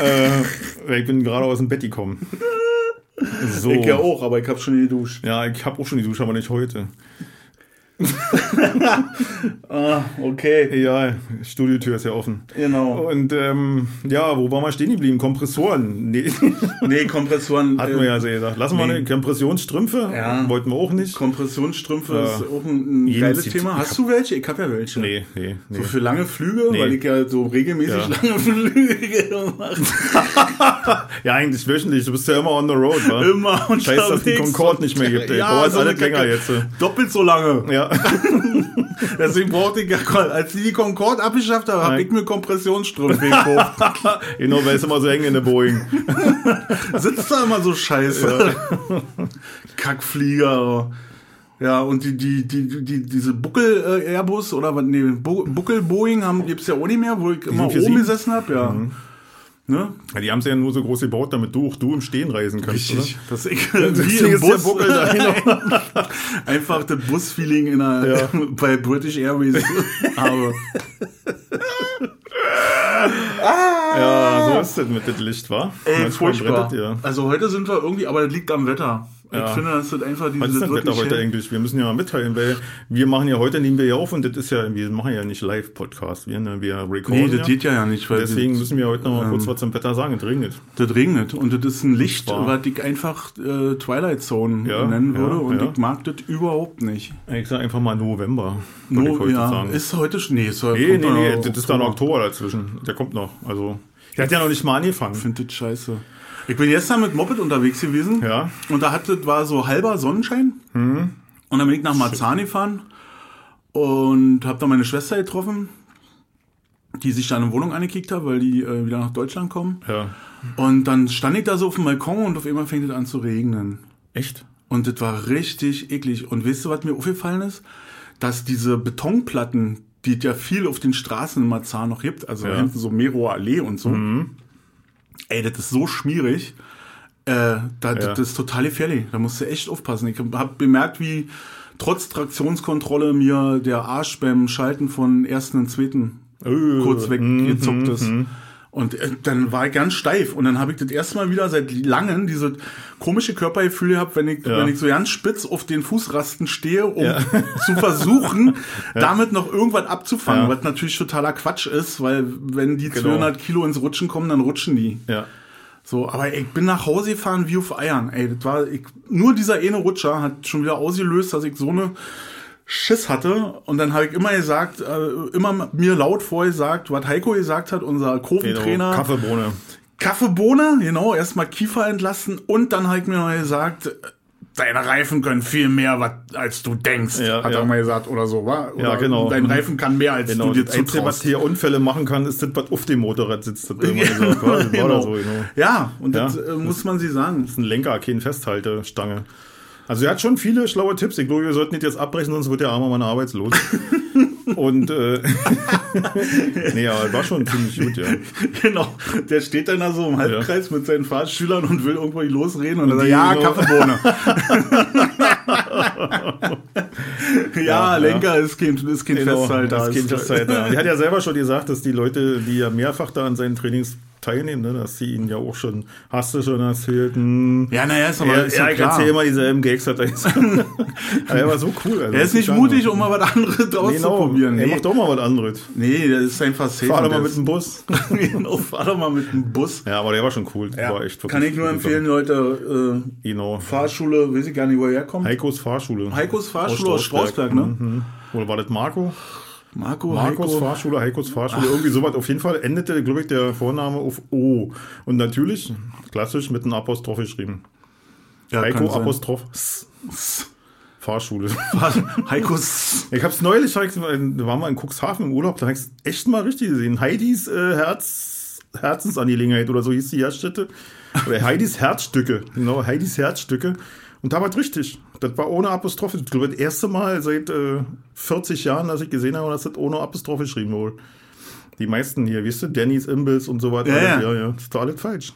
äh, 0.03 0.99
ich 0.99 1.05
bin 1.05 1.23
gerade 1.23 1.45
aus 1.45 1.59
dem 1.59 1.67
Bett 1.67 1.81
gekommen. 1.81 2.25
So. 3.49 3.71
Ich 3.71 3.85
ja 3.85 3.95
auch, 3.95 4.23
aber 4.23 4.39
ich 4.39 4.47
habe 4.49 4.59
schon 4.59 4.81
geduscht. 4.81 5.25
Ja, 5.25 5.45
ich 5.45 5.63
habe 5.63 5.81
auch 5.81 5.87
schon 5.87 5.99
die 5.99 6.03
Dusche, 6.03 6.23
aber 6.23 6.33
nicht 6.33 6.49
heute. 6.49 6.87
Ah, 9.69 10.01
okay. 10.21 10.81
Ja, 10.81 11.15
Studiotür 11.43 11.95
ist 11.95 12.05
ja 12.05 12.11
offen. 12.11 12.43
Genau. 12.55 13.09
Und 13.09 13.33
ähm, 13.33 13.87
ja, 14.07 14.37
wo 14.37 14.49
waren 14.51 14.63
wir 14.63 14.71
stehen 14.71 14.91
geblieben? 14.91 15.17
Kompressoren. 15.17 16.11
Nee, 16.11 16.31
Nee, 16.87 17.05
Kompressoren. 17.05 17.79
hatten 17.79 17.93
äh, 17.93 17.99
wir 17.99 18.05
ja 18.05 18.19
so 18.19 18.27
gesagt. 18.27 18.57
Lassen 18.57 18.77
wir 18.77 18.85
nee. 18.87 18.93
eine 18.95 19.03
Kompressionsstrümpfe. 19.05 20.11
Ja. 20.13 20.47
Wollten 20.47 20.69
wir 20.69 20.75
auch 20.77 20.91
nicht. 20.91 21.15
Kompressionsstrümpfe 21.15 22.13
Ja. 22.13 22.23
ist 22.25 22.41
auch 22.43 22.63
ein, 22.65 23.05
ein 23.05 23.19
geiles 23.19 23.43
zieht- 23.43 23.53
Thema. 23.53 23.77
Hast 23.77 23.97
du 23.97 24.07
welche? 24.07 24.35
Ich 24.35 24.47
habe 24.47 24.61
ja 24.63 24.71
welche. 24.71 24.99
Nee, 24.99 25.25
nee, 25.35 25.55
nee. 25.69 25.77
So 25.77 25.83
für 25.83 25.99
lange 25.99 26.25
Flüge, 26.25 26.69
Nee. 26.71 26.79
weil 26.79 26.93
ich 26.93 27.03
ja 27.03 27.27
so 27.27 27.43
regelmäßig 27.47 27.95
Ja. 27.95 28.07
lange 28.07 28.39
Flüge 28.79 29.35
mache. 29.57 29.81
Ja, 31.23 31.33
eigentlich 31.33 31.67
wöchentlich. 31.67 32.05
Du 32.05 32.11
bist 32.11 32.27
ja 32.27 32.39
immer 32.39 32.51
on 32.51 32.67
the 32.67 32.75
road, 32.75 33.01
wa? 33.09 33.21
Immer 33.23 33.69
und 33.69 33.83
Scheiß, 33.83 34.09
dass 34.09 34.23
die 34.23 34.35
Concorde 34.35 34.83
nicht 34.83 34.97
mehr 34.97 35.09
gibt. 35.09 35.29
Ey. 35.29 35.37
Ja, 35.39 35.49
Dauert 35.49 35.71
so 35.73 35.79
alles 35.79 35.99
länger 35.99 36.25
jetzt. 36.25 36.51
Doppelt 36.79 37.11
so 37.11 37.23
lange. 37.23 37.63
Ja. 37.73 37.84
Deswegen 39.19 39.49
brauchte 39.51 39.81
ich, 39.81 39.89
ja- 39.89 39.97
als 39.97 40.53
die 40.53 40.63
die 40.63 40.71
Concorde 40.71 41.21
abgeschafft 41.23 41.67
haben, 41.69 41.81
habe 41.83 42.01
ich 42.01 42.11
mir 42.11 42.23
Kompressionsstrümpfe 42.23 43.25
gekauft. 43.25 43.81
genau, 44.37 44.63
weil 44.65 44.75
es 44.77 44.83
immer 44.83 44.99
so 45.01 45.07
eng 45.07 45.23
in 45.23 45.33
der 45.33 45.41
Boeing. 45.41 45.81
Sitzt 46.97 47.29
da 47.29 47.43
immer 47.43 47.61
so 47.61 47.73
scheiße. 47.73 48.55
Kackflieger. 49.75 50.91
Ja, 51.59 51.81
und 51.81 52.03
die, 52.03 52.17
die, 52.17 52.45
die, 52.47 52.83
die, 52.83 53.03
diese 53.03 53.33
Buckel-Airbus 53.33 54.51
oder 54.53 54.75
was, 54.75 54.83
nee, 54.83 55.01
Bu- 55.03 55.45
Buckel-Boeing 55.45 56.23
haben, 56.23 56.45
gibt's 56.45 56.67
ja 56.67 56.73
auch 56.75 56.85
nicht 56.85 56.99
mehr, 56.99 57.17
wo 57.19 57.31
ich 57.31 57.45
immer 57.47 57.67
oben 57.85 57.95
gesessen 57.95 58.33
habe, 58.33 58.53
ja. 58.53 58.75
Ne? 59.67 59.93
Ja, 60.13 60.21
die 60.21 60.31
haben 60.31 60.39
es 60.39 60.45
ja 60.45 60.55
nur 60.55 60.71
so 60.71 60.83
groß 60.83 60.99
gebaut, 61.01 61.33
damit 61.33 61.55
du 61.55 61.67
auch 61.69 61.75
du 61.75 61.95
im 61.95 62.01
Stehen 62.01 62.29
reisen 62.29 62.61
kannst, 62.61 62.91
Richtig. 62.91 63.17
Das 63.29 63.47
ich, 63.47 63.73
oder? 63.73 63.87
im 63.87 63.99
ist 63.99 64.21
der 64.21 64.37
Bus. 64.37 64.63
Buckel 64.63 64.87
da, 64.87 65.11
genau. 65.11 65.33
Einfach 66.45 66.83
das 66.83 66.99
Busfeeling 67.07 67.65
in 67.67 67.81
einer, 67.81 68.07
Ja. 68.07 68.29
bei 68.51 68.77
British 68.77 69.17
Airways 69.17 69.55
habe. 70.17 70.53
Ja, 73.97 74.51
so 74.53 74.59
ist 74.61 74.77
das 74.77 74.87
mit 74.87 75.07
dem 75.07 75.17
Licht, 75.25 75.49
wa? 75.49 75.71
Ey, 75.85 76.03
Manchmal 76.03 76.11
furchtbar. 76.33 76.67
das, 76.69 76.73
ja. 76.79 76.97
Also 77.01 77.23
heute 77.23 77.49
sind 77.49 77.67
wir 77.67 77.81
irgendwie, 77.81 78.05
aber 78.07 78.23
das 78.25 78.33
liegt 78.33 78.51
am 78.51 78.67
Wetter. 78.67 79.07
Ja. 79.31 79.45
Ich 79.47 79.51
finde, 79.53 79.71
das 79.71 79.91
ist 79.91 80.03
einfach 80.03 80.27
diese 80.31 80.39
Was 80.41 80.49
ist 80.49 80.61
das 80.61 80.69
wirklich 80.69 80.85
Wetter 80.95 80.97
heute 80.97 81.15
eigentlich? 81.17 81.51
Wir 81.51 81.59
müssen 81.59 81.79
ja 81.79 81.85
mal 81.85 81.93
mitteilen, 81.93 82.35
weil 82.35 82.55
wir 82.89 83.07
machen 83.07 83.27
ja 83.27 83.37
heute, 83.37 83.59
nehmen 83.59 83.77
wir 83.77 83.85
ja 83.85 83.95
auf 83.95 84.13
und 84.13 84.23
das 84.23 84.37
ist 84.37 84.49
ja, 84.51 84.73
wir 84.73 84.89
machen 84.89 85.13
ja 85.13 85.23
nicht 85.23 85.41
Live-Podcast, 85.41 86.27
wir, 86.27 86.39
ne, 86.39 86.61
wir 86.61 86.87
recorden 86.89 87.25
Nee, 87.25 87.29
das 87.29 87.39
ja. 87.39 87.45
geht 87.45 87.63
ja, 87.63 87.73
ja 87.73 87.85
nicht, 87.85 88.09
weil 88.09 88.19
Deswegen 88.19 88.53
das, 88.53 88.59
müssen 88.61 88.77
wir 88.77 88.87
heute 88.87 89.03
noch 89.05 89.21
mal 89.23 89.29
kurz 89.29 89.47
was 89.47 89.59
zum 89.59 89.73
Wetter 89.73 89.95
sagen. 89.95 90.13
Es 90.15 90.23
regnet. 90.23 90.53
das 90.75 90.93
regnet. 90.95 91.33
Und 91.33 91.51
das 91.53 91.65
ist 91.75 91.83
ein 91.83 91.95
Licht, 91.95 92.27
was 92.27 92.65
ich 92.65 92.81
einfach 92.83 93.31
äh, 93.37 93.75
Twilight 93.75 94.21
Zone 94.21 94.69
Ja, 94.69 94.85
nennen 94.85 95.15
würde. 95.17 95.37
und 95.37 95.61
ich 95.61 95.77
mag 95.77 96.03
das 96.03 96.15
überhaupt 96.27 96.81
nicht. 96.81 97.13
Ich 97.31 97.47
sag 97.47 97.61
einfach 97.61 97.79
mal 97.79 97.95
November, 97.95 98.57
würde 98.89 99.09
ich 99.09 99.13
No, 99.15 99.19
heute 99.19 99.31
ja, 99.33 99.49
sagen. 99.49 99.69
ist 99.71 99.93
heute 99.93 100.19
schon. 100.19 100.35
Nee, 100.35 100.47
ist 100.47 100.63
heute 100.63 100.79
nee, 100.81 100.97
nee, 100.97 101.09
nee, 101.09 101.35
das 101.43 101.57
ist 101.57 101.69
dann 101.69 101.81
Oktober 101.81 102.19
dazwischen. 102.19 102.79
Der 102.85 102.93
kommt 102.93 103.13
noch. 103.13 103.31
Also, 103.45 103.79
der 104.17 104.25
hat 104.25 104.31
ja 104.31 104.39
noch 104.39 104.49
nicht 104.49 104.63
mal 104.63 104.77
angefangen. 104.77 105.15
Ich 105.15 105.21
finde 105.21 105.43
das 105.43 105.53
scheiße. 105.53 105.97
Ich 106.47 106.55
bin 106.55 106.69
gestern 106.69 107.01
mit 107.01 107.15
Moped 107.15 107.39
unterwegs 107.39 107.81
gewesen. 107.81 108.21
Ja. 108.21 108.49
Und 108.69 108.81
da 108.83 108.91
hatte, 108.91 109.25
war 109.25 109.45
so 109.45 109.67
halber 109.67 109.97
Sonnenschein. 109.97 110.53
Und 110.73 111.09
dann 111.49 111.67
bin 111.67 111.71
ich 111.77 111.83
nach 111.83 111.95
Marzahn 111.95 112.37
gefahren 112.37 112.81
und 113.71 114.45
habe 114.45 114.59
da 114.59 114.67
meine 114.67 114.85
Schwester 114.85 115.17
getroffen, 115.17 115.69
die 117.03 117.11
sich 117.11 117.27
da 117.27 117.35
eine 117.37 117.51
Wohnung 117.51 117.73
angekickt 117.73 118.11
hat, 118.11 118.23
weil 118.25 118.39
die 118.39 118.61
äh, 118.63 118.85
wieder 118.85 118.99
nach 118.99 119.11
Deutschland 119.11 119.49
kommen. 119.49 119.79
Ja. 119.87 120.09
Und 120.55 120.85
dann 120.85 121.07
stand 121.09 121.37
ich 121.37 121.43
da 121.43 121.57
so 121.57 121.67
auf 121.67 121.75
dem 121.75 121.83
Balkon 121.85 122.25
und 122.25 122.37
auf 122.37 122.45
einmal 122.45 122.67
fängt 122.67 122.85
es 122.85 122.91
an 122.91 123.05
zu 123.05 123.17
regnen. 123.17 123.79
Echt? 124.13 124.45
Und 124.69 124.87
das 124.87 125.01
war 125.01 125.27
richtig 125.27 125.91
eklig. 125.91 126.31
Und 126.31 126.45
weißt 126.47 126.63
du, 126.65 126.69
was 126.69 126.83
mir 126.83 126.93
aufgefallen 126.93 127.41
ist? 127.41 127.63
Dass 128.19 128.45
diese 128.45 128.77
Betonplatten, 128.77 129.79
die 130.05 130.17
es 130.17 130.23
ja 130.23 130.33
viel 130.33 130.67
auf 130.67 130.79
den 130.79 130.93
Straßen 130.93 131.41
in 131.43 131.49
Marzahn 131.49 131.89
noch 131.89 132.01
gibt, 132.01 132.29
also 132.29 132.47
Ja. 132.47 132.55
hinten 132.55 132.77
so 132.79 132.89
Meroer 132.89 133.33
Allee 133.33 133.59
und 133.59 133.79
so, 133.79 133.89
ey, 135.29 135.41
das 135.41 135.57
ist 135.59 135.69
so 135.69 135.87
schmierig. 135.87 136.53
Äh, 137.25 137.57
da, 137.79 137.95
Das 137.95 138.19
ist 138.19 138.37
total 138.37 138.63
gefährlich. 138.63 139.05
Da 139.11 139.19
musst 139.19 139.41
du 139.41 139.45
echt 139.45 139.69
aufpassen. 139.69 140.07
Ich 140.07 140.19
habe 140.19 140.49
bemerkt, 140.57 140.99
wie 140.99 141.27
trotz 141.77 142.09
Traktionskontrolle 142.09 143.13
mir 143.13 143.59
der 143.59 143.83
Arsch 143.83 144.19
beim 144.19 144.47
Schalten 144.47 144.89
von 144.89 145.25
ersten 145.25 145.59
und 145.59 145.69
zweiten 145.69 146.19
Äh, 146.43 146.83
kurz 146.83 147.09
weggezuckt 147.09 147.87
mhm, 147.87 147.91
ist. 147.91 148.11
Und 148.75 148.93
äh, 148.95 149.11
dann 149.23 149.53
war 149.53 149.67
ich 149.67 149.71
ganz 149.71 149.93
steif. 149.93 150.33
Und 150.33 150.43
dann 150.43 150.59
habe 150.59 150.73
ich 150.73 150.77
das 150.77 150.91
erste 150.91 151.15
Mal 151.15 151.31
wieder 151.31 151.47
seit 151.47 151.71
langem 151.71 152.27
diese 152.27 152.53
komische 152.99 153.33
Körpergefühl 153.33 153.91
gehabt, 153.91 154.17
wenn 154.17 154.27
ich, 154.27 154.45
Ja. 154.45 154.57
wenn 154.59 154.67
ich 154.67 154.77
so 154.77 154.85
ganz 154.87 155.07
spitz 155.07 155.45
auf 155.45 155.63
den 155.65 155.81
Fußrasten 155.81 156.45
stehe, 156.45 156.85
um 156.85 157.05
zu 157.65 157.73
versuchen, 157.75 158.55
damit 158.93 159.31
noch 159.31 159.51
irgendwas 159.51 159.85
abzufangen, 159.85 160.43
Ja. 160.43 160.49
was 160.49 160.63
natürlich 160.63 160.97
totaler 160.97 161.31
Quatsch 161.31 161.67
ist, 161.67 162.01
weil 162.01 162.25
wenn 162.27 162.77
die 162.77 162.89
Genau. 162.89 163.09
200 163.15 163.37
Kilo 163.39 163.63
ins 163.65 163.79
Rutschen 163.79 164.09
kommen, 164.09 164.27
dann 164.27 164.41
rutschen 164.41 164.75
die. 164.75 164.97
Ja. 165.07 165.25
So, 165.85 166.09
aber 166.09 166.33
ich 166.33 166.47
bin 166.47 166.65
nach 166.65 166.85
Hause 166.85 167.11
gefahren 167.11 167.47
wie 167.47 167.55
auf 167.57 167.79
Eiern. 167.79 168.09
Ey, 168.09 168.27
das 168.35 168.43
war, 168.43 168.67
ich, 168.67 168.81
nur 169.07 169.33
dieser 169.35 169.53
eine 169.53 169.77
Rutscher 169.77 170.21
hat 170.21 170.45
schon 170.47 170.63
wieder 170.63 170.75
ausgelöst, 170.77 171.31
dass 171.31 171.45
ich 171.45 171.55
so 171.55 171.69
eine 171.69 171.91
Schiss 172.65 173.09
hatte. 173.09 173.61
Und 173.65 173.77
dann 173.77 173.93
habe 173.93 174.05
ich 174.07 174.13
immer 174.13 174.31
gesagt, 174.31 174.81
äh, 174.81 175.35
immer 175.35 175.69
mir 175.71 175.95
laut 175.95 176.23
vorgesagt, 176.23 176.89
was 176.91 177.05
Heiko 177.05 177.31
gesagt 177.31 177.71
hat, 177.71 177.83
unser 177.83 178.19
Kurventrainer. 178.19 178.91
Genau. 178.91 178.95
Kaffeebohne. 178.95 179.51
Kaffeebohne, 179.99 180.77
genau, 180.81 181.15
erstmal 181.15 181.47
Kiefer 181.47 181.87
entlassen 181.87 182.39
und 182.47 182.73
dann 182.73 182.87
habe 182.87 182.99
ich 182.99 183.07
mir 183.07 183.15
noch 183.17 183.31
gesagt, 183.31 183.95
deine 184.57 184.85
Reifen 184.85 185.21
können 185.21 185.41
viel 185.41 185.69
mehr, 185.69 185.99
was, 185.99 186.11
als 186.35 186.63
du 186.63 186.75
denkst, 186.75 187.19
Ja, 187.19 187.43
hat 187.43 187.53
ja. 187.53 187.59
er 187.59 187.65
mal 187.65 187.77
gesagt 187.77 188.07
oder 188.09 188.27
so, 188.27 188.45
wa? 188.45 188.69
Oder 188.75 188.83
Ja, 188.89 188.95
genau. 188.95 189.29
Dein 189.29 189.45
Reifen 189.45 189.77
kann 189.77 189.97
mehr, 189.97 190.13
als 190.13 190.31
Genau, 190.31 190.47
du 190.47 190.53
dir 190.53 190.65
das 190.65 190.75
Einzige, 190.75 191.05
was 191.05 191.19
zutraust. 191.19 191.23
hier 191.23 191.41
Unfälle 191.41 191.79
machen 191.79 192.03
kann, 192.05 192.25
ist 192.25 192.41
das, 192.43 192.49
was 192.53 192.71
auf 192.71 192.85
dem 192.85 192.99
Motorrad 192.99 193.43
sitzt. 193.45 193.69
Das 193.69 193.77
immer 193.89 194.01
gesagt, 194.03 194.41
war, 194.43 194.57
das 194.57 194.65
war 194.65 194.71
Genau. 194.71 195.01
so, 195.01 195.11
genau. 195.11 195.45
Ja, 195.55 195.91
und 195.99 196.13
Ja. 196.15 196.23
das 196.25 196.35
äh, 196.37 196.51
muss 196.53 196.83
man 196.83 196.99
sie 196.99 197.09
sagen. 197.09 197.43
Das 197.43 197.51
ist 197.51 197.57
ein 197.57 197.63
Lenker, 197.63 197.97
keine 197.99 198.19
Festhaltestange. 198.21 199.23
Also 199.87 200.05
er 200.05 200.11
hat 200.11 200.21
schon 200.21 200.37
viele 200.37 200.67
schlaue 200.67 200.95
Tipps. 200.95 201.17
Ich 201.17 201.27
glaube, 201.27 201.43
wir 201.45 201.53
sollten 201.53 201.75
nicht 201.75 201.83
jetzt 201.83 201.97
abbrechen, 201.97 202.33
sonst 202.33 202.49
wird 202.49 202.61
der 202.61 202.69
arme 202.69 202.89
Mann 202.89 203.01
arbeitslos. 203.01 203.53
Und 204.55 204.89
äh, 204.91 205.21
nee, 206.75 206.87
aber 206.87 207.11
war 207.11 207.23
schon 207.23 207.45
ziemlich 207.47 207.79
gut, 207.79 207.97
ja. 207.97 208.05
Genau, 208.61 208.95
der 209.27 209.41
steht 209.41 209.67
dann 209.67 209.79
da 209.79 209.91
so 209.91 210.07
im 210.07 210.17
Halbkreis 210.17 210.69
mit 210.69 210.85
seinen 210.85 211.03
Fahrschülern 211.03 211.63
und 211.65 211.83
will 211.83 211.95
irgendwo 211.95 212.21
losreden 212.21 212.79
und, 212.81 212.89
dann 212.89 212.99
sagt, 212.99 213.07
die 213.07 213.11
ja, 213.11 213.33
genau- 213.33 213.51
Kaffeebohne. 213.53 213.99
ja, 217.55 217.61
Ja, 217.61 217.97
Lenker 217.97 218.37
ist 218.37 218.57
kein, 218.57 218.75
ist 218.77 219.03
kein 219.05 219.17
Festhalter. 219.17 219.77
Das 219.77 219.87
Ist- 219.89 219.95
Kind 219.95 220.09
Festhalter. 220.09 220.69
Die 220.69 220.77
hat 220.77 220.85
ja 220.85 220.95
selber 220.95 221.21
schon 221.21 221.33
gesagt, 221.33 221.69
dass 221.69 221.81
die 221.81 221.91
Leute, 221.91 222.39
die 222.39 222.59
ja 222.59 222.69
mehrfach 222.69 223.11
da 223.11 223.25
an 223.25 223.35
seinen 223.35 223.55
Trainings 223.55 223.97
teilnehmen, 224.25 224.61
ne, 224.61 224.73
dass 224.73 224.97
sie 224.97 225.13
ihn 225.13 225.27
ja 225.27 225.37
auch 225.37 225.55
schon, 225.55 225.85
hast 226.09 226.33
du 226.33 226.41
schon 226.41 226.59
erzählt, 226.59 227.15
hm, 227.15 227.67
Ja, 227.71 227.85
naja, 227.85 228.07
ist 228.09 228.21
aber 228.21 228.45
ist 228.45 228.57
ja, 228.57 228.69
ja 228.69 228.75
klar. 228.75 228.89
erzähle 228.91 229.09
immer 229.09 229.23
dieselben 229.23 229.61
Gags, 229.61 229.87
hat 229.87 229.99
er. 229.99 230.09
Aber 231.27 231.39
er 231.39 231.47
war 231.47 231.57
so 231.57 231.73
cool. 231.85 232.01
Also, 232.03 232.13
Er 232.13 232.21
ist 232.23 232.33
nicht 232.33 232.49
mutig, 232.49 232.87
um 232.87 232.99
mal 232.99 233.09
was 233.11 233.33
anderes 233.35 233.75
auszuprobieren. 233.75 234.57
Er 234.59 234.65
Nee, 234.65 234.71
macht 234.73 234.85
doch 234.85 234.93
mal 234.93 235.07
was 235.07 235.19
anderes. 235.19 235.61
nee, 235.75 236.07
das 236.07 236.23
ist 236.23 236.41
einfach 236.41 236.69
safe. 236.69 236.87
Fahr 236.87 237.03
doch 237.03 237.11
mal 237.11 237.21
mit 237.21 237.35
dem 237.35 237.45
Bus. 237.45 237.83
genau, 238.09 238.57
fahr 238.57 238.85
doch 238.85 238.97
mal 238.97 239.09
mit 239.11 239.31
dem 239.31 239.51
Bus. 239.51 239.83
Ja, 239.85 239.99
aber 239.99 240.11
der 240.13 240.23
war 240.23 240.31
schon 240.31 240.47
cool. 240.55 240.69
Ja, 240.77 240.93
War 240.93 241.03
echt 241.03 241.25
Kann 241.27 241.43
ich 241.43 241.55
nur 241.55 241.69
empfehlen, 241.69 242.05
Leute, 242.05 243.03
äh, 243.23 243.27
Genau. 243.29 243.59
Fahrschule, 243.59 244.33
weiß 244.33 244.47
ich 244.47 244.53
gar 244.53 244.65
nicht, 244.67 244.77
wo 244.79 244.85
er 244.87 244.91
herkommt. 244.93 245.25
Heikos 245.25 245.59
Fahrschule. 245.59 246.13
Heikos 246.15 246.49
Fahrschule 246.49 246.91
aus 246.93 247.03
Strausberg, 247.03 247.53
ne? 247.53 247.75
Mhm. 247.77 248.01
Oder 248.33 248.47
war 248.47 248.57
das 248.57 248.69
Marco? 248.69 249.13
Marco, 249.75 250.13
Marcos 250.13 250.53
Heiko. 250.53 250.59
Fahrschule, 250.59 250.99
Heikos 250.99 251.29
Fahrschule, 251.29 251.67
irgendwie 251.67 251.89
sowas. 251.89 252.15
Auf 252.15 252.27
jeden 252.29 252.39
Fall 252.39 252.61
endete, 252.61 253.03
glaube 253.03 253.21
ich, 253.21 253.27
der 253.27 253.53
Vorname 253.53 253.97
auf 253.97 254.21
O. 254.31 254.71
Und 255.03 255.17
natürlich, 255.17 255.73
klassisch, 256.11 256.49
mit 256.49 256.63
einem 256.63 256.73
Apostroph 256.73 257.17
geschrieben. 257.17 257.63
Ja, 258.51 258.61
Heiko. 258.61 258.89
Apostroph 258.89 259.43
S. 259.51 259.87
Fahrschule. 260.99 261.49
Heikos. 262.29 263.07
Ich 263.11 263.23
hab's 263.23 263.41
neulich, 263.41 263.75
hab 263.75 263.83
ich's, 263.83 263.95
da 263.95 264.01
waren 264.01 264.59
wir 264.59 264.69
in 264.69 264.75
Cuxhaven 264.75 265.27
im 265.27 265.33
Urlaub, 265.33 265.57
da 265.57 265.67
hab 265.67 265.73
ich's 265.73 265.91
echt 266.03 266.27
mal 266.27 266.41
richtig 266.41 266.69
gesehen. 266.69 266.99
Heidis 266.99 267.47
äh, 267.47 267.75
Herz, 267.75 268.59
Herzensangelegenheit 268.79 269.69
oder 269.69 269.83
so 269.83 269.91
hieß 269.91 270.09
die 270.09 270.21
Herzstätte. 270.21 270.69
Oder 271.27 271.41
Heidis 271.43 271.79
Herzstücke. 271.79 272.45
Genau, 272.55 272.85
Heidis 272.85 273.17
Herzstücke. 273.17 273.73
Und 274.25 274.33
da 274.33 274.41
war 274.41 274.49
es 274.49 274.57
richtig. 274.57 274.99
Das 275.19 275.37
war 275.37 275.51
ohne 275.51 275.69
Apostrophe. 275.69 276.17
Ich 276.17 276.25
glaube, 276.25 276.49
das 276.49 276.57
erste 276.57 276.87
Mal 276.87 277.21
seit 277.21 277.47
äh, 277.51 277.81
40 278.15 278.63
Jahren, 278.63 278.87
dass 278.87 278.99
ich 279.01 279.11
gesehen 279.11 279.37
habe, 279.37 279.51
dass 279.51 279.61
das 279.61 279.77
ohne 279.77 279.99
Apostrophe 279.99 280.45
geschrieben 280.45 280.71
wurde. 280.71 280.95
Die 281.77 281.85
meisten 281.85 282.25
hier, 282.25 282.43
weißt 282.43 282.63
du, 282.63 282.67
Denny's 282.69 283.05
Imbiss 283.05 283.47
und 283.47 283.59
so 283.61 283.71
weiter. 283.71 283.89
Ja, 283.95 284.19
ja. 284.19 284.21
ja, 284.21 284.33
ja. 284.33 284.51
Das 284.53 284.63
ist 284.63 284.73
doch 284.73 284.81
alles 284.81 284.99
falsch. 284.99 285.31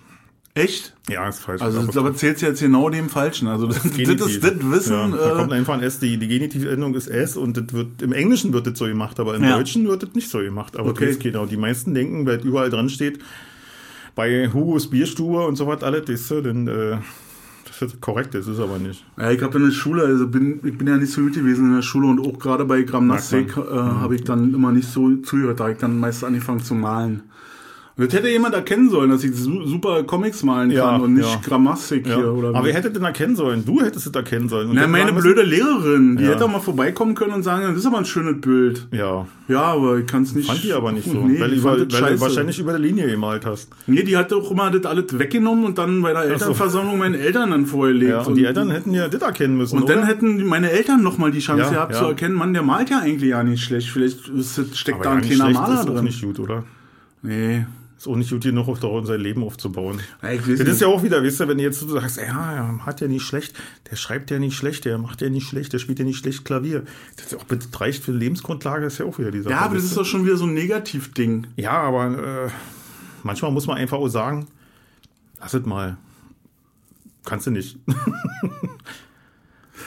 Echt? 0.56 0.96
Ja, 1.08 1.30
ist 1.30 1.38
falsch. 1.42 1.62
Also, 1.62 1.82
Aber- 1.82 1.96
aber 2.00 2.16
zählt 2.16 2.42
jetzt 2.42 2.62
genau 2.62 2.90
dem 2.90 3.10
Falschen. 3.10 3.48
Also, 3.48 3.68
das, 3.68 3.84
das 3.84 3.92
ist 3.96 4.44
das 4.44 4.54
Wissen. 4.60 4.94
Ja, 4.94 5.08
da 5.10 5.36
kommt 5.36 5.52
äh, 5.52 5.56
einfach 5.58 5.76
ein 5.76 5.84
S, 5.84 6.00
die, 6.00 6.18
die 6.18 6.28
Genitivendung 6.28 6.96
ist 6.96 7.10
S 7.10 7.38
und 7.38 7.58
das 7.58 7.72
wird, 7.72 8.02
im 8.02 8.12
Englischen 8.12 8.54
wird 8.54 8.66
das 8.66 8.80
so 8.80 8.86
gemacht, 8.86 9.20
aber 9.20 9.36
im 9.36 9.44
Ja. 9.44 9.56
Deutschen 9.56 9.88
wird 9.88 10.02
das 10.02 10.16
nicht 10.16 10.32
so 10.32 10.40
gemacht. 10.40 10.76
Aber 10.76 10.90
Okay. 10.90 11.06
das 11.10 11.20
geht 11.20 11.36
auch. 11.36 11.48
Die 11.48 11.58
meisten 11.58 11.94
denken, 11.94 12.26
weil 12.26 12.44
überall 12.44 12.72
dran 12.72 12.90
steht, 12.90 13.20
bei 14.16 14.50
Hugos 14.52 14.90
Bierstube 14.90 15.46
und 15.46 15.58
so 15.58 15.68
was 15.68 15.84
alles, 15.84 16.06
das, 16.06 16.22
ist, 16.22 16.32
dann, 16.32 16.68
äh, 16.68 16.98
ist 17.82 18.01
korrekt, 18.01 18.34
das 18.34 18.47
ist 18.47 18.59
aber 18.59 18.77
nicht. 18.80 19.03
ja, 19.17 19.32
ich 19.32 19.41
habe 19.41 19.57
in 19.57 19.65
der 19.65 19.71
Schule, 19.71 20.03
also 20.03 20.27
bin, 20.27 20.59
ich 20.63 20.77
bin 20.77 20.88
ja 20.88 20.97
nicht 20.97 21.11
so 21.11 21.21
gut 21.21 21.34
gewesen 21.34 21.67
in 21.69 21.75
der 21.75 21.82
Schule 21.82 22.07
und 22.07 22.19
auch 22.19 22.38
gerade 22.39 22.65
bei 22.65 22.82
Grammatik 22.84 23.55
äh, 23.57 23.59
Mhm. 23.59 24.01
habe 24.01 24.15
ich 24.15 24.23
dann 24.23 24.53
immer 24.53 24.71
nicht 24.71 24.89
so 24.89 25.15
zugehört. 25.17 25.59
Da 25.59 25.63
habe 25.65 25.73
ich 25.73 25.80
dann 25.80 25.97
meist 25.99 26.23
angefangen 26.23 26.59
zu 26.61 26.75
malen. 26.75 27.21
Und 28.00 28.08
das 28.08 28.14
hätte 28.18 28.30
jemand 28.30 28.56
erkennen 28.56 28.89
sollen, 28.89 29.10
dass 29.10 29.24
ich 29.26 29.36
su 29.36 29.66
super 29.66 30.04
Comics 30.04 30.41
malen 30.43 30.72
Ja, 30.72 30.91
kann 30.91 31.02
und 31.02 31.16
nicht 31.16 31.28
ja. 31.30 31.41
Grammatik 31.43 32.08
Ja. 32.08 32.16
hier. 32.16 32.34
Oder 32.34 32.50
aber 32.56 32.64
wer 32.66 32.74
hätte 32.74 32.89
denn 32.91 33.04
erkennen 33.04 33.36
sollen? 33.36 33.66
Du 33.66 33.82
hättest 33.82 34.08
es 34.08 34.16
erkennen 34.16 34.47
sollen. 34.47 34.70
Und 34.70 34.76
Na, 34.76 34.84
dann 34.84 34.91
meine 34.91 35.12
blöde 35.12 35.41
Lehrerin, 35.43 36.16
die 36.16 36.26
hätte 36.26 36.45
auch 36.45 36.50
mal 36.52 36.60
vorbeikommen 36.62 37.14
können 37.14 37.34
und 37.34 37.43
sagen, 37.43 37.66
das 37.68 37.76
ist 37.78 37.86
aber 37.86 37.97
ein 37.97 38.06
schönes 38.06 38.39
Bild. 38.39 38.88
Ja, 38.91 39.28
Ja, 39.50 39.62
aber 39.64 39.97
ich 39.97 40.06
kann 40.08 40.24
es 40.24 40.34
nicht. 40.34 40.47
fand 40.47 40.64
die 40.64 40.72
aber 40.72 40.91
nicht 40.93 41.06
so. 41.12 41.22
Nee, 41.28 41.39
weil, 41.41 41.50
fand 41.58 41.64
weil, 41.66 41.86
das 41.88 42.02
weil 42.02 42.14
du 42.16 42.22
wahrscheinlich 42.22 42.58
über 42.60 42.72
der 42.72 42.80
Linie 42.80 43.08
gemalt 43.10 43.45
hast. 43.45 43.70
Nee, 43.86 44.04
die 44.04 44.16
hat 44.16 44.32
doch 44.32 44.50
immer 44.50 44.72
das 44.72 44.86
alles 44.86 45.20
weggenommen 45.20 45.66
und 45.66 45.78
dann 45.78 46.02
bei 46.02 46.14
der 46.14 46.24
Elternversammlung 46.24 46.97
meinen 46.97 47.16
Eltern 47.16 47.52
dann 47.52 47.66
vorgelegt. 47.66 48.12
Ja, 48.12 48.22
und 48.22 48.36
die 48.36 48.45
Eltern 48.45 48.72
hätten 48.72 48.93
ja 48.93 49.10
das 49.10 49.22
erkennen 49.22 49.58
müssen. 49.58 49.78
Und 49.78 49.89
dann 49.89 50.00
oder? 50.00 50.08
hätten 50.08 50.38
die- 50.38 50.45
meine 50.45 50.72
Eltern 50.72 51.04
noch 51.04 51.18
mal 51.18 51.32
die 51.32 51.39
Chance 51.39 51.72
gehabt 51.72 51.95
zu 51.95 52.06
erkennen, 52.06 52.36
Mann, 52.36 52.54
der 52.54 52.64
malt 52.64 52.89
ja 52.89 53.00
eigentlich 53.00 53.30
ja 53.32 53.43
nicht 53.43 53.62
schlecht. 53.62 53.89
Vielleicht 53.89 54.32
das- 54.34 54.62
steckt 54.74 54.95
aber 55.00 55.04
da 55.04 55.12
ein 55.16 55.22
kleiner 55.22 55.50
Maler 55.52 55.82
ist 55.82 55.89
auch 55.89 55.93
drin. 55.95 56.06
nicht 56.06 56.22
gut, 56.24 56.39
oder? 56.39 56.64
Nee. 57.22 57.66
Ist 58.00 58.08
auch 58.08 58.16
nicht 58.16 58.30
gut 58.30 58.43
genug, 58.43 58.70
auf 58.70 58.80
darauf 58.80 59.06
sein 59.06 59.20
Leben 59.20 59.43
aufzubauen. 59.43 60.00
Ja, 60.24 60.34
Das 60.34 60.47
ist 60.47 60.64
nicht. 60.66 60.80
ja 60.80 60.88
auch 60.88 61.04
wieder, 61.04 61.22
weißt 61.22 61.41
du, 61.41 61.47
wenn 61.50 61.58
du 61.58 61.64
jetzt 61.66 61.82
so 61.82 62.00
sagst, 62.00 62.16
ja, 62.16 62.54
er 62.54 62.86
hat 62.86 63.02
ja 63.02 63.10
nicht 63.10 63.24
schlecht, 63.26 63.54
der 63.91 63.97
schreibt 63.97 64.32
ja 64.32 64.39
nicht 64.39 64.56
schlecht, 64.56 64.86
der 64.86 64.97
macht 64.97 65.22
ja 65.22 65.30
nicht 65.30 65.50
schlecht, 65.50 65.74
der 65.74 65.80
spielt 65.80 66.00
ja 66.00 66.06
nicht 66.06 66.20
schlecht 66.20 66.45
Klavier. 66.45 66.86
Das 67.18 67.26
ist 67.26 67.36
auch 67.36 67.43
reicht 67.82 68.02
für 68.02 68.14
Lebensgrundlage, 68.14 68.86
ist 68.86 69.00
ja 69.00 69.06
auch 69.06 69.20
wieder 69.20 69.32
dieser. 69.32 69.50
Ja, 69.50 69.60
aber 69.60 69.76
das 69.76 69.84
ist 69.84 69.97
doch 69.97 70.06
schon 70.06 70.24
wieder 70.24 70.38
so 70.38 70.45
ein 70.45 70.54
Negativding. 70.54 71.47
Ja, 71.58 71.74
aber 71.74 72.45
äh, 72.45 72.50
manchmal 73.24 73.52
muss 73.52 73.68
man 73.68 73.76
einfach 73.76 73.97
auch 73.97 74.08
sagen, 74.08 74.47
lass 75.41 75.54
es 75.54 75.66
mal. 75.66 75.97
Kannst 77.26 77.47
du 77.47 77.52
nicht. 77.52 77.78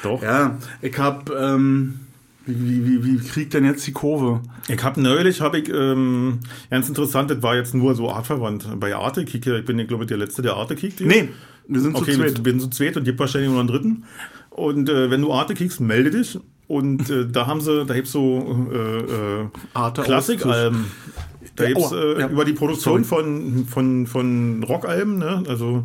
Doch. 0.03 0.23
Ja, 0.23 0.59
ich 0.83 0.99
hab, 0.99 1.31
ähm, 1.31 2.01
wie, 2.47 2.85
wie, 2.87 3.05
wie 3.05 3.19
kriegt 3.19 3.55
denn 3.55 3.65
jetzt 3.65 3.87
die 3.87 3.93
Kurve? 3.93 4.41
Ich 4.69 4.83
habe 4.83 5.01
neulich, 5.01 5.41
habe 5.41 5.59
ich, 5.59 5.69
ähm, 5.69 6.41
ganz 6.71 6.89
interessant, 6.89 7.31
das 7.31 7.43
war 7.43 7.57
jetzt 7.57 7.75
nur 7.75 7.95
so 7.95 8.11
artverwandt. 8.11 8.69
Bei 8.81 8.95
Arte 8.95 9.25
kick, 9.25 9.47
ich 9.47 9.65
bin, 9.65 9.87
glaube 9.87 10.05
ich, 10.05 10.09
der 10.09 10.19
Letzte, 10.19 10.43
der 10.43 10.55
Arte 10.55 10.75
kickt. 10.75 11.01
Nee, 11.01 11.29
wir 11.69 11.81
sind 11.81 11.95
okay, 11.95 12.13
zu 12.13 12.19
zweit. 12.19 12.45
wir 12.45 12.53
sind 12.53 12.61
zu 12.61 12.71
zweit 12.71 12.97
und 12.97 13.05
gibt 13.05 13.19
wahrscheinlich 13.21 13.51
nur 13.51 13.61
einen 13.61 13.69
dritten. 13.69 14.05
Und 14.51 14.89
äh, 14.89 15.11
wenn 15.11 15.23
du 15.23 15.33
Arte 15.33 15.55
kickst, 15.55 15.81
melde 15.81 16.11
dich. 16.11 16.39
Und 16.69 17.11
äh, 17.11 17.27
da 17.31 17.47
haben 17.47 17.61
sie, 17.61 17.85
da 17.85 17.95
gibt's 17.95 18.13
so 18.13 18.69
äh, 18.73 18.77
äh, 18.77 19.47
Arte 19.75 20.03
Klassikalben. 20.03 20.87
Da 21.57 21.65
Ja, 21.65 21.71
gibt's 21.71 21.93
oh, 21.93 21.97
äh, 21.97 22.21
ja. 22.21 22.29
über 22.29 22.45
die 22.45 22.53
Produktion 22.53 23.05
Sorry. 23.05 23.25
von, 23.25 23.67
von, 23.67 24.07
von 24.07 24.63
Rockalben, 24.63 25.19
ne? 25.19 25.43
Also 25.49 25.85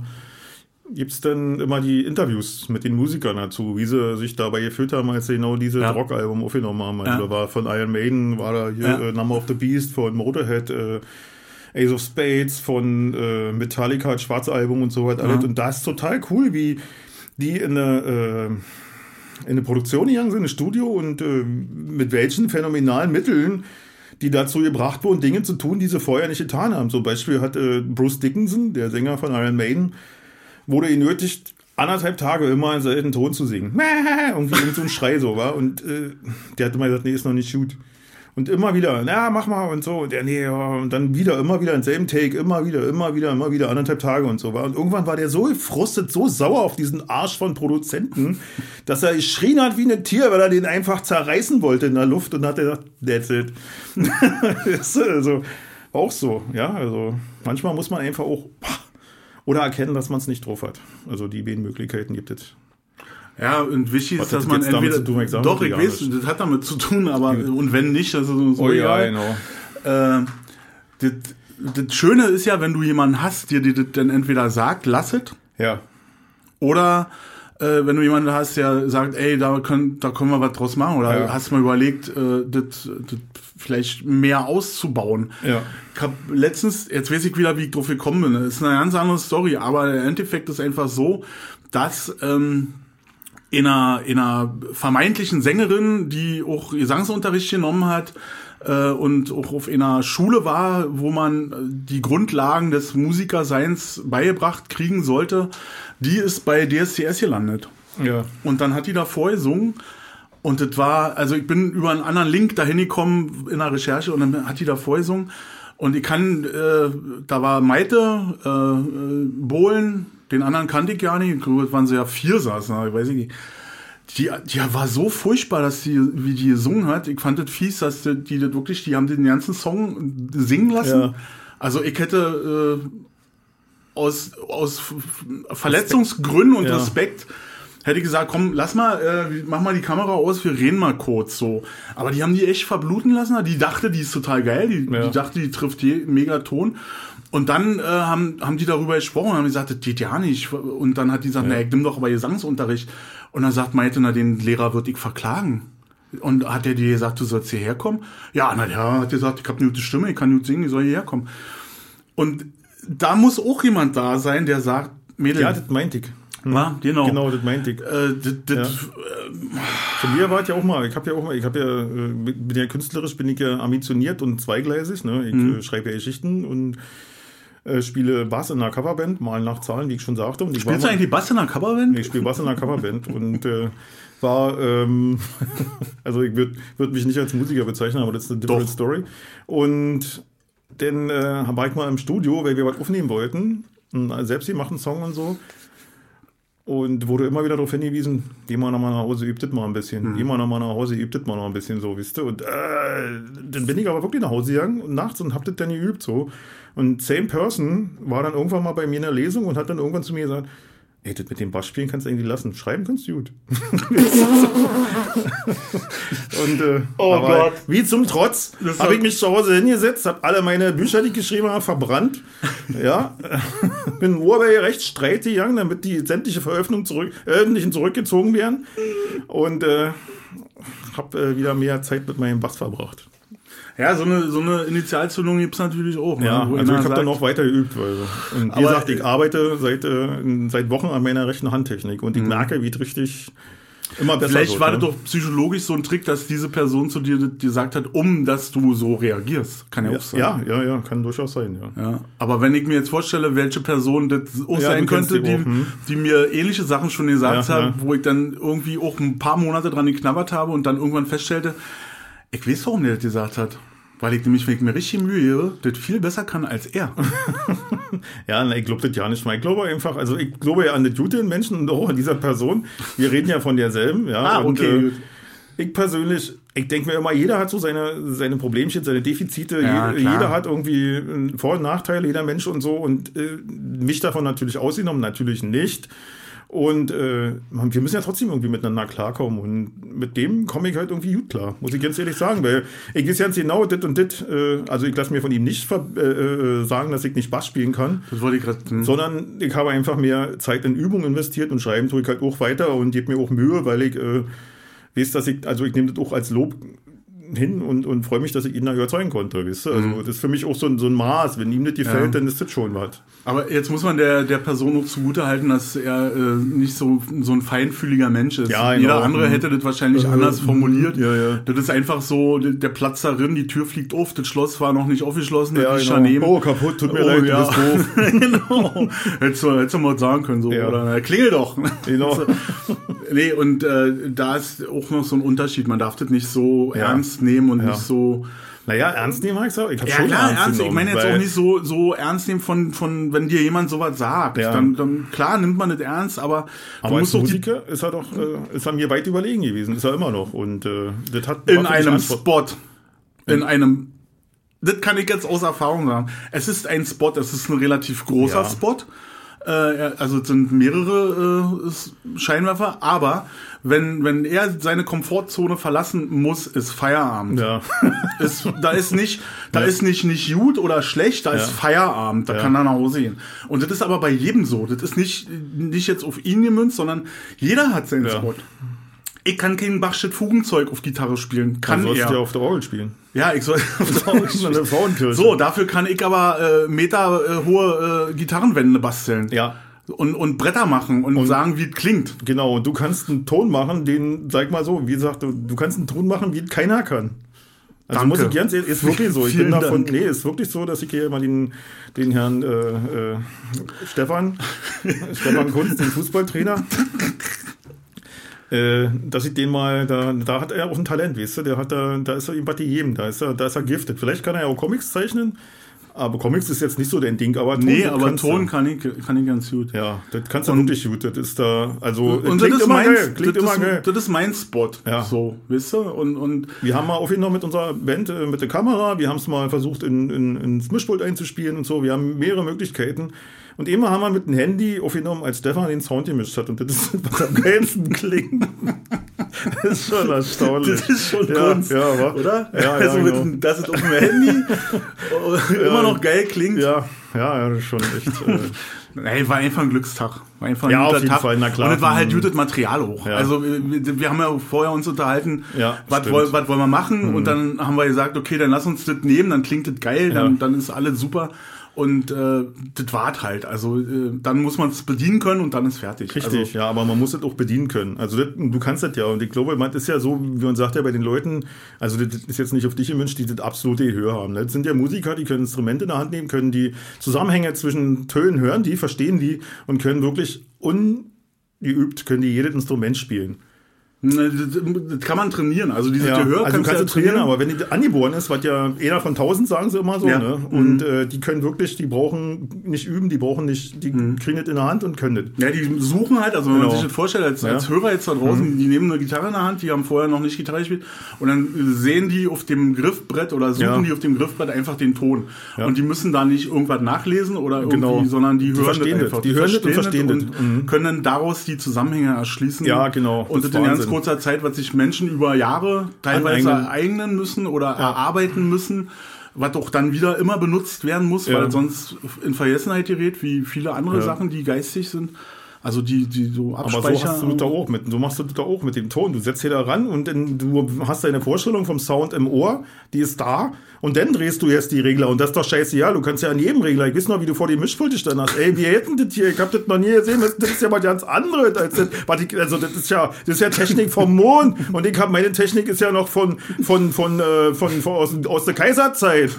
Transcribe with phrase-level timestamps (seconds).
[0.94, 5.10] gibt's dann immer die Interviews mit den Musikern dazu, wie sie sich dabei gefühlt haben,
[5.10, 5.92] als sie genau dieses Ja.
[5.92, 7.02] Rockalbum aufgenommen haben.
[7.02, 7.20] Also Ja.
[7.20, 9.00] da war von Iron Maiden, war da hier Ja.
[9.10, 11.00] äh, Number of the Beast von Motorhead, äh,
[11.76, 15.24] Ace of Spades von äh, Metallica, das schwarze Album und so weiter.
[15.26, 15.44] alles.
[15.44, 16.80] Und das ist total cool, wie
[17.38, 18.46] die in eine, äh,
[19.46, 23.64] in eine Produktion gegangen sind, ein Studio und äh, mit welchen phänomenalen Mitteln
[24.24, 26.90] die dazu gebracht wurden, Dinge zu tun, die sie vorher nicht getan haben.
[26.90, 29.94] Zum Beispiel hat äh, Bruce Dickinson, der Sänger von Iron Maiden,
[30.68, 33.80] wurde genötigt, anderthalb Tage immer einen selben Ton zu singen.
[34.30, 35.56] Irgendwie irgend so ein Schrei so, war.
[35.56, 36.12] Und äh,
[36.58, 37.78] der hat immer gesagt, nee, ist noch nicht gut.
[38.36, 40.02] Und immer wieder, na, mach mal und so.
[40.02, 40.52] Und der, nee, ja.
[40.52, 44.28] Und dann wieder, immer wieder denselben Take, immer wieder, immer wieder, immer wieder, anderthalb Tage
[44.28, 44.64] und so war.
[44.64, 48.40] Und irgendwann war der so gefrustet, so sauer auf diesen Arsch von Produzenten,
[48.86, 52.06] dass er geschrien hat wie ein Tier, weil er den einfach zerreißen wollte in der
[52.06, 52.34] Luft.
[52.34, 53.54] Und dann hat er gesagt, that's it.
[55.10, 55.44] Also
[55.92, 56.72] auch so, ja.
[56.74, 58.46] Also manchmal muss man einfach auch
[59.48, 60.80] oder erkennen, dass man es nicht drauf hat.
[61.10, 62.54] Also die beiden Möglichkeiten gibt es.
[63.40, 65.04] Ja, und wichtig ist, dass das man entweder.
[65.04, 65.22] tun?
[65.22, 67.92] Ich doch, nicht, ich ja, weiß, das- das hat damit zu tun, aber und wenn
[67.92, 69.08] nicht, das ist so Oh egal.
[69.12, 69.36] genau.
[70.20, 70.26] Äh,
[71.00, 71.12] das,
[71.86, 75.14] das Schöne ist ja, wenn du jemanden hast, der dir das dann entweder sagt, lass
[75.14, 75.22] es,
[75.58, 75.80] Ja.
[76.60, 77.10] oder
[77.60, 80.76] äh, wenn du jemanden hast, der sagt, ey, da können, da können wir was draus
[80.76, 81.34] machen, oder Ja.
[81.34, 83.20] hast mal überlegt, äh, das, das
[83.58, 85.32] vielleicht mehr auszubauen.
[85.44, 85.62] Ja.
[85.96, 88.34] Ich hab letztens, jetzt weiß ich wieder, wie ich drauf gekommen bin.
[88.34, 91.24] Das ist eine ganz andere Story, aber der Endeffekt ist einfach so,
[91.72, 92.76] dass ähm,
[93.50, 98.14] in, einer, in einer vermeintlichen Sängerin, die auch Gesangsunterricht genommen hat
[98.66, 104.70] äh, und auch auf einer Schule war, wo man äh, die Grundlagen des Musikerseins beigebracht
[104.70, 105.50] kriegen sollte,
[106.00, 107.70] die ist bei DSCS gelandet.
[108.04, 108.26] Ja.
[108.44, 109.76] Und dann hat die da vorgesungen.
[110.42, 114.14] Und das war, also ich bin über einen anderen Link dahin gekommen in der Recherche
[114.14, 115.32] und dann hat die da vorgesungen.
[115.78, 116.90] Und ich kann, äh,
[117.28, 121.72] da war Maite, äh, äh, Bohlen, den anderen kannte ich gar nicht, ich glaube, es
[121.72, 123.32] waren so ja vier saßen, ich weiß ich nicht.
[124.18, 127.08] Die, die war so furchtbar, dass die, wie die gesungen hat.
[127.08, 130.70] Ich fand das fies, dass die, die das wirklich, die haben den ganzen Song singen
[130.70, 131.02] lassen.
[131.02, 131.14] Ja.
[131.60, 132.90] Also ich hätte äh,
[133.96, 134.82] aus, aus
[135.52, 136.78] Verletzungsgründen und Ja.
[136.78, 137.28] Respekt
[137.84, 140.98] hätte ich gesagt, komm, lass mal, äh, mach mal die Kamera aus, wir reden mal
[140.98, 141.64] kurz so.
[141.96, 143.42] Aber die haben die echt verbluten lassen.
[143.46, 144.68] Die dachte, die ist total geil.
[144.68, 145.08] Die, Ja.
[145.08, 146.76] die dachte, die trifft je, mega Ton.
[147.32, 150.52] Und dann äh, haben, haben die darüber gesprochen und haben gesagt, das geht ja nicht.
[150.52, 152.90] Und dann hat die gesagt, na, ich nimm doch aber Gesangsunterricht.
[153.38, 155.62] Und dann sagt Maite, na, den Lehrer würde ich verklagen.
[156.22, 158.00] Und hat er dir gesagt, du sollst hierher kommen?
[158.34, 160.72] Ja, na, der hat gesagt, ich habe eine gute Stimme, ich kann gut singen, ich
[160.72, 161.28] soll hierher kommen.
[162.16, 162.46] Und
[162.88, 166.06] da muss auch jemand da sein, der sagt, Mädel, Ja, das meinte ich.
[166.46, 167.06] ja, genau.
[167.06, 167.80] Genau, das meinte ich.
[167.80, 168.70] Äh, das, das,
[170.00, 171.82] Von mir war es ja auch mal, ich habe ja auch mal, ich habe ja,
[171.84, 175.28] äh, bin ja künstlerisch, bin ich ja ambitioniert und zweigleisig, ne?
[175.28, 175.60] Ich Mhm.
[175.60, 176.78] äh, schreibe ja Geschichten und
[177.68, 180.46] äh, spiele Bass in einer Coverband, mal nach Zahlen, wie ich schon sagte.
[180.46, 182.00] Und ich Spielst du eigentlich Bass in einer Coverband?
[182.00, 183.70] ich spiele Bass in einer Coverband und äh,
[184.22, 185.20] war, ähm,
[186.04, 188.72] also ich würde würd mich nicht als Musiker bezeichnen, aber das ist eine different Doch.
[188.72, 189.04] story.
[189.46, 190.24] Und
[190.78, 195.04] dann äh, war ich mal im Studio, weil wir was aufnehmen wollten, einen selbstgemachten Song
[195.04, 195.38] und so.
[196.66, 199.72] Und wurde immer wieder darauf hingewiesen, geh mal nochmal nach Hause, übt das mal ein
[199.72, 200.18] bisschen.
[200.18, 202.26] Geh mal nochmal nach Hause, übt das mal noch ein bisschen so, wisst ihr.
[202.26, 205.56] Und äh, dann bin ich aber wirklich nach Hause gegangen und nachts und hab das
[205.56, 206.30] dann geübt so.
[206.78, 209.80] Und same person war dann irgendwann mal bei mir in der Lesung und hat dann
[209.80, 210.48] irgendwann zu mir gesagt,
[211.02, 212.54] ey, das mit dem Bass spielen kannst du irgendwie lassen.
[212.54, 213.32] Schreiben kannst du gut.
[216.44, 217.54] und äh, Oh Gott.
[217.66, 221.16] wie zum Trotz habe ich mich zu Hause hingesetzt, habe alle meine Bücher, die ich
[221.16, 222.22] geschrieben habe, verbrannt.
[222.80, 223.18] ja,
[224.00, 228.68] bin in Urheberrechtsstreit gegangen, damit die sämtliche Veröffentlichungen zurück, öffentlichen zurückgezogen werden.
[229.26, 229.94] Und äh,
[230.96, 233.08] habe äh, wieder mehr Zeit mit meinem Bass verbracht.
[233.78, 236.20] Ja, so eine, so eine Initialzündung gibt's natürlich auch.
[236.20, 237.78] Ja, ne, wo also ich habe dann noch weiter geübt.
[237.78, 242.02] Weil, und wie gesagt, ich äh, arbeite seit, äh, seit Wochen an meiner rechten Handtechnik
[242.02, 243.32] und ich merke, wie es richtig
[244.00, 244.32] immer besser Mhm.
[244.34, 244.60] Vielleicht wird.
[244.60, 244.80] war ne?
[244.80, 248.52] das doch psychologisch so ein Trick, dass diese Person zu dir gesagt hat, um dass
[248.52, 249.72] du so reagierst.
[249.72, 250.20] Kann ja, auch sein.
[250.20, 251.82] Ja, ja, ja, kann durchaus sein, ja.
[251.82, 255.30] Ja, aber wenn ich mir jetzt vorstelle, welche Person das auch Ja, sein könnte, die
[255.30, 255.68] die, hm.
[255.88, 257.74] die mir ähnliche Sachen schon gesagt Ja, hat, ja.
[257.78, 261.56] wo ich dann irgendwie auch ein paar Monate dran geknabbert habe und dann irgendwann feststellte,
[262.32, 263.58] ich weiß, warum der das gesagt hat.
[264.00, 266.94] Weil ich nämlich, wenn ich mir richtig Mühe gebe, das viel besser kann als er.
[268.28, 269.36] Ja, na, ich glaube das ja nicht mal.
[269.36, 271.96] Ich glaube einfach, also ich glaube ja an das Gute in Menschen und auch an
[271.96, 272.66] dieser Person.
[272.98, 274.22] Wir reden ja von derselben, ja.
[274.24, 274.94] Ah, und, okay, äh, gut.
[275.56, 279.62] ich persönlich, ich denke mir immer, jeder hat so seine, seine Problemchen, seine Defizite.
[279.62, 280.14] Ja, Je, klar.
[280.14, 282.76] jeder hat irgendwie äh, Vor- und Nachteile, jeder Mensch und so.
[282.76, 285.88] Und äh, mich davon natürlich ausgenommen, natürlich nicht.
[286.50, 289.40] Und äh, wir müssen ja trotzdem irgendwie miteinander klarkommen.
[289.40, 292.42] Und mit dem komme ich halt irgendwie gut klar, muss ich ganz ehrlich sagen.
[292.42, 295.44] Weil ich weiß ganz genau, dit und dit, äh, also ich lasse mir von ihm
[295.44, 298.04] nicht äh, äh, sagen, dass ich nicht Bass spielen kann.
[298.12, 298.60] Das wollte ich gerade.
[298.84, 302.40] Sondern ich habe einfach mehr Zeit in Übung investiert und schreiben tue ich halt auch
[302.40, 304.24] weiter und gebe mir auch Mühe, weil ich äh,
[304.96, 306.56] weiß, dass ich, also ich nehme das auch als Lob
[307.36, 309.46] hin und, und freue mich, dass ich ihn da überzeugen konnte.
[309.48, 309.72] Weißt du?
[309.74, 311.40] Also das ist für mich auch so ein, so ein Maß.
[311.40, 312.12] Wenn ihm das gefällt, Ja.
[312.12, 313.02] dann ist das schon was.
[313.26, 317.02] Aber jetzt muss man der, der Person auch zugute halten, dass er äh, nicht so,
[317.22, 318.50] so ein feinfühliger Mensch ist.
[318.50, 319.00] Ja, Jeder genau.
[319.06, 319.32] andere Mhm.
[319.32, 320.98] hätte das wahrscheinlich anders formuliert.
[320.98, 321.40] ja, ja.
[321.46, 324.88] Das ist einfach so, der Platz darin, die Tür fliegt auf, das Schloss war noch
[324.88, 326.26] nicht aufgeschlossen, das Ja, ist genau.
[326.28, 327.44] Oh, kaputt, tut mir Oh, leid, ja.
[327.44, 328.12] du bist doof.
[328.22, 328.88] genau.
[329.20, 330.68] Hättest du, hättest du mal sagen können, so, Ja.
[330.70, 331.58] oder na, klingel doch.
[331.86, 332.22] Genau.
[333.14, 335.68] nee, und äh, da ist auch noch so ein Unterschied.
[335.68, 336.88] Man darf das nicht so Ja.
[337.18, 337.72] Ernst nehmen und Ja.
[337.72, 338.26] nicht so.
[338.66, 339.70] Naja, ernst nehmen habe ich auch.
[339.70, 340.50] Ich habe Ja, schon klar, ernst.
[340.50, 343.70] Ich genommen, meine jetzt auch nicht so, so ernst nehmen von, von, wenn dir jemand
[343.70, 344.38] sowas sagt.
[344.40, 344.52] Ja.
[344.52, 346.48] Dann, dann, klar nimmt man das ernst, aber,
[346.82, 349.08] Aber du als musst doch die, Musiker ist er doch, äh, ist er mir weit
[349.08, 350.34] überlegen gewesen, ist er immer noch.
[350.34, 351.98] Und äh, das hat in einem.
[352.00, 352.46] Spot,
[353.26, 353.94] in einem,
[354.60, 356.08] das kann ich jetzt aus Erfahrung sagen.
[356.32, 358.50] Es ist ein Spot, es ist ein relativ großer Ja.
[358.50, 358.78] Spot.
[359.48, 363.28] Äh, also es sind mehrere äh, Scheinwerfer, aber
[363.64, 367.40] wenn, wenn er seine Komfortzone verlassen muss, ist Feierabend.
[367.40, 367.62] Ja.
[368.20, 369.22] Ist, da ist nicht,
[369.52, 372.42] da ist nicht, nicht gut oder schlecht, da ist Feierabend, da Ja.
[372.42, 373.18] kann er nach Hause gehen.
[373.48, 374.66] Und das ist aber bei jedem so.
[374.66, 377.06] Das ist nicht, nicht jetzt auf ihn gemünzt, sondern
[377.38, 378.12] jeder hat seinen Ja.
[378.12, 378.34] Spot.
[379.28, 381.60] Ich kann kein Bachstedt-Fugenzeug auf Gitarre spielen.
[381.60, 382.08] Kann Dann sollst er.
[382.08, 382.94] du ja auf der Orgel spielen.
[383.14, 385.14] Ja, ich soll auf der Orgel spielen.
[385.14, 389.28] So, dafür kann ich aber äh, Meter äh, hohe äh, Gitarrenwände basteln.
[389.30, 389.58] Ja.
[389.88, 392.26] Und, und Bretter machen und, sagen, wie es klingt.
[392.26, 395.56] Genau, und du kannst einen Ton machen, den, sag mal so, wie gesagt, du, du
[395.58, 397.12] kannst einen Ton machen, wie keiner kann.
[397.90, 398.08] Also Danke.
[398.08, 399.28] muss ich ganz ehrlich, ist wirklich so.
[399.28, 399.92] Ich bin davon, Dank.
[399.92, 401.54] nee, ist wirklich so, dass ich hier mal den,
[401.96, 403.18] den Herrn äh, äh,
[403.86, 404.38] Stefan,
[405.14, 406.66] Stefan Kunz, den Fußballtrainer,
[408.50, 411.58] äh, dass ich den mal, da, da hat er auch ein Talent, weißt du, der
[411.58, 414.00] hat da, da ist er ihm was gegeben, da ist er, da ist er giftet.
[414.00, 415.38] Vielleicht kann er ja auch Comics zeichnen,
[415.98, 418.16] aber Comics ist jetzt nicht so dein Ding, aber Ton, Nee, aber du.
[418.18, 419.74] Ton kann ich, kann ich ganz gut.
[419.74, 421.04] Ja, das kannst du wirklich gut.
[421.04, 423.14] Das ist da, also Und klingt das immer mein, geil.
[423.16, 423.82] Klingt das, immer ist, geil.
[423.84, 424.72] das ist mein Spot.
[424.86, 425.04] Ja.
[425.04, 425.80] So, weißt du?
[425.80, 429.00] Und, und Wir haben mal aufgenommen mit unserer Band, äh, mit der Kamera.
[429.00, 431.82] Wir haben es mal versucht, in, in, ins Mischpult einzuspielen und so.
[431.82, 433.12] Wir haben mehrere Möglichkeiten.
[433.58, 436.48] Und immer haben wir mit dem Handy aufgenommen, als Stefan den Sound gemischt hat.
[436.50, 438.48] Und das ist, was am geilsten klingt.
[439.64, 440.80] das ist schon erstaunlich.
[440.80, 442.12] Das ist schon ja, Kunst, Ja, wa?
[442.14, 442.52] oder?
[442.54, 443.36] Ja, also ja, mit, genau.
[443.40, 444.44] dass es auf dem Handy
[445.66, 446.60] immer noch geil klingt.
[446.60, 448.08] ja, ja, ja, das ist schon echt.
[448.28, 448.40] Äh,
[448.94, 450.22] Nein, war einfach ein Glückstag.
[450.40, 451.22] War einfach ein Ja, auf jeden Tag.
[451.22, 451.70] Fall, na klar.
[451.70, 452.14] Und es war halt Mhm.
[452.16, 453.06] gutes Material hoch.
[453.06, 453.16] Ja.
[453.16, 456.06] Also wir, wir haben ja vorher uns unterhalten, Ja, was.
[456.06, 456.12] Mhm.
[456.12, 457.14] woll, was wollen wir machen?
[457.14, 460.10] Und dann haben wir gesagt, okay, dann lass uns das nehmen, dann klingt das geil,
[460.12, 460.38] dann, Ja.
[460.40, 461.30] dann ist alles super.
[461.78, 463.46] Und äh, das war's halt.
[463.46, 466.16] Also äh, dann muss man es bedienen können und dann ist fertig.
[466.16, 467.98] Richtig, Also, ja, aber man muss das auch bedienen können.
[467.98, 469.06] Also das, du kannst das ja.
[469.06, 471.46] Und ich glaube, man ist ja so, wie man sagt ja bei den Leuten,
[471.80, 474.34] also das ist jetzt nicht auf dich gewünscht, die das absolute Gehör haben.
[474.34, 478.08] Das sind ja Musiker, die können Instrumente in der Hand nehmen, können die Zusammenhänge zwischen
[478.08, 483.38] Tönen hören, die verstehen die und können wirklich ungeübt, können die jedes Instrument spielen.
[484.02, 485.72] Ne, das, das kann man trainieren.
[485.72, 488.30] Also dieses Ja, Gehör also kannst kannst du es trainieren, aber wenn die angeboren ist,
[488.30, 490.20] was ja einer von tausend sagen sie immer so, Ja.
[490.20, 490.36] ne?
[490.50, 494.48] Und äh, die können wirklich, die brauchen nicht üben, die brauchen nicht, die kriegen das
[494.48, 495.26] in der Hand und können das.
[495.38, 496.68] Ja, die suchen halt, also wenn Genau.
[496.68, 497.50] man sich das vorstellt, als, Ja.
[497.50, 497.56] Mhm.
[497.56, 500.08] als Hörer jetzt da draußen, die nehmen eine Gitarre in der Hand, die haben vorher
[500.10, 500.84] noch nicht Gitarre gespielt
[501.20, 504.94] und dann sehen die auf dem Griffbrett oder suchen die auf dem Griffbrett einfach den
[504.96, 505.24] Ton.
[505.58, 508.04] Und die müssen da nicht irgendwas nachlesen oder irgendwie, Genau.
[508.06, 509.06] sondern die, Die hören verstehen das das.
[509.10, 509.22] einfach.
[509.22, 510.42] Die hören das und verstehen und das.
[510.42, 510.66] Mhm.
[510.68, 512.66] können dann daraus die Zusammenhänge erschließen.
[512.66, 513.26] Ja, genau.
[513.28, 517.68] Und Das das ganz kurzer Zeit, was sich Menschen über Jahre teilweise ereignen müssen oder
[517.68, 518.90] erarbeiten müssen.
[519.40, 521.36] Was auch dann wieder immer benutzt werden muss, Ja.
[521.42, 524.02] weil sonst in Vergessenheit gerät, wie viele andere Ja.
[524.02, 525.12] Sachen, die geistig sind.
[525.64, 528.24] Also die, die so Aber so hast du das da auch mit, so machst du
[528.24, 529.14] das da auch mit dem Ton.
[529.14, 532.64] Du setzt hier da ran und dann, du hast deine Vorstellung vom Sound im Ohr,
[532.94, 533.54] die ist da.
[533.82, 535.08] Und dann drehst du jetzt die Regler.
[535.08, 537.22] Und das ist doch scheiße, ja, du kannst ja an jedem Regler, ich weiß noch,
[537.22, 539.68] wie du vor dem Mischpult gestanden hast, ey, wir hätten das hier, ich hab das
[539.68, 542.90] noch nie gesehen, das, das ist ja mal ganz anderes als das, also das ist
[542.90, 544.58] ja, das ist ja Technik vom Mond.
[544.72, 548.16] Und ich hab, meine Technik ist ja noch von, von, von, äh, von, von aus,
[548.26, 549.32] aus der Kaiserzeit.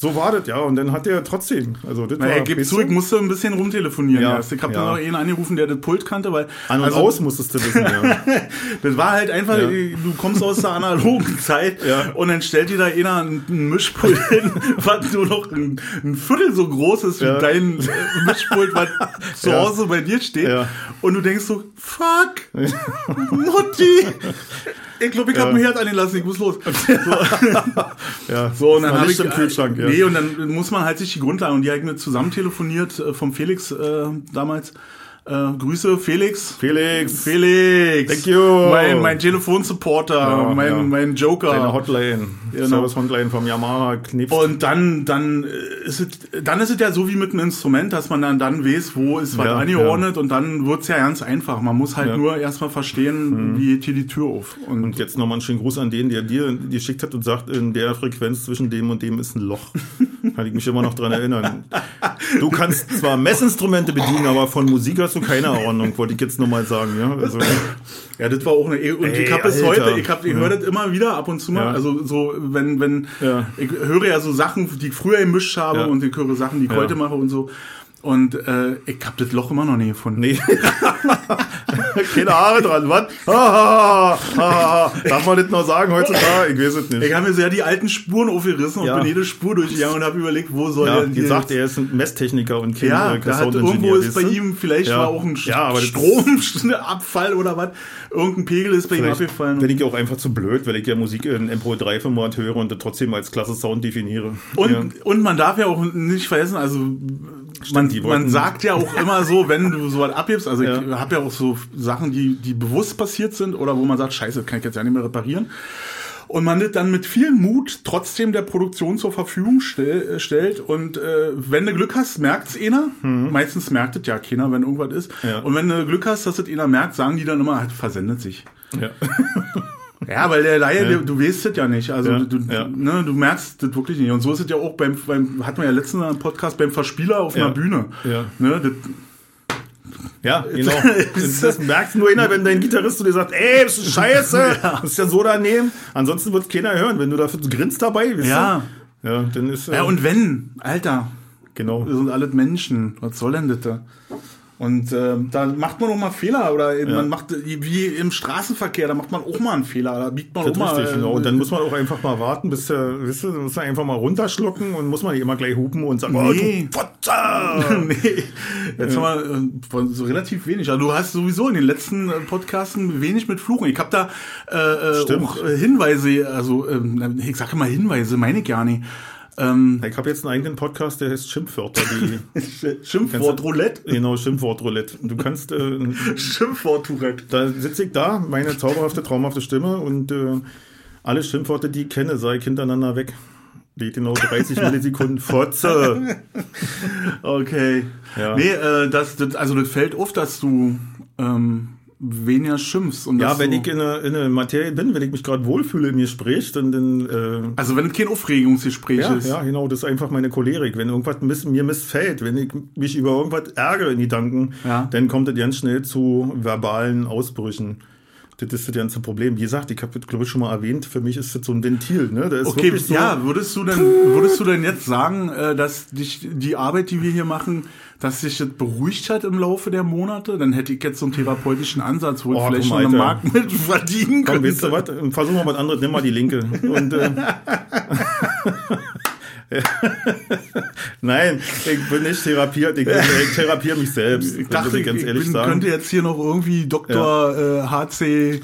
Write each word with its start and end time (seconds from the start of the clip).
So 0.00 0.14
war 0.14 0.30
das, 0.30 0.46
ja. 0.46 0.58
Und 0.58 0.76
dann 0.76 0.92
hat 0.92 1.08
er 1.08 1.24
trotzdem. 1.24 1.74
Also, 1.84 2.06
das 2.06 2.18
Na, 2.20 2.26
war, 2.26 2.32
er 2.32 2.42
gibt 2.42 2.64
zu, 2.64 2.78
ich 2.80 2.88
musste 2.88 3.18
ein 3.18 3.26
bisschen 3.26 3.54
rumtelefonieren. 3.54 4.22
Ja, 4.22 4.36
erst. 4.36 4.52
Ich 4.52 4.62
habe 4.62 4.72
ja. 4.72 4.78
dann 4.78 4.88
noch 4.90 4.96
einen 4.96 5.16
angerufen, 5.16 5.56
der 5.56 5.66
das 5.66 5.80
Pult 5.80 6.06
kannte, 6.06 6.32
weil 6.32 6.46
An 6.68 6.78
und 6.78 6.84
also, 6.86 6.98
aus 6.98 7.18
musstest 7.18 7.52
du 7.52 7.58
wissen, 7.58 7.82
ja. 7.82 8.16
das 8.82 8.96
war 8.96 9.10
halt 9.10 9.28
einfach, 9.32 9.58
Ja. 9.58 9.66
du 9.66 10.14
kommst 10.16 10.40
aus 10.40 10.58
der 10.60 10.70
analogen 10.70 11.36
Zeit 11.42 11.84
Ja. 11.84 12.12
und 12.14 12.28
dann 12.28 12.42
stellt 12.42 12.70
dir 12.70 12.78
da 12.78 12.84
einer 12.84 13.22
ein, 13.24 13.42
Mischpult 13.48 14.16
hin, 14.28 14.52
was 14.76 15.12
nur 15.12 15.26
noch 15.26 15.50
ein, 15.50 15.80
ein 16.04 16.14
Viertel 16.14 16.54
so 16.54 16.68
groß 16.68 17.02
ist 17.02 17.20
wie 17.20 17.24
dein 17.40 17.80
äh, 17.80 18.24
Mischpult, 18.24 18.72
was 18.74 18.88
zu. 19.40 19.52
Hause 19.52 19.86
bei 19.86 20.00
dir 20.00 20.20
steht. 20.20 20.46
Ja. 20.46 20.68
Und 21.00 21.14
du 21.14 21.22
denkst 21.22 21.44
so, 21.44 21.64
fuck, 21.74 22.34
Mutti. 23.32 24.06
Ich 25.00 25.10
glaube, 25.10 25.32
ich 25.32 25.38
habe 25.38 25.52
mir 25.52 25.60
Herd 25.60 25.76
angelassen, 25.76 26.18
ich 26.18 26.24
muss 26.24 26.38
los. 26.38 26.58
ja. 28.28 28.52
So, 28.54 28.76
und 28.76 28.82
dann 28.82 28.98
habe 28.98 29.12
ich 29.12 29.20
im 29.20 29.30
Kühlschrank, 29.30 29.78
ja. 29.78 29.88
Nee, 29.88 30.02
und 30.02 30.14
dann 30.14 30.48
muss 30.48 30.70
man 30.70 30.84
halt 30.84 30.98
sich 30.98 31.12
die 31.12 31.20
Grundlagen 31.20 31.54
und 31.54 31.62
die 31.62 31.68
habe 31.68 31.78
ich 31.78 31.84
mir 31.84 31.96
zusammen 31.96 32.30
telefoniert 32.30 32.98
äh, 32.98 33.14
vom 33.14 33.32
Felix 33.32 33.70
äh, 33.70 34.06
damals. 34.32 34.72
Äh, 35.28 35.58
Grüße, 35.58 35.98
Felix. 35.98 36.52
Felix, 36.58 37.22
Felix. 37.24 38.10
Thank 38.12 38.26
you. 38.26 38.70
Mein, 38.70 39.02
mein 39.02 39.18
Telefonsupporter, 39.18 40.14
Ja, 40.18 40.54
mein, 40.54 40.68
ja. 40.72 40.82
mein 40.82 41.14
Joker. 41.14 41.50
deine 41.50 41.70
Hotline, 41.72 42.28
Genau. 42.52 42.66
Service 42.66 42.96
Hotline 42.96 43.28
vom 43.28 43.46
Yamaha 43.46 43.96
knipst. 43.96 44.34
Und 44.34 44.62
dann, 44.62 45.04
dann 45.04 45.44
äh, 45.44 45.86
ist 45.86 46.00
es, 46.00 46.08
dann 46.42 46.60
ist 46.60 46.70
es 46.70 46.80
ja 46.80 46.92
so 46.92 47.08
wie 47.10 47.16
mit 47.16 47.32
einem 47.32 47.40
Instrument, 47.44 47.92
dass 47.92 48.08
man 48.08 48.22
dann, 48.22 48.38
dann 48.38 48.64
weiß, 48.64 48.92
wo 48.94 49.18
ist 49.18 49.36
was 49.36 49.44
Ja, 49.44 49.56
angeordnet 49.58 50.16
und 50.16 50.30
dann 50.30 50.64
wird's 50.66 50.88
ja 50.88 50.96
ganz 50.96 51.20
einfach. 51.20 51.60
Man 51.60 51.76
muss 51.76 51.96
halt. 51.98 52.12
Mhm. 52.12 52.22
nur 52.22 52.38
erstmal 52.38 52.70
verstehen, 52.70 53.58
wie 53.58 53.74
geht 53.74 53.84
hier 53.84 53.94
die 53.94 54.06
Tür 54.06 54.24
auf. 54.28 54.56
Und, 54.66 54.82
Und 54.82 54.98
jetzt 54.98 55.18
nochmal 55.18 55.34
einen 55.34 55.42
schönen 55.42 55.58
Gruß 55.58 55.76
an 55.76 55.90
den, 55.90 56.08
der 56.08 56.22
dir 56.22 56.56
geschickt 56.70 57.02
hat 57.02 57.14
und 57.14 57.22
sagt, 57.22 57.50
in 57.50 57.74
der 57.74 57.94
Frequenz 57.94 58.44
zwischen 58.46 58.70
dem 58.70 58.88
und 58.88 59.02
dem 59.02 59.18
ist 59.20 59.36
ein 59.36 59.40
Loch. 59.42 59.72
Kann 60.36 60.46
ich 60.46 60.54
mich 60.54 60.66
immer 60.66 60.80
noch 60.80 60.94
dran 60.94 61.12
erinnern. 61.12 61.64
Du 62.40 62.48
kannst 62.50 62.90
zwar 62.98 63.16
Messinstrumente 63.18 63.92
bedienen, 63.92 64.26
aber 64.26 64.46
von 64.48 64.64
Musik 64.66 64.98
hast 65.00 65.16
du 65.16 65.17
keine 65.20 65.48
Ahnung, 65.50 65.92
wollte 65.96 66.14
ich 66.14 66.20
jetzt 66.20 66.38
nochmal 66.40 66.64
sagen. 66.64 66.92
Ja, 66.98 67.14
also, 67.16 67.38
Ja, 68.18 68.28
das 68.28 68.44
war 68.44 68.52
auch 68.52 68.66
eine. 68.70 68.96
Und 68.96 69.04
Ey, 69.06 69.24
ich 69.24 69.32
habe 69.32 69.44
Alter. 69.44 69.66
heute, 69.66 70.00
ich, 70.00 70.08
hab, 70.08 70.24
ich 70.24 70.34
höre 70.34 70.48
das 70.48 70.64
immer 70.64 70.90
wieder 70.92 71.14
ab 71.14 71.28
und 71.28 71.40
zu 71.40 71.52
mal. 71.52 71.66
Ja. 71.66 71.70
Also 71.72 72.04
so, 72.04 72.34
wenn, 72.36 72.80
wenn 72.80 73.06
Ja. 73.20 73.46
ich 73.56 73.70
höre 73.70 74.06
ja 74.06 74.20
so 74.20 74.32
Sachen, 74.32 74.68
die 74.78 74.88
ich 74.88 74.94
früher 74.94 75.18
gemischt 75.18 75.56
habe 75.56 75.80
Ja. 75.80 75.84
und 75.86 76.02
ich 76.02 76.14
höre 76.16 76.34
Sachen, 76.34 76.58
die 76.60 76.66
ich 76.66 76.72
Ja. 76.72 76.76
heute 76.78 76.94
mache 76.96 77.14
und 77.14 77.28
so. 77.28 77.48
Und 78.02 78.34
äh, 78.34 78.76
ich 78.86 78.98
habe 79.04 79.16
das 79.16 79.32
Loch 79.32 79.50
immer 79.50 79.64
noch 79.64 79.76
nie 79.76 79.88
gefunden. 79.88 80.20
nee. 80.20 80.38
keine 82.14 82.30
Haare 82.30 82.62
dran, 82.62 82.88
was? 82.88 83.06
Ha, 83.26 83.32
ha, 83.32 84.18
ha. 84.36 84.92
Darf 85.08 85.26
man 85.26 85.36
das 85.36 85.48
noch 85.50 85.66
sagen 85.66 85.92
heutzutage? 85.92 86.52
Ich 86.52 86.58
weiß 86.58 86.74
es 86.74 86.84
Ich 86.90 86.98
nicht. 86.98 87.14
habe 87.14 87.28
mir 87.28 87.34
so 87.34 87.40
ja 87.42 87.48
die 87.48 87.62
alten 87.62 87.88
Spuren 87.88 88.28
aufgerissen 88.28 88.84
Ja. 88.84 88.94
und 88.94 89.00
bin 89.00 89.08
jede 89.08 89.24
Spur 89.24 89.54
durchgegangen 89.54 89.96
und 89.96 90.04
habe 90.04 90.18
überlegt, 90.18 90.48
wo 90.52 90.70
soll 90.70 90.88
Ja, 90.88 91.00
denn 91.00 91.14
wie 91.14 91.20
gesagt, 91.20 91.50
er 91.50 91.64
ist 91.64 91.78
ein 91.78 91.90
Messtechniker 91.92 92.60
und 92.60 92.78
kein 92.78 92.88
ja, 92.90 93.14
äh, 93.14 93.20
hat 93.20 93.54
irgendwo 93.54 93.94
ist 93.96 94.14
bei 94.14 94.22
ihm, 94.22 94.56
vielleicht 94.56 94.90
Ja. 94.90 94.98
war 94.98 95.08
auch 95.08 95.24
ein 95.24 95.36
Ja, 95.44 95.64
aber 95.64 95.80
Stromabfall 95.80 97.34
oder 97.34 97.56
was. 97.56 97.70
Irgendein 98.10 98.44
Pegel 98.44 98.72
ist 98.74 98.88
bei 98.88 98.96
ihm 98.96 99.04
abgefallen. 99.04 99.58
bin 99.58 99.70
ich 99.70 99.82
auch 99.84 99.94
einfach 99.94 100.16
zu 100.16 100.32
blöd, 100.32 100.66
weil 100.66 100.76
ich 100.76 100.86
ja 100.86 100.94
Musik 100.94 101.24
in 101.26 101.50
MP3-Format 101.50 102.36
höre 102.36 102.56
und 102.56 102.70
das 102.70 102.78
trotzdem 102.78 103.12
als 103.14 103.30
klasse 103.30 103.54
Sound 103.54 103.84
definiere. 103.84 104.32
Und, 104.56 104.70
ja. 104.70 104.82
und 105.04 105.22
man 105.22 105.36
darf 105.36 105.58
ja 105.58 105.66
auch 105.66 105.84
nicht 105.92 106.28
vergessen, 106.28 106.56
also 106.56 106.78
man, 107.72 107.88
die 107.88 108.00
man 108.00 108.10
wollten- 108.10 108.28
sagt 108.30 108.62
ja 108.64 108.74
auch 108.74 108.94
immer 109.00 109.24
so, 109.24 109.48
wenn 109.48 109.70
du 109.70 109.88
so 109.88 110.00
was 110.00 110.12
abgibst, 110.12 110.48
also 110.48 110.62
ich 110.62 110.68
Ja. 110.68 111.00
habe 111.00 111.16
ja 111.16 111.20
auch 111.22 111.30
so 111.30 111.58
Sachen, 111.88 112.12
die, 112.12 112.34
die 112.36 112.54
bewusst 112.54 112.96
passiert 112.96 113.34
sind 113.34 113.54
oder 113.54 113.76
wo 113.76 113.84
man 113.84 113.98
sagt, 113.98 114.12
scheiße, 114.12 114.42
kann 114.44 114.58
ich 114.60 114.64
jetzt 114.64 114.76
ja 114.76 114.84
nicht 114.84 114.92
mehr 114.92 115.04
reparieren. 115.04 115.46
Und 116.28 116.44
man 116.44 116.60
das 116.60 116.72
dann 116.72 116.90
mit 116.90 117.06
viel 117.06 117.30
Mut 117.30 117.80
trotzdem 117.84 118.32
der 118.32 118.42
Produktion 118.42 118.98
zur 118.98 119.12
Verfügung 119.12 119.60
stell, 119.62 120.02
äh, 120.16 120.20
stellt. 120.20 120.60
Und 120.60 120.98
äh, 120.98 121.30
wenn 121.34 121.64
du 121.64 121.72
Glück 121.72 121.94
hast, 121.96 122.18
merkt's 122.18 122.54
einer. 122.60 122.88
Meistens 123.02 123.70
merkt 123.70 123.96
es 123.96 124.06
ja 124.06 124.18
keiner, 124.18 124.52
wenn 124.52 124.60
irgendwas 124.62 124.92
ist. 124.92 125.10
Mhm. 125.24 125.28
Ja. 125.30 125.38
Und 125.40 125.54
wenn 125.54 125.68
du 125.70 125.86
Glück 125.86 126.04
hast, 126.04 126.26
dass 126.26 126.38
es 126.38 126.46
einer 126.46 126.66
merkt, 126.68 126.94
sagen 126.96 127.16
die 127.16 127.24
dann 127.24 127.40
immer, 127.40 127.58
halt, 127.58 127.72
versendet 127.72 128.20
sich. 128.20 128.44
Ja. 128.78 128.90
Ja, 130.06 130.30
weil 130.30 130.42
der 130.42 130.58
Laie, 130.58 130.86
der, 130.88 130.98
du 130.98 131.20
weißt 131.20 131.46
es 131.46 131.56
ja 131.56 131.66
nicht. 131.68 131.90
Also 131.90 132.12
Ja, 132.12 132.18
du, 132.20 132.38
ja. 132.48 132.66
Ne, 132.68 133.02
du 133.04 133.12
merkst 133.12 133.62
das 133.62 133.74
wirklich 133.74 133.98
nicht. 133.98 134.10
Und 134.10 134.20
so 134.22 134.32
ist 134.32 134.40
es 134.40 134.48
ja 134.48 134.56
auch 134.56 134.74
beim, 134.74 134.96
beim 135.06 135.44
hatten 135.44 135.58
wir 135.58 135.64
ja 135.64 135.70
letztens 135.72 136.02
einen 136.04 136.18
Podcast 136.18 136.56
beim 136.56 136.70
Verspieler 136.70 137.20
auf 137.20 137.36
Ja. 137.36 137.46
einer 137.46 137.52
Bühne. 137.54 137.86
Ja. 138.04 138.24
Ne, 138.38 138.60
das, 138.62 138.72
Ja, 140.22 140.44
genau. 140.54 140.72
Das, 141.42 141.58
merkst 141.58 141.96
nur 141.96 142.08
einer, 142.10 142.28
wenn 142.30 142.44
dein 142.44 142.60
Gitarrist 142.60 142.98
zu 142.98 143.04
dir 143.04 143.12
sagt, 143.12 143.32
ey, 143.32 143.64
das 143.64 143.78
ist 143.78 143.92
scheiße, 143.92 144.56
das 144.62 144.84
ist 144.84 144.98
ja 144.98 145.06
so 145.06 145.22
daneben. 145.22 145.70
Ansonsten 145.94 146.32
wird 146.32 146.48
keiner 146.48 146.78
hören, 146.78 146.98
wenn 146.98 147.10
du 147.10 147.16
dafür 147.16 147.40
grinst 147.40 147.82
dabei, 147.82 148.06
Ja. 148.06 148.62
du? 149.02 149.08
Ja, 149.08 149.22
dann 149.22 149.48
ist, 149.50 149.68
äh, 149.68 149.74
ja, 149.74 149.82
und 149.82 150.02
wenn, 150.02 150.50
Alter, 150.58 151.08
genau. 151.54 151.86
wir 151.86 151.94
sind 151.94 152.10
alles 152.10 152.32
Menschen. 152.32 152.96
Was 153.00 153.18
soll 153.18 153.32
denn 153.32 153.48
das 153.48 153.60
da? 153.60 153.80
Und 154.58 154.92
ähm, 154.92 155.28
da 155.30 155.46
macht 155.46 155.80
man 155.80 155.90
auch 155.90 155.96
mal 155.96 156.10
Fehler 156.10 156.52
oder 156.52 156.74
man 156.86 157.08
macht 157.08 157.26
wie 157.44 157.86
im 157.86 158.10
Straßenverkehr, 158.10 158.88
da 158.88 158.94
macht 158.94 159.12
man 159.12 159.22
auch 159.22 159.38
mal 159.38 159.52
einen 159.52 159.62
Fehler, 159.64 160.00
da 160.00 160.10
biegt 160.10 160.34
man 160.34 160.46
Das 160.46 160.54
auch 160.54 160.58
mal. 160.58 160.74
richtig, 160.74 160.90
äh, 160.90 160.94
genau. 160.96 161.12
Und 161.12 161.24
dann 161.24 161.38
muss 161.38 161.52
man 161.52 161.60
auch 161.60 161.72
einfach 161.72 162.02
mal 162.02 162.18
warten, 162.18 162.50
bis 162.50 162.66
der, 162.66 163.00
weißt 163.06 163.22
du, 163.24 163.28
muss 163.34 163.54
man 163.54 163.66
einfach 163.66 163.84
mal 163.84 163.94
runterschlucken 163.94 164.74
und 164.74 164.88
muss 164.88 165.04
man 165.04 165.12
nicht 165.12 165.22
immer 165.22 165.36
gleich 165.36 165.54
hupen 165.54 165.84
und 165.84 166.00
sagen, 166.00 166.14
Nee. 166.14 166.68
oh, 166.76 166.80
du 166.80 167.78
nee, 167.86 167.94
jetzt 168.78 168.96
haben 168.96 169.02
wir 169.02 169.36
äh, 169.36 169.48
von 169.70 169.92
so 169.94 170.04
relativ 170.04 170.46
wenig. 170.48 170.68
Also 170.68 170.80
du 170.86 170.92
hast 170.92 171.12
sowieso 171.12 171.48
in 171.48 171.54
den 171.54 171.64
letzten 171.64 172.08
äh, 172.10 172.14
Podcasten 172.28 173.00
wenig 173.00 173.28
mit 173.28 173.40
Fluchen. 173.40 173.68
Ich 173.68 173.78
habe 173.78 173.90
da 173.90 174.08
äh, 174.50 174.56
äh, 174.98 175.02
Stimmt. 175.02 175.22
auch 175.24 175.44
äh, 175.44 175.56
Hinweise, 175.56 176.28
also 176.28 176.68
ähm, 176.68 177.20
ich 177.24 177.36
sage 177.36 177.54
mal 177.54 177.68
Hinweise, 177.68 178.16
meine 178.16 178.40
ich 178.40 178.44
gar 178.44 178.64
nicht. 178.64 178.82
Ähm, 179.38 179.80
Ich 179.88 179.96
habe 179.96 180.08
jetzt 180.10 180.24
einen 180.26 180.34
eigenen 180.34 180.56
Podcast, 180.56 181.00
der 181.00 181.10
heißt 181.10 181.30
Schimpfwörter. 181.30 181.80
Die, 182.34 182.78
Schimpfwort 182.84 183.42
Roulette. 183.42 183.82
genau, 183.90 184.16
Schimpfwort-Roulette. 184.16 184.98
Du 185.02 185.16
kannst, 185.16 185.52
äh, 185.52 185.78
Schimpfwort 186.16 186.86
Tourette. 186.86 187.24
da 187.30 187.48
sitze 187.48 187.84
ich 187.84 187.92
da, 187.92 188.18
meine 188.18 188.56
zauberhafte, 188.56 189.02
traumhafte 189.02 189.40
Stimme 189.40 189.78
und 189.78 190.10
äh, 190.12 190.40
alle 191.02 191.22
Schimpfworte, 191.22 191.70
die 191.70 191.82
ich 191.82 191.88
kenne, 191.88 192.18
sei 192.18 192.36
ich 192.36 192.44
hintereinander 192.44 192.96
weg. 192.96 193.14
Die 193.76 193.92
genau 193.92 194.12
30 194.14 194.56
Millisekunden. 194.60 195.18
Fotze! 195.20 196.16
Okay. 197.22 197.84
Ja. 198.16 198.34
Nee, 198.36 198.50
äh, 198.50 198.88
das, 198.90 199.14
das, 199.16 199.36
also 199.36 199.54
das 199.54 199.68
fällt 199.68 199.94
auf, 199.94 200.12
dass 200.12 200.40
du 200.40 200.76
ähm, 201.16 201.68
weniger 202.00 202.58
schimpfst. 202.58 203.06
Und 203.06 203.18
Ja, 203.20 203.38
wenn 203.38 203.50
du, 203.50 203.56
ich 203.56 203.66
in 203.66 203.78
in 203.80 204.12
der 204.12 204.28
Materie 204.28 204.72
bin, 204.72 204.94
wenn 204.94 205.02
ich 205.02 205.10
mich 205.10 205.22
gerade 205.24 205.44
wohlfühle 205.46 205.88
im 205.88 205.98
Gespräch, 205.98 206.52
dann, 206.52 206.70
dann 206.70 207.00
äh, 207.08 207.48
also 207.56 207.74
wenn 207.76 207.86
es 207.86 207.92
kein 207.92 208.08
Aufregungsgespräch 208.08 209.00
Ja, 209.00 209.14
ist. 209.14 209.26
ja, 209.28 209.42
genau, 209.42 209.66
das 209.68 209.80
ist 209.80 209.84
einfach 209.84 210.10
meine 210.10 210.28
Cholerik. 210.30 210.76
Wenn 210.76 210.88
irgendwas 210.88 211.20
miss, 211.22 211.44
mir 211.44 211.64
missfällt, 211.64 212.22
wenn 212.24 212.36
ich 212.36 212.50
mich 212.76 212.96
über 212.96 213.10
irgendwas 213.10 213.48
ärgere 213.56 213.92
in 213.92 213.98
Gedanken, 213.98 214.54
Ja. 214.64 214.88
dann 214.90 215.08
kommt 215.08 215.28
es 215.28 215.34
ganz 215.34 215.56
schnell 215.56 215.82
zu 215.82 216.32
verbalen 216.36 217.06
Ausbrüchen. 217.06 217.78
Das 218.40 218.52
ist 218.52 218.68
das 218.68 218.76
ganze 218.76 219.00
Problem. 219.00 219.36
Wie 219.36 219.40
gesagt, 219.40 219.72
ich 219.72 219.82
habe 219.82 219.98
glaube 219.98 220.22
ich, 220.24 220.30
schon 220.30 220.40
mal 220.42 220.52
erwähnt, 220.52 220.86
für 220.86 221.00
mich 221.00 221.16
ist 221.16 221.34
das 221.34 221.44
so 221.44 221.52
ein 221.52 221.64
Ventil. 221.64 222.08
Ne? 222.12 222.30
Okay, 222.44 222.76
so, 222.76 222.94
ja, 222.94 223.20
würdest 223.24 223.56
du 223.56 223.64
denn, 223.64 223.76
würdest 223.78 224.38
du 224.38 224.44
denn 224.44 224.62
jetzt 224.62 224.84
sagen, 224.86 225.28
äh, 225.28 225.56
dass 225.56 225.86
dich 225.88 226.20
die 226.32 226.54
Arbeit, 226.54 226.92
die 226.92 227.02
wir 227.02 227.10
hier 227.10 227.24
machen, 227.24 227.64
dass 227.98 228.20
sich 228.20 228.38
das 228.38 228.48
beruhigt 228.50 229.10
hat 229.10 229.24
im 229.24 229.40
Laufe 229.40 229.72
der 229.72 229.82
Monate? 229.82 230.38
Dann 230.38 230.52
hätte 230.52 230.72
ich 230.72 230.80
jetzt 230.84 231.00
so 231.00 231.06
einen 231.06 231.14
therapeutischen 231.14 231.82
Ansatz, 231.82 232.24
wo 232.24 232.32
ich 232.32 232.38
Oh, 232.38 232.46
vielleicht 232.46 232.70
komm, 232.70 232.82
schon 232.82 232.94
eine 232.94 233.04
Alter. 233.04 233.24
Mark 233.24 233.34
mit 233.34 233.50
verdienen 233.50 234.24
Komm, 234.24 234.42
könnte. 234.42 234.48
weißt 234.50 234.62
du 234.62 234.70
was? 234.70 235.14
Versuch 235.14 235.32
mal 235.32 235.44
was 235.46 235.56
anderes, 235.56 235.80
nimm 235.80 235.90
mal 235.90 236.00
die 236.02 236.10
linke. 236.10 236.38
Und, 236.62 236.92
äh, 236.92 237.10
Nein, 241.00 241.40
ich 241.64 241.88
bin 241.88 242.02
nicht 242.02 242.22
therapiert, 242.22 242.78
ich, 242.78 242.86
ich 242.86 243.34
therapiere 243.34 243.76
mich 243.78 243.92
selbst. 243.92 244.36
Ich 244.38 244.48
dachte, 244.48 244.78
ich 244.78 244.84
ganz 244.86 245.00
ich 245.00 245.06
ehrlich 245.06 245.24
bin, 245.24 245.32
sagen. 245.32 245.50
könnte 245.50 245.68
jetzt 245.68 245.88
hier 245.88 246.02
noch 246.02 246.18
irgendwie 246.18 246.66
Dr. 246.66 247.64
Äh, 247.64 247.66
HC 247.68 248.40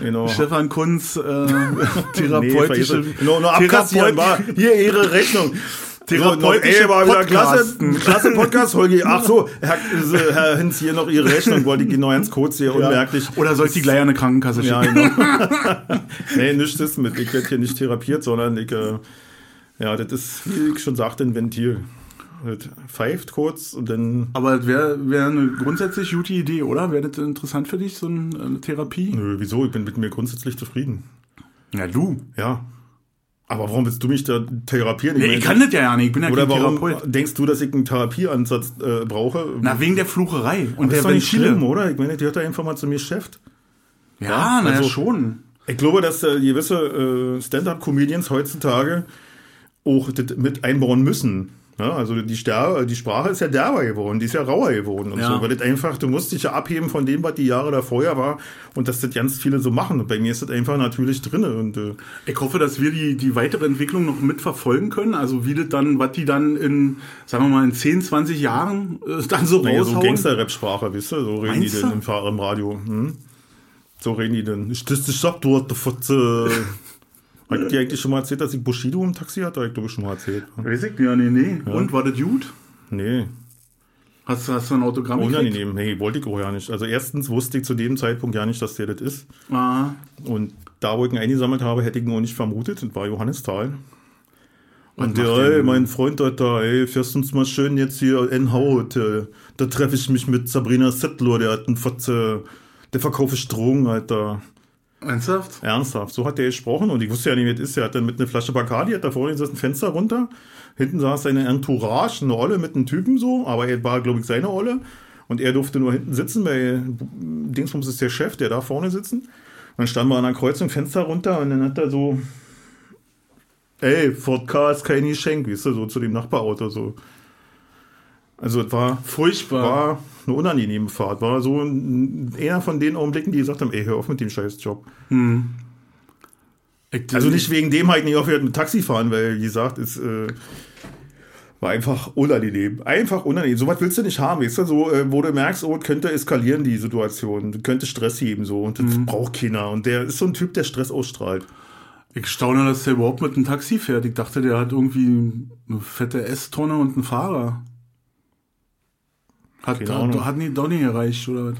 Genau. 0.00 0.28
Stefan 0.28 0.68
Kunz 0.68 1.16
äh, 1.16 1.20
Nee, 1.46 1.88
therapeutische 2.14 2.98
es. 3.00 3.20
nur, 3.22 3.40
nur 3.40 3.54
abkassieren 3.54 4.16
war. 4.16 4.38
Hier 4.54 4.74
Ihre 4.74 5.10
Rechnung. 5.12 5.52
Therapeutische 6.06 6.84
ey, 6.84 6.88
war 6.88 7.04
wieder 7.04 7.24
klasse, 7.24 7.76
klasse 8.00 8.30
Podcast, 8.32 8.74
Holgi. 8.74 9.02
Ach 9.04 9.22
so, 9.22 9.48
Herr, 9.60 9.76
Herr 10.32 10.56
Hinz, 10.56 10.78
hier 10.78 10.94
noch 10.94 11.08
Ihre 11.08 11.28
Rechnung, 11.30 11.64
wollte 11.66 11.84
ich 11.84 11.90
genau 11.90 12.08
ganz 12.10 12.30
kurz 12.30 12.56
hier 12.56 12.74
unmerklich. 12.74 13.28
Oder 13.36 13.54
soll 13.54 13.66
ich 13.66 13.72
die 13.74 13.82
gleich 13.82 13.96
an 13.96 14.02
eine 14.08 14.14
Krankenkasse 14.14 14.62
Ja, 14.62 14.82
schicken? 14.82 14.94
genau. 15.16 16.00
nee, 16.36 16.52
nichts 16.54 16.80
ist 16.80 16.96
mit. 16.98 17.18
Ich 17.18 17.32
werde 17.34 17.46
hier 17.48 17.58
nicht 17.58 17.76
therapiert, 17.76 18.24
sondern 18.24 18.56
ich, 18.56 18.72
äh, 18.72 18.94
ja, 19.78 19.96
das 19.96 20.12
ist, 20.12 20.42
wie 20.46 20.72
ich 20.76 20.82
schon 20.82 20.96
sagte, 20.96 21.24
ein 21.24 21.34
Ventil. 21.34 21.80
Das 22.44 22.68
pfeift 22.86 23.32
kurz 23.32 23.72
und 23.72 23.88
dann, 23.90 24.28
Aber 24.32 24.64
wäre 24.66 25.10
wär 25.10 25.26
eine 25.26 25.48
grundsätzlich 25.48 26.12
gute 26.12 26.34
Idee, 26.34 26.62
oder? 26.62 26.92
Wäre 26.92 27.08
das 27.08 27.18
interessant 27.18 27.66
für 27.66 27.78
dich, 27.78 27.98
so 27.98 28.06
ein- 28.06 28.40
eine 28.40 28.60
Therapie? 28.60 29.12
nö, 29.12 29.36
wieso? 29.40 29.64
Ich 29.64 29.72
bin 29.72 29.82
mit 29.82 29.96
mir 29.98 30.08
grundsätzlich 30.08 30.56
zufrieden. 30.56 31.02
Ja, 31.74 31.88
du. 31.88 32.16
Ja. 32.36 32.64
Aber 33.48 33.64
warum 33.64 33.86
willst 33.86 34.02
du 34.04 34.08
mich 34.08 34.22
da 34.24 34.44
therapieren? 34.66 35.16
Nee, 35.18 35.24
ich 35.24 35.30
meine, 35.30 35.40
kann 35.40 35.58
das 35.60 35.72
ja 35.72 35.96
nicht. 35.96 36.06
Ich 36.08 36.12
bin 36.12 36.22
ja 36.22 36.28
Oder 36.30 36.46
kein 36.46 36.50
warum 36.60 36.78
Therapeut. 36.78 37.02
denkst 37.14 37.34
du, 37.34 37.44
dass 37.46 37.60
ich 37.60 37.72
einen 37.74 37.84
Therapieansatz 37.86 38.74
äh, 38.82 39.04
brauche? 39.06 39.46
Na, 39.62 39.80
wegen 39.80 39.96
der 39.96 40.06
Flucherei 40.06 40.68
und 40.76 40.86
das 40.86 40.90
der 40.90 40.98
ist 40.98 41.04
doch 41.06 41.10
nicht 41.10 41.28
schlimm, 41.28 41.62
oder? 41.64 41.90
Ich 41.90 41.96
meine, 41.98 42.16
die 42.16 42.24
hört 42.24 42.36
da 42.36 42.40
einfach 42.40 42.62
mal 42.62 42.76
zu 42.76 42.86
mir 42.86 42.96
Geschäft. 42.96 43.40
Ja, 44.20 44.60
naja, 44.62 44.76
also- 44.76 44.88
schon. 44.88 45.40
Ich 45.66 45.76
glaube, 45.76 46.00
dass 46.02 46.22
äh, 46.22 46.40
gewisse 46.40 47.36
äh, 47.38 47.42
Stand-up-Comedians 47.42 48.30
heutzutage 48.30 49.04
auch 49.84 50.10
mit 50.36 50.64
einbauen 50.64 51.02
müssen. 51.02 51.50
Ja, 51.80 51.92
also 51.92 52.20
die, 52.20 52.34
Ster 52.36 52.84
die 52.86 52.96
Sprache 52.96 53.28
ist 53.28 53.40
ja 53.40 53.46
derber 53.46 53.84
geworden, 53.84 54.18
die 54.18 54.26
ist 54.26 54.34
ja 54.34 54.42
rauer 54.42 54.72
geworden 54.72 55.12
und 55.12 55.20
Ja. 55.20 55.28
so. 55.36 55.40
Weil 55.42 55.50
das 55.50 55.62
einfach, 55.62 55.96
du 55.96 56.08
musst 56.08 56.32
dich 56.32 56.42
ja 56.42 56.52
abheben 56.52 56.88
von 56.90 57.06
dem, 57.06 57.22
was 57.22 57.34
die 57.34 57.46
Jahre 57.46 57.70
davor 57.70 58.02
ja 58.02 58.16
war 58.16 58.38
und 58.74 58.88
dass 58.88 59.00
das 59.00 59.14
ganz 59.14 59.38
viele 59.38 59.60
so 59.60 59.70
machen. 59.70 60.00
Und 60.00 60.08
bei 60.08 60.18
mir 60.18 60.32
ist 60.32 60.42
das 60.42 60.50
einfach 60.50 60.76
natürlich 60.76 61.22
drinne 61.22 61.54
und 61.54 61.76
äh, 61.76 61.94
Ich 62.26 62.40
hoffe, 62.40 62.58
dass 62.58 62.80
wir 62.80 62.90
die, 62.90 63.16
die 63.16 63.36
weitere 63.36 63.64
Entwicklung 63.64 64.06
noch 64.06 64.18
mitverfolgen 64.20 64.90
können. 64.90 65.14
Also 65.14 65.46
wie 65.46 65.54
das 65.54 65.68
dann, 65.68 66.00
was 66.00 66.10
die 66.10 66.24
dann 66.24 66.56
in, 66.56 66.96
sagen 67.26 67.44
wir 67.44 67.50
mal, 67.50 67.62
in 67.64 67.72
10, 67.72 68.02
20 68.02 68.40
Jahren 68.40 68.98
äh, 69.06 69.22
dann 69.28 69.46
so 69.46 69.62
naja, 69.62 69.84
so 69.84 69.90
raushauen. 69.90 70.04
Gangster-Rap-Sprache, 70.04 70.92
wisst 70.92 71.12
ihr? 71.12 71.20
So 71.20 71.36
reden 71.36 71.60
Meinst 71.60 71.76
die 71.76 71.80
denn 71.80 72.00
du? 72.00 72.12
im, 72.12 72.26
im 72.34 72.40
Radio. 72.40 72.80
Hm? 72.86 73.14
So 74.00 74.14
reden 74.14 74.34
die 74.34 74.42
denn. 74.42 74.68
Ich 74.72 74.84
dich 74.84 75.24
ab, 75.24 75.40
du 75.42 75.74
Fotze. 75.76 76.50
Hat 77.50 77.60
ich 77.62 77.68
dir 77.68 77.80
eigentlich 77.80 78.00
schon 78.00 78.10
mal 78.10 78.18
erzählt, 78.18 78.40
dass 78.40 78.52
ich 78.54 78.62
Bushido 78.62 79.02
im 79.04 79.12
Taxi 79.14 79.40
hatte? 79.40 79.60
Hab 79.60 79.68
ich 79.68 79.74
glaube 79.74 79.88
schon 79.88 80.04
mal 80.04 80.10
erzählt. 80.12 80.44
Weiß 80.56 80.82
ich? 80.84 80.98
Ja, 80.98 81.16
nee, 81.16 81.30
nee. 81.30 81.60
Und, 81.70 81.92
war 81.92 82.04
das 82.04 82.18
gut? 82.18 82.52
Nee, 82.90 83.26
Hast, 84.26 84.46
du- 84.46 84.52
hast 84.52 84.70
du 84.70 84.74
ein 84.74 84.82
Autogramm 84.82 85.20
gekriegt? 85.20 85.38
unangenehm. 85.38 85.74
Nee, 85.74 85.98
wollte 85.98 86.18
ich 86.18 86.26
auch 86.26 86.38
ja 86.38 86.52
nicht. 86.52 86.70
Also 86.70 86.84
erstens 86.84 87.30
wusste 87.30 87.58
ich 87.58 87.64
zu 87.64 87.72
dem 87.74 87.96
Zeitpunkt 87.96 88.36
ja 88.36 88.44
nicht, 88.44 88.60
dass 88.60 88.74
der 88.74 88.86
das 88.88 89.00
ist. 89.00 89.26
Ah, 89.50 89.90
Und 90.24 90.52
da, 90.80 90.98
wo 90.98 91.06
ich 91.06 91.12
ihn 91.12 91.18
eingesammelt 91.18 91.62
habe, 91.62 91.82
hätte 91.82 91.98
ich 91.98 92.04
ihn 92.04 92.12
auch 92.12 92.20
nicht 92.20 92.34
vermutet. 92.34 92.82
Das 92.82 92.94
war 92.94 93.06
Johannes 93.06 93.42
Thal. 93.42 93.72
Und 94.96 95.16
der, 95.16 95.28
ey, 95.28 95.62
mein 95.62 95.86
Freund 95.86 96.20
hat 96.20 96.40
da, 96.40 96.60
ey, 96.60 96.86
fährst 96.86 97.14
uns 97.16 97.32
mal 97.32 97.46
schön 97.46 97.78
jetzt 97.78 98.00
hier 98.00 98.30
in 98.32 98.52
Haut. 98.52 98.96
Äh, 98.96 99.26
da 99.56 99.66
treffe 99.66 99.94
ich 99.94 100.10
mich 100.10 100.26
mit 100.26 100.48
Sabrina 100.48 100.90
Settler, 100.90 101.38
der 101.38 101.52
hat 101.52 101.66
einen 101.68 101.76
Fotze, 101.76 102.42
der 102.92 103.00
verkaufe 103.00 103.36
Drogen, 103.46 103.86
Alter. 103.86 104.42
Ernsthaft? 105.00 105.62
Ernsthaft, 105.62 106.14
so 106.14 106.24
hat 106.26 106.38
der 106.38 106.46
gesprochen 106.46 106.90
und 106.90 107.02
ich 107.02 107.10
wusste 107.10 107.30
ja 107.30 107.36
nicht, 107.36 107.46
wer 107.46 107.54
das 107.54 107.70
ist. 107.70 107.76
Er 107.76 107.84
hat 107.84 107.94
dann 107.94 108.06
mit 108.06 108.18
einer 108.18 108.28
Flasche 108.28 108.52
Bacardi, 108.52 108.92
hat 108.92 109.04
da 109.04 109.10
vorne 109.10 109.32
gesessen, 109.32 109.56
Fenster 109.56 109.88
runter. 109.88 110.28
Hinten 110.76 111.00
saß 111.00 111.24
seine 111.24 111.46
Entourage, 111.48 112.24
eine 112.24 112.34
Olle 112.34 112.58
mit 112.58 112.74
einem 112.74 112.86
Typen 112.86 113.18
so, 113.18 113.46
aber 113.46 113.68
er 113.68 113.82
war, 113.82 114.00
glaube 114.00 114.20
ich, 114.20 114.26
seine 114.26 114.48
Olle. 114.50 114.80
Und 115.26 115.40
er 115.40 115.52
durfte 115.52 115.78
nur 115.78 115.92
hinten 115.92 116.14
sitzen, 116.14 116.44
weil 116.44 116.82
Dingsbums 116.86 117.86
ist 117.86 118.00
der 118.00 118.08
Chef, 118.08 118.36
der 118.36 118.48
da 118.48 118.60
vorne 118.60 118.90
sitzen. 118.90 119.20
Und 119.20 119.28
dann 119.76 119.86
standen 119.86 120.12
wir 120.12 120.18
an 120.18 120.24
einer 120.24 120.34
Kreuzung, 120.34 120.70
Fenster 120.70 121.02
runter 121.02 121.40
und 121.40 121.50
dann 121.50 121.62
hat 121.62 121.78
er 121.78 121.90
so, 121.90 122.18
ey, 123.80 124.12
Ford 124.12 124.46
K 124.48 124.70
ist 124.70 124.84
kein 124.84 125.06
Geschenk, 125.06 125.48
weißt 125.48 125.66
du, 125.66 125.74
so 125.74 125.86
zu 125.86 126.00
dem 126.00 126.12
Nachbarauto 126.12 126.68
so. 126.68 126.94
Also 128.38 128.62
es 128.62 128.72
war 128.72 128.98
Furchtbar. 129.04 129.62
war 129.62 130.02
eine 130.28 130.36
unangenehme 130.36 130.88
Fahrt. 130.88 131.20
War 131.20 131.40
so 131.40 131.60
ein, 131.60 132.32
einer 132.38 132.60
von 132.60 132.78
den 132.80 132.96
Augenblicken, 132.96 133.32
die 133.32 133.38
gesagt 133.38 133.60
haben, 133.60 133.72
ey, 133.72 133.84
hör 133.84 133.96
auf 133.96 134.08
mit 134.08 134.20
dem 134.20 134.30
Scheißjob. 134.30 134.86
Ich, 136.90 137.14
Also 137.14 137.28
nicht 137.28 137.50
wegen 137.50 137.70
dem 137.70 137.88
halt 137.88 138.04
nicht 138.04 138.16
aufgehört 138.16 138.44
mit 138.44 138.54
Taxi 138.54 138.82
fahren, 138.82 139.10
weil, 139.10 139.36
wie 139.36 139.42
gesagt, 139.42 139.78
es 139.78 139.98
äh, 139.98 140.28
war 141.60 141.70
einfach 141.70 142.12
unangenehm. 142.14 142.82
Einfach 142.84 143.24
unangenehm. 143.24 143.58
So 143.58 143.66
was 143.66 143.80
willst 143.80 143.98
du 143.98 144.02
nicht 144.02 144.20
haben, 144.20 144.42
weißt 144.42 144.58
du? 144.58 144.64
So, 144.64 144.92
äh, 144.92 145.10
wo 145.10 145.20
du 145.20 145.32
merkst, 145.32 145.64
oh, 145.64 145.76
es 145.76 145.84
könnte 145.84 146.10
eskalieren, 146.12 146.64
die 146.64 146.76
Situation. 146.76 147.62
Könnte 147.62 147.86
Stress 147.86 148.18
geben, 148.18 148.44
so. 148.44 148.62
Und 148.62 148.78
das 148.78 148.86
braucht 149.06 149.34
keiner. 149.34 149.70
Und 149.70 149.86
der 149.86 150.04
ist 150.04 150.18
so 150.18 150.26
ein 150.26 150.34
Typ, 150.34 150.54
der 150.54 150.64
Stress 150.64 150.90
ausstrahlt. 150.90 151.44
Ich 152.14 152.26
staune, 152.26 152.64
dass 152.64 152.84
der 152.84 152.94
überhaupt 152.94 153.20
mit 153.20 153.36
einem 153.36 153.44
Taxi 153.44 153.78
fährt. 153.78 154.04
Ich 154.04 154.14
dachte, 154.14 154.40
der 154.40 154.58
hat 154.58 154.72
irgendwie 154.72 155.46
eine 155.68 155.80
fette 155.80 156.24
S-Tonne 156.24 156.76
und 156.76 156.94
einen 156.94 157.04
Fahrer. 157.04 157.62
Hat, 159.62 159.84
Keine 159.84 160.14
hat, 160.14 160.24
hat 160.24 160.36
nie 160.36 160.48
nicht 160.48 160.82
erreicht, 160.82 161.28
oder 161.28 161.52
was? 161.52 161.56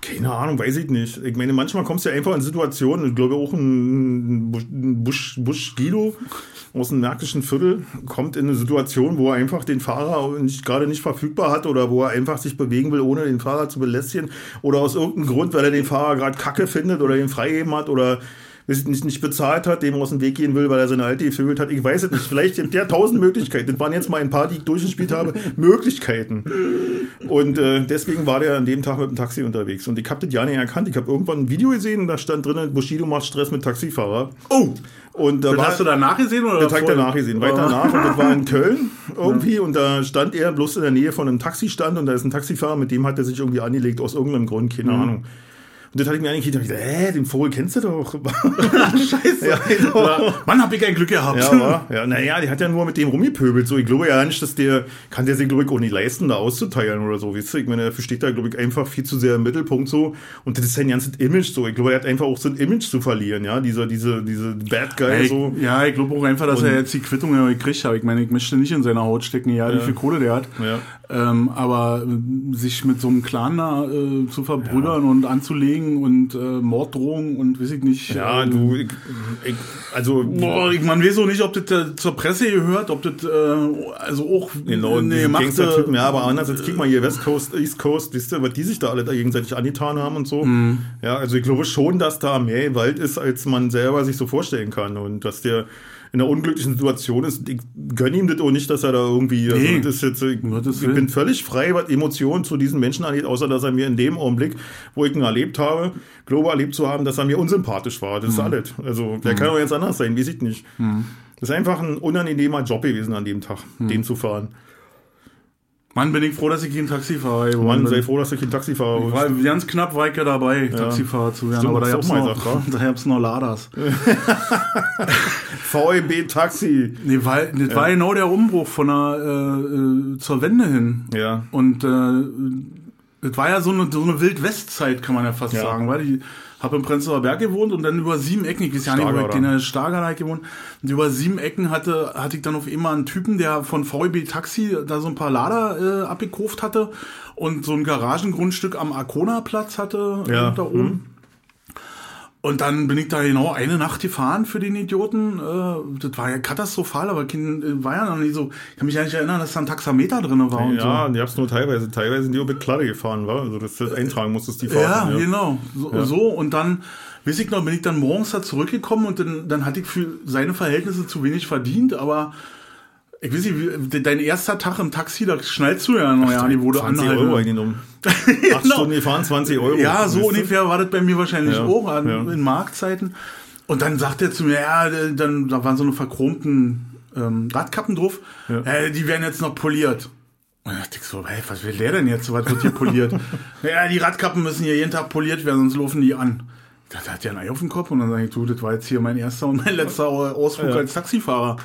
Keine 0.00 0.32
Ahnung, 0.32 0.58
weiß 0.58 0.76
ich 0.76 0.88
nicht. 0.88 1.18
Ich 1.22 1.36
meine, 1.36 1.52
manchmal 1.52 1.84
kommst 1.84 2.04
du 2.04 2.08
ja 2.08 2.16
einfach 2.16 2.34
in 2.34 2.40
Situationen, 2.40 3.08
ich 3.08 3.14
glaube 3.14 3.34
auch 3.34 3.52
ein 3.52 4.50
Busch, 4.50 4.64
ein 4.70 5.04
Busch, 5.04 5.34
Busch 5.38 5.74
Guido 5.76 6.14
aus 6.72 6.88
dem 6.88 7.00
märkischen 7.00 7.42
Viertel 7.42 7.84
kommt 8.06 8.36
in 8.36 8.46
eine 8.46 8.54
Situation, 8.54 9.18
wo 9.18 9.30
er 9.30 9.36
einfach 9.36 9.64
den 9.64 9.80
Fahrer 9.80 10.38
nicht, 10.38 10.64
gerade 10.64 10.86
nicht 10.86 11.02
verfügbar 11.02 11.50
hat 11.50 11.66
oder 11.66 11.90
wo 11.90 12.04
er 12.04 12.10
einfach 12.10 12.38
sich 12.38 12.56
bewegen 12.56 12.92
will, 12.92 13.00
ohne 13.00 13.24
den 13.24 13.40
Fahrer 13.40 13.68
zu 13.68 13.78
belästigen 13.78 14.30
oder 14.62 14.78
aus 14.78 14.94
irgendeinem 14.94 15.26
Grund, 15.26 15.54
weil 15.54 15.64
er 15.64 15.70
den 15.70 15.84
Fahrer 15.84 16.16
gerade 16.16 16.38
kacke 16.38 16.66
findet 16.66 17.00
oder 17.00 17.16
ihn 17.16 17.28
freigeben 17.28 17.74
hat 17.74 17.88
oder 17.88 18.20
nicht, 18.68 19.04
nicht 19.04 19.20
bezahlt 19.22 19.66
hat, 19.66 19.82
dem 19.82 19.94
aus 19.94 20.10
dem 20.10 20.20
Weg 20.20 20.34
gehen 20.36 20.54
will, 20.54 20.68
weil 20.68 20.78
er 20.78 20.88
seine 20.88 21.04
Alte 21.04 21.24
gevögelt 21.24 21.58
hat. 21.58 21.70
Ich 21.70 21.82
weiß 21.82 22.02
es 22.02 22.10
nicht. 22.10 22.24
Vielleicht 22.24 22.56
gibt 22.56 22.74
der 22.74 22.86
tausend 22.86 23.18
Möglichkeiten. 23.18 23.66
Das 23.70 23.80
waren 23.80 23.92
jetzt 23.94 24.10
mal 24.10 24.20
ein 24.20 24.28
paar, 24.28 24.46
die 24.46 24.56
ich 24.56 24.64
durchgespielt 24.64 25.10
habe. 25.10 25.32
Möglichkeiten. 25.56 26.44
Und 27.28 27.58
äh, 27.58 27.84
deswegen 27.86 28.26
war 28.26 28.40
der 28.40 28.56
an 28.58 28.66
dem 28.66 28.82
Tag 28.82 28.98
mit 28.98 29.08
dem 29.10 29.16
Taxi 29.16 29.42
unterwegs. 29.42 29.88
Und 29.88 29.98
ich 29.98 30.08
habe 30.10 30.24
das 30.26 30.34
ja 30.34 30.44
nicht 30.44 30.56
erkannt. 30.56 30.86
Ich 30.88 30.96
habe 30.96 31.10
irgendwann 31.10 31.40
ein 31.40 31.48
Video 31.50 31.70
gesehen, 31.70 32.06
da 32.06 32.18
stand 32.18 32.44
drin, 32.44 32.72
Bushido 32.74 33.06
macht 33.06 33.24
Stress 33.24 33.50
mit 33.50 33.62
Taxifahrer. 33.64 34.30
Oh! 34.50 34.74
Und 35.14 35.42
da 35.42 35.48
Das 35.48 35.58
war, 35.58 35.66
hast 35.68 35.80
du 35.80 35.84
danach 35.84 36.16
gesehen? 36.16 36.44
Oder 36.44 36.60
das 36.60 36.72
habe 36.72 36.82
ich 36.82 36.86
danach 36.88 37.14
gesehen. 37.14 37.40
Weiter 37.40 37.68
nach. 37.68 37.84
Und 37.92 38.04
das 38.04 38.16
war 38.18 38.32
in 38.32 38.44
Köln 38.44 38.90
irgendwie. 39.16 39.58
Und 39.58 39.74
da 39.74 40.04
stand 40.04 40.34
er 40.34 40.52
bloß 40.52 40.76
in 40.76 40.82
der 40.82 40.90
Nähe 40.92 41.10
von 41.12 41.26
einem 41.26 41.38
Taxistand. 41.38 41.98
Und 41.98 42.06
da 42.06 42.12
ist 42.12 42.24
ein 42.24 42.30
Taxifahrer, 42.30 42.76
mit 42.76 42.90
dem 42.90 43.06
hat 43.06 43.18
er 43.18 43.24
sich 43.24 43.38
irgendwie 43.38 43.60
angelegt, 43.60 44.00
aus 44.00 44.14
irgendeinem 44.14 44.46
Grund. 44.46 44.76
Keine 44.76 44.92
Mhm. 44.92 45.00
Ahnung. 45.02 45.24
Das 45.98 46.06
hatte 46.06 46.16
ich 46.16 46.22
mir 46.22 46.30
eigentlich 46.30 46.50
gedacht, 46.52 46.64
hä, 46.70 47.12
den 47.12 47.26
Vogel 47.26 47.50
kennst 47.50 47.76
du 47.76 47.80
doch. 47.80 48.14
Scheiße. 48.92 49.48
Ja, 49.48 49.58
genau. 49.68 50.06
Ja, 50.06 50.34
Mann, 50.46 50.62
hab 50.62 50.72
ich 50.72 50.84
ein 50.86 50.94
Glück 50.94 51.08
gehabt. 51.08 51.38
Ja, 51.40 51.60
war. 51.60 51.86
Ja, 51.90 52.06
naja, 52.06 52.40
der 52.40 52.50
hat 52.50 52.60
ja 52.60 52.68
nur 52.68 52.84
mit 52.86 52.96
dem 52.96 53.08
rumgepöbelt. 53.08 53.66
So, 53.66 53.76
ich 53.78 53.86
glaube 53.86 54.08
ja 54.08 54.24
nicht, 54.24 54.40
dass 54.42 54.54
der, 54.54 54.84
kann 55.10 55.26
der 55.26 55.34
sich, 55.36 55.48
glaube 55.48 55.64
ich, 55.64 55.68
auch 55.70 55.80
nicht 55.80 55.92
leisten, 55.92 56.28
da 56.28 56.36
auszuteilen 56.36 57.00
oder 57.06 57.18
so. 57.18 57.34
Weißt 57.34 57.52
du? 57.54 57.58
Ich 57.58 57.66
meine, 57.66 57.84
dafür 57.86 58.04
steht 58.04 58.22
da, 58.22 58.30
glaube 58.30 58.48
ich, 58.48 58.58
einfach 58.58 58.86
viel 58.86 59.04
zu 59.04 59.18
sehr 59.18 59.34
im 59.36 59.42
Mittelpunkt 59.42 59.88
so. 59.88 60.14
Und 60.44 60.58
das 60.58 60.64
ist 60.64 60.74
sein 60.74 60.88
ganzes 60.88 61.16
Image 61.16 61.52
so. 61.52 61.66
Ich 61.66 61.74
glaube, 61.74 61.92
er 61.92 62.00
hat 62.00 62.06
einfach 62.06 62.26
auch 62.26 62.38
so 62.38 62.48
ein 62.48 62.56
Image 62.56 62.84
zu 62.88 63.00
verlieren, 63.00 63.44
ja. 63.44 63.60
Dieser, 63.60 63.86
diese, 63.86 64.22
diese 64.22 64.54
Bad 64.54 64.96
Guy 64.96 65.08
Ja, 65.08 65.20
ich, 65.20 65.28
so. 65.28 65.54
ja, 65.60 65.84
ich 65.84 65.94
glaube 65.94 66.14
auch 66.16 66.24
einfach, 66.24 66.46
dass 66.46 66.60
Und- 66.60 66.66
er 66.68 66.76
jetzt 66.78 66.94
die 66.94 67.00
Quittung 67.00 67.32
gekriegt 67.48 67.84
hat. 67.84 67.94
Ich 67.96 68.02
meine, 68.02 68.22
ich 68.22 68.30
möchte 68.30 68.56
nicht 68.56 68.72
in 68.72 68.82
seiner 68.82 69.02
Haut 69.02 69.24
stecken, 69.24 69.50
ja, 69.50 69.72
wie 69.74 69.80
viel 69.80 69.94
Kohle 69.94 70.18
der 70.20 70.34
hat. 70.34 70.48
Ähm, 71.10 71.48
aber 71.48 72.04
äh, 72.06 72.54
sich 72.56 72.84
mit 72.84 73.00
so 73.00 73.08
einem 73.08 73.22
Clan 73.22 73.56
da 73.56 73.84
äh, 73.84 74.26
zu 74.30 74.44
verbrüdern 74.44 75.04
und 75.04 75.24
anzulegen 75.24 75.87
und 75.96 76.34
äh, 76.34 76.38
Morddrohungen 76.38 77.36
und 77.36 77.60
weiß 77.60 77.70
ich 77.72 77.82
nicht. 77.82 78.14
Ja, 78.14 78.44
äh, 78.44 78.48
du, 78.48 78.74
ich, 78.76 78.88
ich, 79.44 79.54
also, 79.94 80.22
Boah, 80.24 80.70
ich, 80.70 80.82
man 80.82 81.02
weiß 81.02 81.18
auch 81.18 81.26
nicht, 81.26 81.40
ob 81.40 81.52
das 81.54 81.70
äh, 81.70 81.96
zur 81.96 82.14
Presse 82.14 82.50
gehört, 82.50 82.90
ob 82.90 83.02
das 83.02 83.24
äh, 83.24 83.28
also 83.98 84.28
auch 84.28 84.50
Genau, 84.66 85.00
diese 85.00 85.16
gemachte- 85.26 85.42
Gangster-Typen, 85.44 85.94
ja, 85.94 86.06
aber 86.08 86.24
anders, 86.24 86.48
jetzt 86.48 86.64
guck 86.64 86.76
mal 86.76 86.86
hier 86.86 87.02
West 87.02 87.24
Coast, 87.24 87.54
East 87.54 87.78
Coast, 87.78 88.12
wisst 88.14 88.32
ihr, 88.32 88.42
was 88.42 88.52
die 88.52 88.62
sich 88.62 88.78
da 88.78 88.90
alle 88.90 89.02
da 89.04 89.12
gegenseitig 89.12 89.56
angetan 89.56 89.98
haben 89.98 90.16
und 90.16 90.28
so. 90.28 90.44
Mhm. 90.44 90.78
Ja, 91.02 91.16
also 91.16 91.36
ich 91.36 91.42
glaube 91.42 91.64
schon, 91.64 91.98
dass 91.98 92.18
da 92.18 92.38
mehr 92.38 92.68
Gewalt 92.68 92.98
ist, 92.98 93.16
als 93.18 93.46
man 93.46 93.70
selber 93.70 94.04
sich 94.04 94.16
so 94.16 94.26
vorstellen 94.26 94.70
kann 94.70 94.96
und 94.96 95.24
dass 95.24 95.40
der 95.42 95.64
in 96.12 96.20
einer 96.20 96.28
unglücklichen 96.30 96.74
Situation 96.74 97.24
ist. 97.24 97.48
Ich 97.48 97.58
gönne 97.94 98.16
ihm 98.16 98.26
das 98.28 98.40
auch 98.40 98.50
nicht, 98.50 98.68
dass 98.70 98.82
er 98.84 98.92
da 98.92 98.98
irgendwie, 98.98 99.50
also 99.52 99.56
Nee, 99.58 99.80
das 99.80 99.96
ist 99.96 100.02
jetzt, 100.02 100.22
ich, 100.22 100.38
ich 100.42 100.94
bin 100.94 101.08
völlig 101.08 101.44
frei, 101.44 101.74
was 101.74 101.88
Emotionen 101.88 102.44
zu 102.44 102.56
diesen 102.56 102.80
Menschen 102.80 103.04
angeht, 103.04 103.24
außer 103.24 103.48
dass 103.48 103.62
er 103.64 103.72
mir 103.72 103.86
in 103.86 103.96
dem 103.96 104.16
Augenblick, 104.18 104.54
wo 104.94 105.04
ich 105.04 105.14
ihn 105.14 105.22
erlebt 105.22 105.58
habe, 105.58 105.92
glaube 106.26 106.48
erlebt 106.50 106.74
zu 106.74 106.88
haben, 106.88 107.04
dass 107.04 107.18
er 107.18 107.24
mir 107.24 107.38
unsympathisch 107.38 108.00
war. 108.02 108.18
Mhm. 108.18 108.22
Das 108.24 108.34
ist 108.34 108.40
alles. 108.40 108.74
Also, 108.82 109.18
der 109.22 109.34
kann 109.34 109.48
auch 109.48 109.58
jetzt 109.58 109.72
anders 109.72 109.98
sein, 109.98 110.16
weiß 110.16 110.28
ich 110.28 110.40
nicht. 110.42 110.64
Das 111.40 111.50
ist 111.50 111.54
einfach 111.54 111.80
ein 111.80 111.98
unangenehmer 111.98 112.62
Job 112.62 112.82
gewesen 112.82 113.12
an 113.14 113.24
dem 113.24 113.40
Tag, 113.40 113.58
Mhm. 113.78 113.88
den 113.88 114.04
zu 114.04 114.16
fahren. 114.16 114.48
Mann, 115.98 116.12
bin 116.12 116.22
ich 116.22 116.36
froh, 116.36 116.48
dass 116.48 116.62
ich 116.62 116.72
kein 116.72 116.86
Taxifahrer 116.86 117.50
geworden 117.50 117.66
Mann, 117.66 117.82
bin. 117.82 117.88
sei 117.92 118.02
froh, 118.02 118.18
dass 118.18 118.30
du 118.30 118.36
kein 118.36 118.52
Taxifahrer 118.52 119.10
Weil 119.12 119.30
bist. 119.30 119.44
ganz 119.44 119.66
knapp 119.66 119.96
war 119.96 120.06
ich 120.06 120.16
ja 120.16 120.22
dabei, 120.22 120.68
Taxifahrer 120.68 121.34
zu 121.34 121.50
werden. 121.50 121.62
Stimmt, 121.62 121.76
aber 121.76 121.86
da 121.90 121.96
auch 121.96 122.06
mal 122.06 122.22
noch, 122.24 122.64
gesagt, 122.70 123.06
noch 123.06 123.18
Laders. 123.18 123.68
VEB 125.72 126.28
Taxi. 126.28 126.94
Nee, 127.02 127.18
weil, 127.22 127.50
das 127.52 127.74
war 127.74 127.90
genau 127.90 128.14
der 128.14 128.28
Umbruch 128.28 128.68
von 128.68 128.86
der, 128.86 129.16
äh, 129.20 130.14
äh, 130.14 130.18
zur 130.18 130.40
Wende 130.40 130.66
hin. 130.66 131.06
Ja. 131.12 131.42
Und 131.50 131.82
äh, 131.82 131.88
das 133.20 133.36
war 133.36 133.48
ja 133.50 133.60
so 133.60 133.70
eine, 133.72 133.88
so 133.90 134.00
eine 134.04 134.20
Wild-West-Zeit, 134.20 135.02
kann 135.02 135.16
man 135.16 135.24
ja 135.24 135.32
fast 135.32 135.54
Ja. 135.54 135.62
sagen, 135.62 135.88
weil 135.88 136.02
ich 136.02 136.20
habe 136.60 136.76
im 136.76 136.82
Prenzlauer 136.82 137.22
Berg 137.22 137.38
gewohnt 137.38 137.72
und 137.72 137.82
dann 137.82 137.98
über 137.98 138.18
sieben 138.18 138.44
Ecken, 138.44 138.64
ich 138.64 138.74
weiß 138.74 138.86
ja 138.86 138.96
nicht, 138.96 139.06
wo 139.06 139.28
ich 139.28 139.34
in 139.34 139.42
der 139.42 139.58
Stargard 139.60 140.04
halt 140.04 140.18
gewohnt, 140.18 140.42
und 140.82 140.90
über 140.90 141.10
sieben 141.10 141.38
Ecken 141.38 141.70
hatte, 141.70 142.12
hatte 142.14 142.36
ich 142.36 142.42
dann 142.42 142.56
auf 142.56 142.66
einmal 142.66 142.94
einen 142.94 143.06
Typen, 143.06 143.38
der 143.38 143.64
von 143.64 143.84
VEB 143.84 144.28
Taxi 144.28 144.76
da 144.86 145.00
so 145.00 145.08
ein 145.08 145.14
paar 145.14 145.30
Lader 145.30 146.02
äh, 146.02 146.06
abgekauft 146.06 146.62
hatte 146.62 146.90
und 147.36 147.64
so 147.64 147.74
ein 147.74 147.84
Garagengrundstück 147.84 148.78
am 148.78 148.92
Arkona-Platz 148.92 149.78
hatte 149.78 150.24
Ja, 150.28 150.50
da 150.50 150.62
oben. 150.62 151.04
Und 152.40 152.60
dann 152.60 152.86
bin 152.86 152.96
ich 152.98 153.08
da 153.08 153.20
genau 153.22 153.52
eine 153.52 153.78
Nacht 153.78 154.00
gefahren 154.00 154.46
für 154.46 154.60
den 154.60 154.76
Idioten. 154.76 155.40
Äh, 155.40 155.98
das 155.98 156.16
war 156.16 156.30
ja 156.30 156.38
katastrophal, 156.38 157.10
aber 157.10 157.26
kein, 157.26 157.62
äh, 157.62 157.84
war 157.84 157.96
ja 157.96 158.08
noch 158.10 158.16
nicht 158.18 158.32
so. 158.34 158.50
Ich 158.70 158.76
kann 158.76 158.86
mich 158.86 158.94
ja 158.94 159.02
nicht 159.02 159.14
erinnern, 159.14 159.40
dass 159.40 159.52
da 159.54 159.60
ein 159.60 159.66
Taxameter 159.66 160.22
drin 160.22 160.38
war 160.50 160.60
und 160.66 160.76
Ja, 160.76 161.06
so. 161.08 161.12
die 161.12 161.20
hab's 161.20 161.36
nur 161.36 161.48
teilweise. 161.48 161.90
Teilweise 161.90 162.22
sind 162.24 162.32
die 162.32 162.38
auch 162.38 162.46
mit 162.46 162.60
Kladde 162.60 162.86
gefahren, 162.86 163.26
war. 163.26 163.42
Also, 163.42 163.58
dass 163.58 163.76
du 163.76 163.84
das 163.86 163.92
eintragen 163.94 164.32
musstest, 164.32 164.62
die 164.62 164.66
Ja, 164.66 164.72
Fahrten. 164.80 165.18
genau. 165.18 165.58
So, 165.74 166.04
so 166.04 166.28
und 166.28 166.54
dann, 166.54 166.82
weiß 167.24 167.40
ich 167.40 167.50
noch, 167.50 167.64
bin 167.64 167.74
ich 167.74 167.82
dann 167.82 167.98
morgens 167.98 168.30
da 168.30 168.40
zurückgekommen 168.40 169.06
und 169.06 169.18
dann, 169.18 169.48
dann 169.48 169.66
hatte 169.66 169.80
ich 169.80 169.86
für 169.86 170.06
seine 170.24 170.54
Verhältnisse 170.54 171.08
zu 171.08 171.24
wenig 171.24 171.48
verdient, 171.48 171.94
aber 171.94 172.32
ich 173.20 173.32
weiß 173.32 173.44
nicht, 173.46 174.06
dein 174.06 174.20
erster 174.20 174.58
Tag 174.58 174.78
im 174.78 174.90
Taxi, 174.90 175.26
da 175.26 175.42
schnallst 175.42 175.88
du 175.88 175.96
ja 175.98 176.14
noch 176.14 176.30
ja, 176.30 176.46
die 176.46 176.60
wurde 176.60 176.78
20 176.78 177.08
Euro 177.08 177.20
anhalten. 177.20 177.36
eingenommen. 177.38 177.78
Acht 178.04 178.62
Genau. 178.62 178.74
Stunden 178.74 178.94
gefahren, 178.94 179.24
20 179.24 179.58
Euro. 179.58 179.76
Ja, 179.76 180.06
so 180.08 180.18
Weißt 180.18 180.24
du? 180.24 180.28
ungefähr 180.28 180.68
war 180.68 180.78
das 180.78 180.90
bei 180.90 181.00
mir 181.00 181.18
wahrscheinlich 181.18 181.56
Ja, 181.56 181.64
auch 181.64 181.88
an, 181.88 182.08
ja. 182.08 182.20
in 182.32 182.40
Marktzeiten. 182.40 183.14
Und 183.66 183.82
dann 183.82 183.98
sagt 183.98 184.22
er 184.22 184.30
zu 184.30 184.44
mir, 184.44 184.54
ja, 184.60 184.88
dann, 185.10 185.48
da 185.48 185.62
waren 185.64 185.76
so 185.76 185.82
eine 185.82 185.92
verchromten 185.92 186.86
ähm, 187.16 187.48
Radkappen 187.52 187.96
drauf. 187.96 188.20
Ja. 188.48 188.60
Äh, 188.62 188.90
die 188.92 189.06
werden 189.06 189.22
jetzt 189.24 189.40
noch 189.42 189.54
poliert. 189.54 190.08
Und 190.64 190.74
da 190.74 190.78
dachte 190.80 190.98
ich 191.00 191.04
so, 191.04 191.26
hey, 191.26 191.42
was 191.48 191.64
will 191.64 191.76
der 191.76 191.92
denn 191.92 192.06
jetzt? 192.06 192.32
Was 192.32 192.48
wird 192.48 192.62
hier 192.62 192.70
poliert? 192.70 193.12
ja, 193.62 193.88
die 193.88 193.98
Radkappen 193.98 194.42
müssen 194.42 194.64
hier 194.64 194.76
jeden 194.76 194.90
Tag 194.90 195.08
poliert 195.08 195.44
werden, 195.44 195.58
sonst 195.70 195.76
laufen 195.76 196.00
die 196.00 196.14
an. 196.14 196.44
Da 196.90 196.98
hat 197.00 197.24
ja 197.24 197.32
ein 197.32 197.36
Ei 197.38 197.50
auf 197.50 197.58
dem 197.58 197.68
Kopf 197.68 197.90
und 197.90 197.98
dann 197.98 198.08
sage 198.10 198.24
ich, 198.24 198.30
du, 198.30 198.46
das 198.46 198.62
war 198.62 198.72
jetzt 198.72 198.86
hier 198.86 199.00
mein 199.00 199.18
erster 199.18 199.46
und 199.48 199.62
mein 199.64 199.74
letzter 199.74 200.06
Ausflug 200.08 200.70
als 200.70 200.94
Taxifahrer. 200.94 201.56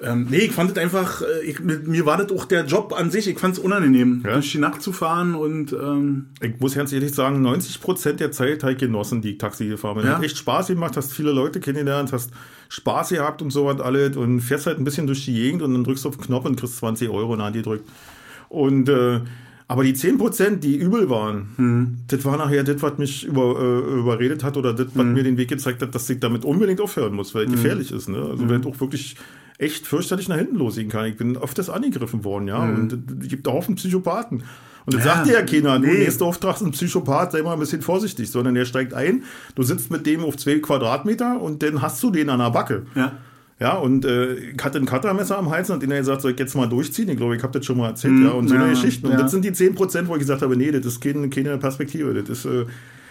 Ähm, 0.00 0.28
nee, 0.30 0.38
ich 0.38 0.52
fand 0.52 0.70
das 0.70 0.78
einfach, 0.78 1.22
äh, 1.22 1.44
ich, 1.44 1.58
mir 1.58 2.06
war 2.06 2.16
das 2.18 2.30
auch 2.30 2.44
der 2.44 2.64
Job 2.64 2.94
an 2.96 3.10
sich, 3.10 3.26
ich 3.26 3.36
fand 3.38 3.54
es 3.54 3.58
unangenehm, 3.58 4.22
Ja. 4.24 4.34
durch 4.34 4.52
die 4.52 4.58
Nacht 4.58 4.80
zu 4.80 4.92
fahren 4.92 5.34
und 5.34 5.72
ähm, 5.72 6.26
Ich 6.40 6.60
muss 6.60 6.76
ganz 6.76 6.92
ehrlich 6.92 7.12
sagen, 7.12 7.42
90 7.42 7.80
Prozent 7.80 8.20
der 8.20 8.30
Zeit 8.30 8.62
habe 8.62 8.74
ich 8.74 8.78
genossen, 8.78 9.22
die 9.22 9.36
Taxi 9.38 9.66
gefahren 9.66 9.96
bin. 9.96 10.06
Ja. 10.06 10.16
Hat 10.16 10.22
echt 10.22 10.38
Spaß 10.38 10.68
gemacht, 10.68 10.96
hast 10.96 11.12
viele 11.12 11.32
Leute 11.32 11.58
kennengelernt, 11.58 12.12
hast 12.12 12.30
Spaß 12.68 13.08
gehabt 13.08 13.42
und 13.42 13.50
so 13.50 13.64
was 13.66 13.80
alles 13.80 14.16
und 14.16 14.40
fährst 14.40 14.66
halt 14.66 14.78
ein 14.78 14.84
bisschen 14.84 15.08
durch 15.08 15.24
die 15.24 15.34
Gegend 15.34 15.62
und 15.62 15.72
dann 15.74 15.82
drückst 15.82 16.04
du 16.04 16.10
auf 16.10 16.16
den 16.16 16.24
Knopf 16.26 16.44
und 16.44 16.54
kriegst 16.54 16.76
20 16.76 17.08
Euro 17.08 17.32
in 17.32 17.40
die 17.40 17.44
Hand 17.44 17.56
gedrückt. 17.56 17.88
Und, 18.48 18.88
äh, 18.88 19.20
aber 19.66 19.82
die 19.82 19.94
10 19.94 20.16
Prozent, 20.16 20.62
die 20.62 20.76
übel 20.76 21.10
waren, 21.10 21.48
Mhm. 21.56 21.96
das 22.06 22.24
war 22.24 22.36
nachher 22.36 22.62
das, 22.62 22.80
was 22.82 22.98
mich 22.98 23.24
über, 23.26 23.58
äh, 23.60 23.98
überredet 23.98 24.44
hat 24.44 24.56
oder 24.56 24.72
das, 24.74 24.86
was 24.94 25.04
Mhm. 25.04 25.12
mir 25.12 25.24
den 25.24 25.36
Weg 25.38 25.48
gezeigt 25.48 25.82
hat, 25.82 25.92
dass 25.92 26.08
ich 26.08 26.20
damit 26.20 26.44
unbedingt 26.44 26.80
aufhören 26.80 27.14
muss, 27.14 27.34
weil 27.34 27.46
es 27.46 27.50
gefährlich 27.50 27.90
ist. 27.90 28.08
Ne? 28.08 28.18
Also 28.18 28.44
Mhm. 28.44 28.48
wenn 28.48 28.60
es 28.60 28.66
auch 28.68 28.78
wirklich 28.80 29.16
echt 29.58 29.86
fürchterlich 29.86 30.28
nach 30.28 30.36
hinten 30.36 30.56
losgehen 30.56 30.88
kann. 30.88 31.06
Ich 31.06 31.16
bin 31.16 31.36
öfters 31.36 31.68
angegriffen 31.68 32.24
worden, 32.24 32.48
ja. 32.48 32.58
Und 32.62 32.92
es 33.22 33.28
gibt 33.28 33.46
da 33.46 33.50
Haufen 33.52 33.74
Psychopathen. 33.74 34.44
Und 34.86 34.94
das 34.94 35.02
Mhm. 35.02 35.06
Ja. 35.08 35.14
sagt 35.16 35.26
dir 35.28 35.32
ja 35.34 35.42
keiner. 35.42 35.78
Du, 35.80 35.86
Nee. 35.86 35.98
nächster 35.98 36.24
Auftrag 36.24 36.56
ist 36.56 36.62
ein 36.62 36.70
Psychopath, 36.70 37.32
sei 37.32 37.42
mal 37.42 37.52
ein 37.54 37.58
bisschen 37.58 37.82
vorsichtig, 37.82 38.30
sondern 38.30 38.54
der 38.54 38.64
steigt 38.64 38.94
ein, 38.94 39.24
du 39.54 39.62
sitzt 39.62 39.90
mit 39.90 40.06
dem 40.06 40.24
auf 40.24 40.36
zwei 40.36 40.58
Quadratmeter 40.60 41.40
und 41.40 41.62
dann 41.62 41.82
hast 41.82 42.02
du 42.02 42.10
den 42.10 42.30
an 42.30 42.38
der 42.38 42.50
Backe. 42.50 42.86
ja. 42.94 43.12
Ja, 43.60 43.72
und 43.72 44.04
äh, 44.04 44.34
ich 44.34 44.62
hatte 44.64 44.78
ein 44.78 44.86
Cuttermesser 44.86 45.36
am 45.36 45.50
Hals 45.50 45.68
und 45.70 45.82
den 45.82 45.90
hat 45.90 45.98
gesagt, 45.98 46.22
soll 46.22 46.30
ich 46.30 46.38
jetzt 46.38 46.54
mal 46.54 46.68
durchziehen? 46.68 47.08
Ich 47.08 47.16
glaube, 47.16 47.34
ich 47.34 47.42
habe 47.42 47.58
das 47.58 47.66
schon 47.66 47.76
mal 47.76 47.88
erzählt, 47.88 48.12
Mhm, 48.14 48.26
ja. 48.26 48.30
Und 48.30 48.46
so 48.46 48.54
ja, 48.54 48.60
eine 48.62 48.70
Geschichte. 48.70 49.04
Und 49.08 49.14
ja. 49.14 49.18
das 49.22 49.32
sind 49.32 49.44
die 49.44 49.50
10%, 49.50 50.06
wo 50.06 50.12
ich 50.14 50.20
gesagt 50.20 50.42
habe, 50.42 50.56
nee, 50.56 50.70
das 50.70 50.86
ist 50.86 51.00
keine, 51.00 51.28
keine 51.28 51.58
Perspektive, 51.58 52.14
das 52.14 52.28
ist, 52.28 52.44
äh, 52.44 52.66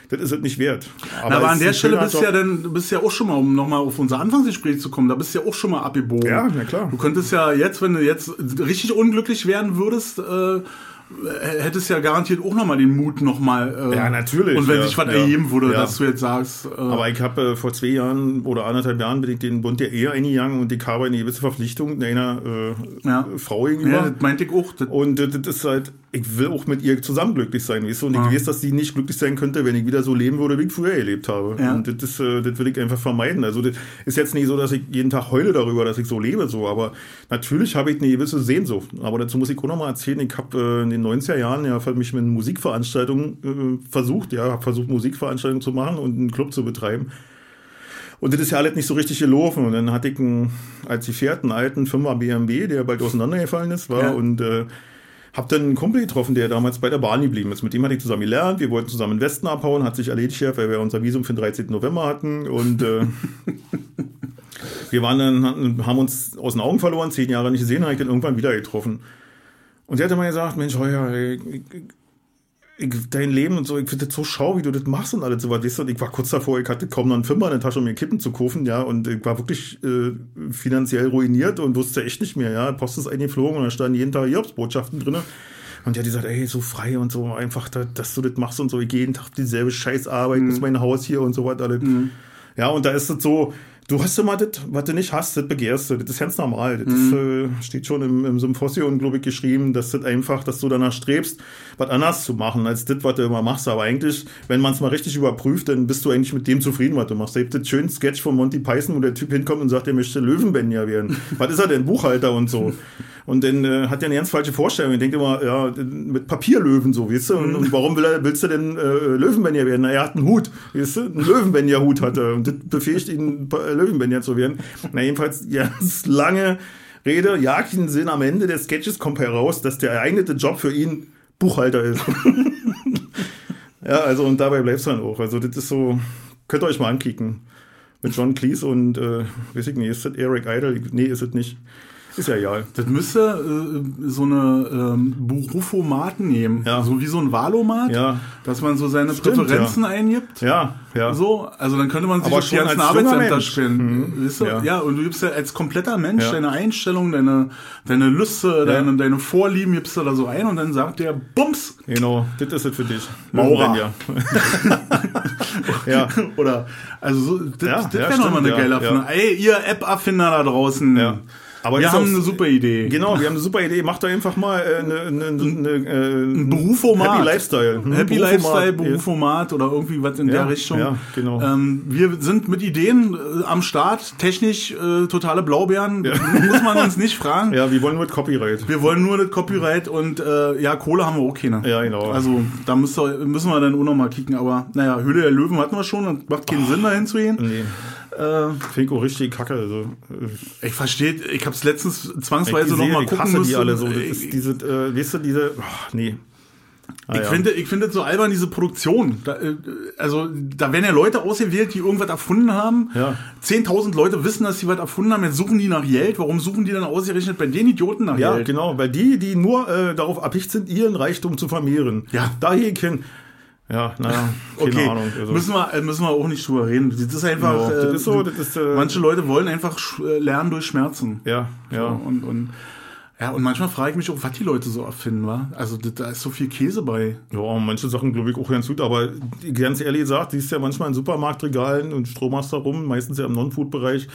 das 0.10 0.22
ist 0.22 0.32
es 0.32 0.40
nicht 0.40 0.58
wert. 0.58 0.88
Aber, 1.22 1.36
aber 1.36 1.46
es 1.48 1.52
an 1.52 1.60
der 1.60 1.74
Stelle 1.74 1.98
bist 1.98 2.14
du 2.14 2.22
ja 2.22 2.32
dann, 2.32 2.64
du 2.64 2.72
bist 2.72 2.92
ja 2.92 3.00
auch 3.00 3.12
schon 3.12 3.28
mal, 3.28 3.36
um 3.36 3.56
nochmal 3.56 3.80
auf 3.80 4.00
unser 4.00 4.20
Anfangsgespräch 4.20 4.80
zu 4.80 4.90
kommen, 4.90 5.10
da 5.10 5.16
bist 5.16 5.36
du 5.36 5.40
ja 5.40 5.46
auch 5.46 5.54
schon 5.54 5.72
mal 5.72 5.82
abgebogen. 5.82 6.30
Ja, 6.30 6.48
na 6.54 6.64
klar. 6.64 6.88
Du 6.90 6.98
könntest 6.98 7.32
ja 7.32 7.52
jetzt, 7.52 7.82
wenn 7.82 7.94
du 7.94 8.02
jetzt 8.02 8.32
richtig 8.60 8.94
unglücklich 8.94 9.46
werden 9.46 9.78
würdest, 9.78 10.20
äh, 10.20 10.62
hättest 11.60 11.90
ja 11.90 12.00
garantiert 12.00 12.44
auch 12.44 12.54
nochmal 12.54 12.78
den 12.78 12.96
Mut 12.96 13.22
nochmal. 13.22 13.92
Äh, 13.94 13.96
Ja, 13.96 14.10
natürlich, 14.10 14.58
Und 14.58 14.68
wenn 14.68 14.78
ja, 14.80 14.84
sich 14.88 14.98
was 14.98 15.06
ja, 15.08 15.14
ergeben 15.14 15.52
würde, 15.52 15.68
ja. 15.72 15.82
dass 15.82 15.98
du 15.98 16.04
jetzt 16.04 16.20
sagst, 16.20 16.66
äh, 16.66 16.80
Aber 16.80 17.08
ich 17.10 17.22
habe 17.22 17.42
äh, 17.54 17.56
vor 17.56 17.72
zwei 17.74 17.88
Jahren 17.88 18.42
oder 18.42 18.66
anderthalb 18.66 19.00
Jahren 19.00 19.22
bin 19.22 19.32
ich 19.32 19.40
den 19.40 19.62
Bund 19.62 19.80
der 19.80 19.92
Ehe 19.92 20.12
eingegangen 20.12 20.60
und 20.60 20.72
ich 20.72 20.86
habe 20.86 21.06
eine 21.06 21.18
gewisse 21.18 21.42
Verpflichtung 21.42 22.02
einer 22.04 22.42
äh, 22.46 23.08
Ja. 23.08 23.26
Frau 23.38 23.64
gegenüber. 23.66 23.92
ja, 23.98 24.10
das 24.10 24.22
meinte 24.22 24.44
ich 24.44 24.52
auch. 24.52 24.74
Das, 24.74 24.88
Und 24.90 25.20
äh, 25.20 25.28
das 25.28 25.56
ist 25.58 25.64
halt, 25.66 25.92
ich 26.12 26.38
will 26.38 26.48
auch 26.48 26.68
mit 26.68 26.82
ihr 26.82 27.02
zusammen 27.02 27.36
glücklich 27.36 27.64
sein, 27.64 27.86
weißt 27.88 28.02
du? 28.02 28.08
Und 28.08 28.16
ich 28.16 28.22
weiß, 28.22 28.44
dass 28.46 28.62
sie 28.62 28.72
nicht 28.72 28.94
glücklich 28.94 29.18
sein 29.18 29.36
könnte, 29.36 29.64
wenn 29.66 29.76
ich 29.76 29.86
wieder 29.86 30.04
so 30.04 30.14
leben 30.14 30.40
würde, 30.40 30.58
wie 30.60 30.64
ich 30.64 30.72
früher 30.74 30.96
gelebt 30.96 31.30
habe. 31.30 31.56
Ja. 31.60 31.74
Und 31.76 31.88
das, 31.88 32.10
ist, 32.10 32.20
äh, 32.20 32.42
das 32.42 32.58
will 32.60 32.68
ich 32.68 32.80
einfach 32.80 32.98
vermeiden. 33.00 33.44
Also 33.44 33.62
das 33.62 33.76
ist 34.06 34.18
jetzt 34.18 34.34
nicht 34.34 34.48
so, 34.48 34.58
dass 34.58 34.72
ich 34.72 34.82
jeden 34.92 35.10
Tag 35.10 35.32
heule 35.32 35.54
darüber, 35.54 35.86
dass 35.86 35.98
ich 35.98 36.08
so 36.08 36.20
lebe, 36.20 36.48
so. 36.48 36.68
Aber 36.68 36.92
natürlich 37.30 37.76
habe 37.76 37.92
ich 37.92 38.02
eine 38.02 38.10
gewisse 38.12 38.42
Sehnsucht. 38.42 38.90
Aber 39.02 39.20
dazu 39.20 39.38
muss 39.38 39.50
ich 39.50 39.58
auch 39.58 39.64
noch 39.64 39.78
mal 39.78 39.88
erzählen, 39.88 40.20
ich 40.20 40.38
habe 40.38 40.58
äh, 40.58 40.97
den 41.02 41.12
90er 41.22 41.38
Jahren 41.38 41.66
ja 41.66 41.80
mich 41.96 42.14
mit 42.14 42.24
Musikveranstaltungen 42.26 43.82
äh, 43.84 43.90
versucht, 43.92 44.34
ja, 44.34 44.52
habe 44.52 44.62
versucht, 44.62 44.90
Musikveranstaltungen 44.90 45.62
zu 45.62 45.72
machen 45.72 45.98
und 45.98 46.18
einen 46.18 46.32
Club 46.32 46.54
zu 46.54 46.64
betreiben. 46.64 47.12
Und 48.20 48.34
das 48.34 48.42
ist 48.42 48.52
ja 48.52 48.58
alles 48.58 48.76
nicht 48.76 48.88
so 48.88 48.96
richtig 48.96 49.20
gelaufen. 49.20 49.66
Und 49.66 49.74
dann 49.74 49.92
hatte 49.92 50.10
ich 50.10 50.20
einen, 50.20 50.52
als 50.88 51.06
die 51.06 51.14
fährt, 51.14 51.44
einen 51.44 51.52
alten 51.52 51.86
Firma 51.86 52.14
BMW, 52.16 52.68
der 52.68 52.84
bald 52.84 53.02
auseinandergefallen 53.02 53.72
ist, 53.72 53.90
war 53.90 54.04
Ja. 54.04 54.12
und 54.12 54.42
äh, 54.42 54.66
hab 55.34 55.50
dann 55.50 55.62
einen 55.62 55.76
Kumpel 55.76 56.02
getroffen, 56.02 56.34
der 56.34 56.50
damals 56.50 56.80
bei 56.80 56.90
der 56.90 56.98
Bahn 56.98 57.22
geblieben 57.22 57.52
ist. 57.52 57.62
Mit 57.62 57.74
dem 57.74 57.84
hatte 57.84 57.94
ich 57.94 58.02
zusammen 58.02 58.22
gelernt. 58.22 58.60
Wir 58.60 58.72
wollten 58.72 58.90
zusammen 58.90 59.14
in 59.14 59.18
den 59.20 59.26
Westen 59.26 59.46
abhauen, 59.46 59.84
hat 59.84 59.96
sich 59.96 60.08
erledigt, 60.08 60.42
weil 60.58 60.68
wir 60.70 60.80
unser 60.80 61.04
Visum 61.04 61.24
für 61.24 61.34
den 61.34 61.42
13. 61.42 61.68
November 61.68 62.08
hatten. 62.08 62.48
Und 62.48 62.82
äh, 62.82 63.06
wir 64.90 65.02
waren 65.04 65.20
dann, 65.20 65.86
haben 65.86 66.00
uns 66.00 66.36
aus 66.40 66.54
den 66.54 66.62
Augen 66.62 66.80
verloren, 66.80 67.12
zehn 67.12 67.30
Jahre 67.30 67.52
nicht 67.52 67.62
gesehen, 67.62 67.84
habe 67.84 67.94
ich 67.94 68.00
dann 68.00 68.08
irgendwann 68.08 68.38
wieder 68.38 68.52
getroffen. 68.56 69.02
Und 69.88 69.98
sie 69.98 70.04
hatte 70.04 70.16
mal 70.16 70.28
gesagt, 70.28 70.58
Mensch, 70.58 70.78
Heuer, 70.78 71.14
ich, 71.14 71.42
ich, 72.78 73.10
dein 73.10 73.32
Leben 73.32 73.58
und 73.58 73.66
so, 73.66 73.78
ich 73.78 73.90
finde 73.90 74.06
das 74.06 74.14
so 74.14 74.24
schau, 74.24 74.58
wie 74.58 74.62
du 74.62 74.72
das 74.72 74.84
machst 74.84 75.14
und 75.14 75.24
alles 75.24 75.42
so 75.42 75.50
was. 75.50 75.64
Weißt 75.64 75.80
du, 75.80 75.82
und 75.84 75.90
ich 75.90 76.00
war 76.00 76.12
kurz 76.12 76.30
davor, 76.30 76.60
ich 76.60 76.70
hatte 76.70 76.88
kaum 76.88 77.08
noch 77.08 77.16
einen 77.16 77.24
Fünfer 77.24 77.46
in 77.48 77.52
der 77.52 77.60
Tasche, 77.62 77.80
um 77.80 77.86
mir 77.86 77.96
Kippen 77.96 78.20
zu 78.20 78.32
kaufen, 78.32 78.66
ja, 78.66 78.82
und 78.82 79.08
ich 79.08 79.24
war 79.26 79.38
wirklich 79.38 79.82
äh, 79.84 80.12
finanziell 80.52 81.08
ruiniert 81.08 81.60
und 81.60 81.76
wusste 81.76 82.04
echt 82.04 82.22
nicht 82.22 82.36
mehr, 82.36 82.52
ja. 82.52 82.72
Post 82.74 82.98
ist 82.98 83.08
eingeflogen 83.08 83.58
und 83.58 83.64
da 83.64 83.72
standen 83.72 83.98
jeden 83.98 84.12
Tag 84.12 84.28
Jobsbotschaften 84.28 85.00
drin. 85.00 85.18
Und 85.86 85.96
die 85.96 86.00
hat 86.00 86.06
gesagt, 86.06 86.26
ey, 86.26 86.46
so 86.48 86.60
frei 86.60 87.00
und 87.00 87.14
so, 87.14 87.34
einfach, 87.34 87.70
da, 87.70 87.86
dass 87.86 88.14
du 88.14 88.22
das 88.22 88.36
machst 88.36 88.60
und 88.60 88.70
so, 88.70 88.82
ich 88.82 88.90
gehe 88.90 89.00
jeden 89.00 89.14
Tag 89.14 89.34
dieselbe 89.36 89.72
Scheißarbeit, 89.72 90.42
muss 90.42 90.60
mein 90.60 90.82
Haus 90.82 91.06
hier 91.06 91.22
und 91.22 91.34
so 91.34 91.46
was 91.46 91.62
alles. 91.62 91.82
Ja, 92.58 92.68
und 92.68 92.86
da 92.86 92.92
ist 92.92 93.10
es 93.10 93.24
so, 93.24 93.54
du 93.88 94.04
hast 94.04 94.20
immer 94.20 94.36
das, 94.36 94.62
was 94.70 94.84
du 94.84 94.94
nicht 94.94 95.14
hast, 95.14 95.38
das 95.38 95.48
begehrst 95.48 95.90
du. 95.90 95.98
Das 95.98 96.10
ist 96.10 96.20
ganz 96.20 96.38
normal. 96.38 96.78
Das 96.78 96.94
ist, 96.94 97.14
äh, 97.14 97.48
steht 97.62 97.86
schon 97.88 98.02
im, 98.02 98.26
im 98.26 98.40
Symposion, 98.40 99.00
glaube 99.00 99.18
ich, 99.18 99.24
geschrieben, 99.24 99.74
dass 99.74 99.92
das 99.92 100.04
einfach, 100.04 100.44
dass 100.44 100.60
du 100.60 100.68
danach 100.68 100.92
strebst, 100.92 101.40
was 101.78 101.90
anders 101.90 102.26
zu 102.26 102.34
machen, 102.34 102.68
als 102.68 102.86
das, 102.86 103.04
was 103.04 103.16
du 103.16 103.24
immer 103.24 103.42
machst. 103.42 103.68
Aber 103.68 103.84
eigentlich, 103.84 104.26
wenn 104.48 104.60
man 104.60 104.74
es 104.74 104.82
mal 104.82 104.90
richtig 104.90 105.16
überprüft, 105.16 105.70
dann 105.70 105.88
bist 105.88 106.04
du 106.04 106.12
eigentlich 106.12 106.34
mit 106.34 106.48
dem 106.48 106.60
zufrieden, 106.60 106.98
was 106.98 107.08
du 107.08 107.16
machst. 107.16 107.36
Da 107.36 107.42
gibt 107.42 107.56
es 107.56 107.68
schönen 107.68 107.90
Sketch 107.90 108.22
von 108.22 108.36
Monty 108.36 108.60
Python, 108.60 108.96
wo 108.96 109.00
der 109.00 109.14
Typ 109.14 109.32
hinkommt 109.32 109.62
und 109.62 109.70
sagt, 109.70 109.88
er 109.88 109.94
möchte 109.94 110.20
Löwenbenja 110.20 110.86
werden. 110.86 111.18
was 111.38 111.52
ist 111.52 111.60
er 111.60 111.68
denn? 111.68 111.86
Buchhalter 111.86 112.34
und 112.34 112.50
so. 112.50 112.74
Und 113.28 113.44
dann 113.44 113.66
äh, 113.66 113.88
hat 113.88 114.02
er 114.02 114.06
eine 114.06 114.16
ganz 114.16 114.30
falsche 114.30 114.54
Vorstellung. 114.54 114.94
Er 114.94 114.98
denkt 115.00 115.14
immer, 115.14 115.44
ja, 115.44 115.74
mit 115.76 116.28
Papierlöwen 116.28 116.94
so, 116.94 117.12
weißt 117.12 117.32
du? 117.32 117.38
Und, 117.38 117.56
und 117.56 117.72
warum 117.74 117.98
will 117.98 118.06
er, 118.06 118.24
willst 118.24 118.42
du 118.42 118.48
denn 118.48 118.78
äh, 118.78 118.82
Löwenbenja 118.82 119.66
werden? 119.66 119.82
Na, 119.82 119.92
er 119.92 120.04
hat 120.06 120.16
einen 120.16 120.26
Hut, 120.26 120.50
weißt 120.74 120.96
du? 120.96 121.02
Einen 121.02 121.26
Löwenbenja-Hut 121.26 122.02
hat 122.02 122.16
er. 122.16 122.36
Und 122.36 122.48
das 122.48 122.56
befähigt 122.64 123.10
ihn, 123.10 123.50
äh, 123.52 123.74
Löwenbenja 123.78 124.22
zu 124.22 124.38
werden. 124.38 124.60
Na, 124.92 125.02
jedenfalls, 125.02 125.48
ganz 125.50 126.06
lange 126.06 126.58
Rede, 127.06 127.38
jagenden 127.38 127.90
Sinn 127.90 128.10
am 128.10 128.22
Ende 128.22 128.48
des 128.48 128.66
Sketches 128.66 129.00
kommt 129.00 129.20
heraus, 129.20 129.62
dass 129.62 129.78
der 129.78 129.94
geeignete 129.94 130.34
Job 130.34 130.60
für 130.60 130.72
ihn 130.72 131.08
Buchhalter 131.40 131.84
ist. 131.84 132.02
ja, 133.86 134.00
also, 134.02 134.26
und 134.26 134.40
dabei 134.40 134.62
bleibt's 134.62 134.84
dann 134.84 135.02
auch. 135.02 135.20
Also, 135.20 135.40
das 135.40 135.56
ist 135.56 135.70
so, 135.70 136.00
könnt 136.48 136.64
ihr 136.64 136.68
euch 136.68 136.80
mal 136.80 136.90
ankicken. 136.90 137.42
Mit 138.02 138.16
John 138.16 138.36
Cleese 138.36 138.66
und, 138.68 138.98
äh, 138.98 139.26
weiß 139.54 139.68
ich 139.68 139.76
nicht, 139.76 139.90
ist 139.90 140.06
das 140.06 140.16
Eric 140.16 140.46
Idle? 140.46 140.80
Nee, 140.92 141.06
ist 141.06 141.22
es 141.22 141.34
nicht. 141.34 141.58
Ist 142.18 142.28
ja 142.28 142.36
egal. 142.36 142.66
das 142.76 142.88
müsste 142.88 143.20
äh, 143.20 144.10
so 144.10 144.24
eine 144.24 144.68
ähm, 144.72 145.16
Berufomaten 145.20 146.28
nehmen. 146.28 146.64
Ja. 146.66 146.82
So 146.82 147.00
wie 147.00 147.06
so 147.06 147.20
ein 147.20 147.32
Valomat, 147.32 147.92
Ja. 147.92 148.20
dass 148.44 148.62
man 148.62 148.76
so 148.78 148.88
seine 148.88 149.14
Stimmt, 149.14 149.38
Präferenzen 149.38 149.86
eingibt. 149.86 150.42
Ja, 150.42 150.76
ja. 150.96 151.14
So, 151.14 151.48
also 151.60 151.78
dann 151.78 151.90
könnte 151.90 152.08
man 152.08 152.24
sich 152.24 152.34
auf 152.34 152.50
die 152.50 152.56
ganzen 152.56 152.82
Arbeitsämter 152.82 153.40
stellen. 153.42 153.78
Mhm. 154.18 154.26
Weißt 154.26 154.42
du? 154.42 154.46
Ja. 154.46 154.64
ja. 154.64 154.80
und 154.80 154.98
du 154.98 155.04
gibst 155.04 155.22
ja 155.22 155.30
als 155.30 155.54
kompletter 155.54 155.98
Mensch 155.98 156.24
Ja. 156.24 156.32
deine 156.32 156.50
Einstellung, 156.50 157.12
deine, 157.12 157.50
deine 157.86 158.08
Lüste, 158.08 158.66
deine, 158.66 158.98
deine 158.98 159.20
Vorlieben 159.20 159.74
gibst 159.74 159.96
du 159.96 160.04
da 160.04 160.16
so 160.16 160.26
ein 160.26 160.48
und 160.48 160.56
dann 160.56 160.74
sagt 160.74 161.00
der 161.00 161.14
Bums! 161.14 161.78
Genau, 161.86 162.26
das 162.40 162.52
ist 162.52 162.66
es 162.66 162.76
für 162.76 162.84
dich. 162.84 163.08
Maurer. 163.32 163.76
Ja. 163.78 163.94
ja. 165.86 166.08
Oder, 166.36 166.66
also 167.02 167.20
so, 167.20 167.40
das, 167.40 167.62
Ja, 167.62 167.76
das 167.84 167.94
ja, 167.94 168.00
wäre 168.10 168.18
nochmal 168.18 168.40
eine 168.40 168.50
geile 168.52 168.70
ja, 168.70 168.76
Erfindung. 168.82 169.04
ja. 169.06 169.12
Ey, 169.12 169.36
ihr 169.36 169.58
App-Erfinder 169.68 170.32
da 170.32 170.44
draußen. 170.44 170.98
Ja. 170.98 171.20
Aber 171.68 171.78
wir 171.78 171.84
das 171.84 171.94
haben 171.94 172.04
auch- 172.04 172.08
eine 172.08 172.22
super 172.22 172.48
Idee. 172.48 172.90
Genau, 172.90 173.20
wir 173.20 173.26
haben 173.28 173.34
eine 173.36 173.40
super 173.40 173.62
Idee. 173.62 173.84
Macht 173.84 174.04
da 174.04 174.08
einfach 174.08 174.36
mal 174.36 174.60
äh, 174.60 174.80
eine, 174.84 175.02
eine, 175.02 175.26
eine, 175.28 175.70
äh, 175.70 176.24
ein 176.24 176.50
Berufomat. 176.50 177.14
Happy 177.16 177.26
Lifestyle. 177.26 177.82
Hm, 177.84 177.92
Happy 177.94 178.16
Berufomat. 178.18 178.32
Lifestyle, 178.32 178.74
Berufomat 178.74 179.54
oder 179.54 179.66
irgendwie 179.72 180.02
was 180.02 180.20
in 180.20 180.28
Ja, 180.28 180.34
der 180.34 180.50
Richtung. 180.50 180.80
ja, 180.80 180.98
genau. 181.16 181.42
Ähm, 181.42 181.84
wir 181.88 182.18
sind 182.20 182.48
mit 182.48 182.62
Ideen 182.64 183.14
äh, 183.16 183.46
am 183.46 183.62
Start, 183.62 184.18
technisch 184.18 184.72
äh, 184.72 185.08
totale 185.08 185.44
Blaubeeren, 185.44 186.02
muss 186.48 186.64
man 186.64 186.78
uns 186.78 186.98
nicht 186.98 187.18
fragen. 187.18 187.54
Ja, 187.54 187.72
wir 187.72 187.82
wollen 187.82 187.96
nur 187.96 188.04
mit 188.06 188.12
Copyright. 188.14 188.68
Wir 188.68 188.82
wollen 188.82 189.02
nur 189.04 189.18
das 189.18 189.30
Copyright 189.30 189.88
und 189.88 190.20
äh, 190.20 190.60
ja, 190.62 190.76
Kohle 190.76 191.06
haben 191.06 191.18
wir 191.18 191.24
auch 191.24 191.34
keine. 191.34 191.62
Ja, 191.68 191.82
genau. 191.84 192.12
Also 192.12 192.42
da 192.66 192.76
müsst 192.76 192.98
ihr, 192.98 193.18
müssen 193.26 193.50
wir 193.50 193.60
dann 193.60 193.76
auch 193.76 193.84
noch 193.84 193.96
mal 193.96 194.10
kicken. 194.10 194.36
Aber 194.36 194.68
naja, 194.74 195.00
Höhle 195.00 195.22
der 195.24 195.32
Löwen 195.32 195.58
hatten 195.58 195.76
wir 195.76 195.84
schon 195.84 196.08
und 196.08 196.30
macht 196.30 196.48
keinen 196.48 196.66
Sinn, 196.68 196.84
da 196.84 196.92
hinzugehen. 196.92 197.38
Nee, 197.40 197.64
Äh, 198.18 198.82
ich 198.82 198.92
auch 198.92 199.02
richtig 199.02 199.32
kacke. 199.32 199.54
Also, 199.54 199.82
äh, 200.62 200.68
ich 200.68 200.74
verstehe, 200.74 201.14
ich 201.14 201.46
habe 201.46 201.56
es 201.56 201.64
letztens 201.64 202.14
zwangsweise 202.22 202.72
noch 202.72 202.78
sehe, 202.80 202.92
mal 202.94 203.04
ich 203.04 203.10
gucken 203.10 203.24
hasse 203.26 203.38
müssen. 203.40 203.50
die 203.50 203.56
alle 203.56 203.78
so. 203.78 203.88
Das 203.88 203.98
Ich- 203.98 204.10
ist 204.26 204.34
diese, 204.34 204.52
äh, 204.52 204.96
weißt 204.98 205.14
du, 205.16 205.18
diese, 205.20 205.52
ach, 205.62 205.94
nee. 205.94 206.16
Ah, 207.10 207.16
Ich 207.16 207.20
ja. 207.22 207.26
finde, 207.26 207.52
ich 207.52 207.68
finde 207.68 207.88
es 207.88 207.94
so 207.94 208.02
albern, 208.02 208.32
diese 208.32 208.48
Produktion. 208.48 209.18
Da, 209.26 209.34
äh, 209.36 209.56
also, 209.98 210.30
da 210.34 210.72
werden 210.72 210.86
ja 210.86 210.92
Leute 210.92 211.22
ausgewählt, 211.22 211.74
die 211.74 211.80
irgendwas 211.80 212.08
erfunden 212.10 212.54
haben. 212.54 212.90
Ja. 212.96 213.18
10.000 213.42 213.94
Leute 213.94 214.24
wissen, 214.24 214.46
dass 214.46 214.60
sie 214.60 214.68
was 214.68 214.80
erfunden 214.80 215.12
haben. 215.14 215.24
Jetzt 215.26 215.36
suchen 215.36 215.58
die 215.60 215.68
nach 215.68 215.86
Geld. 215.86 216.18
Warum 216.18 216.40
suchen 216.40 216.64
die 216.66 216.72
dann 216.72 216.84
ausgerechnet 216.86 217.38
bei 217.38 217.46
den 217.46 217.68
Idioten 217.68 218.06
nach 218.06 218.18
Ja, 218.18 218.36
Geld? 218.36 218.48
genau, 218.48 218.78
weil 218.78 218.90
die, 218.90 219.20
die 219.20 219.36
nur 219.36 219.68
äh, 219.70 219.96
darauf 219.96 220.18
erpicht 220.24 220.50
sind, 220.50 220.70
ihren 220.70 220.96
Reichtum 220.96 221.38
zu 221.38 221.48
vermehren. 221.50 222.08
Ja. 222.12 222.32
Da 222.40 222.54
hier 222.54 222.74
hin. 222.74 223.04
Ja, 223.70 223.94
naja, 224.00 224.30
keine 224.58 224.70
Okay, 224.70 224.88
Ahnung. 224.88 225.12
Also, 225.20 225.34
müssen, 225.34 225.54
wir, 225.54 225.74
äh, 225.74 225.82
müssen 225.82 226.04
wir 226.04 226.10
auch 226.10 226.28
nicht 226.28 226.48
drüber 226.48 226.68
reden. 226.68 226.90
Das 226.90 227.02
ist 227.02 227.24
einfach. 227.26 227.54
Ja, 227.54 227.70
das 227.70 227.86
äh, 227.86 227.96
ist 227.96 228.04
so, 228.06 228.24
das 228.24 228.38
ist, 228.40 228.56
äh, 228.56 228.76
manche 228.76 229.00
Leute 229.00 229.28
wollen 229.28 229.48
einfach 229.48 229.78
äh, 230.00 230.20
lernen 230.20 230.52
durch 230.52 230.66
Schmerzen. 230.66 231.22
ja, 231.26 231.48
ja. 231.70 231.90
So, 231.90 232.02
und, 232.08 232.24
und, 232.24 232.50
ja, 233.20 233.32
und 233.32 233.42
manchmal 233.42 233.68
frage 233.68 233.92
ich 233.92 233.98
mich 233.98 234.12
auch, 234.12 234.22
was 234.22 234.32
die 234.34 234.44
Leute 234.44 234.70
so 234.70 234.84
erfinden, 234.84 235.26
wa? 235.26 235.50
Also 235.56 235.76
da, 235.76 235.90
da 235.90 236.12
ist 236.12 236.22
so 236.22 236.30
viel 236.30 236.48
Käse 236.50 236.84
bei. 236.84 237.18
Ja, 237.34 237.58
manche 237.58 237.90
Sachen 237.90 238.14
glaube 238.14 238.30
ich 238.30 238.38
auch 238.38 238.48
ganz 238.48 238.68
gut, 238.68 238.80
aber 238.80 239.10
ganz 239.54 239.82
ehrlich 239.82 240.02
gesagt, 240.02 240.32
siehst 240.32 240.52
ja 240.52 240.60
manchmal 240.60 240.90
in 240.90 240.94
Supermarktregalen 240.94 241.94
und 241.94 242.08
Strohmaster 242.08 242.58
rum, 242.58 242.86
meistens 242.86 243.18
ja 243.18 243.26
im 243.26 243.34
Non-Food-Bereich, 243.34 244.08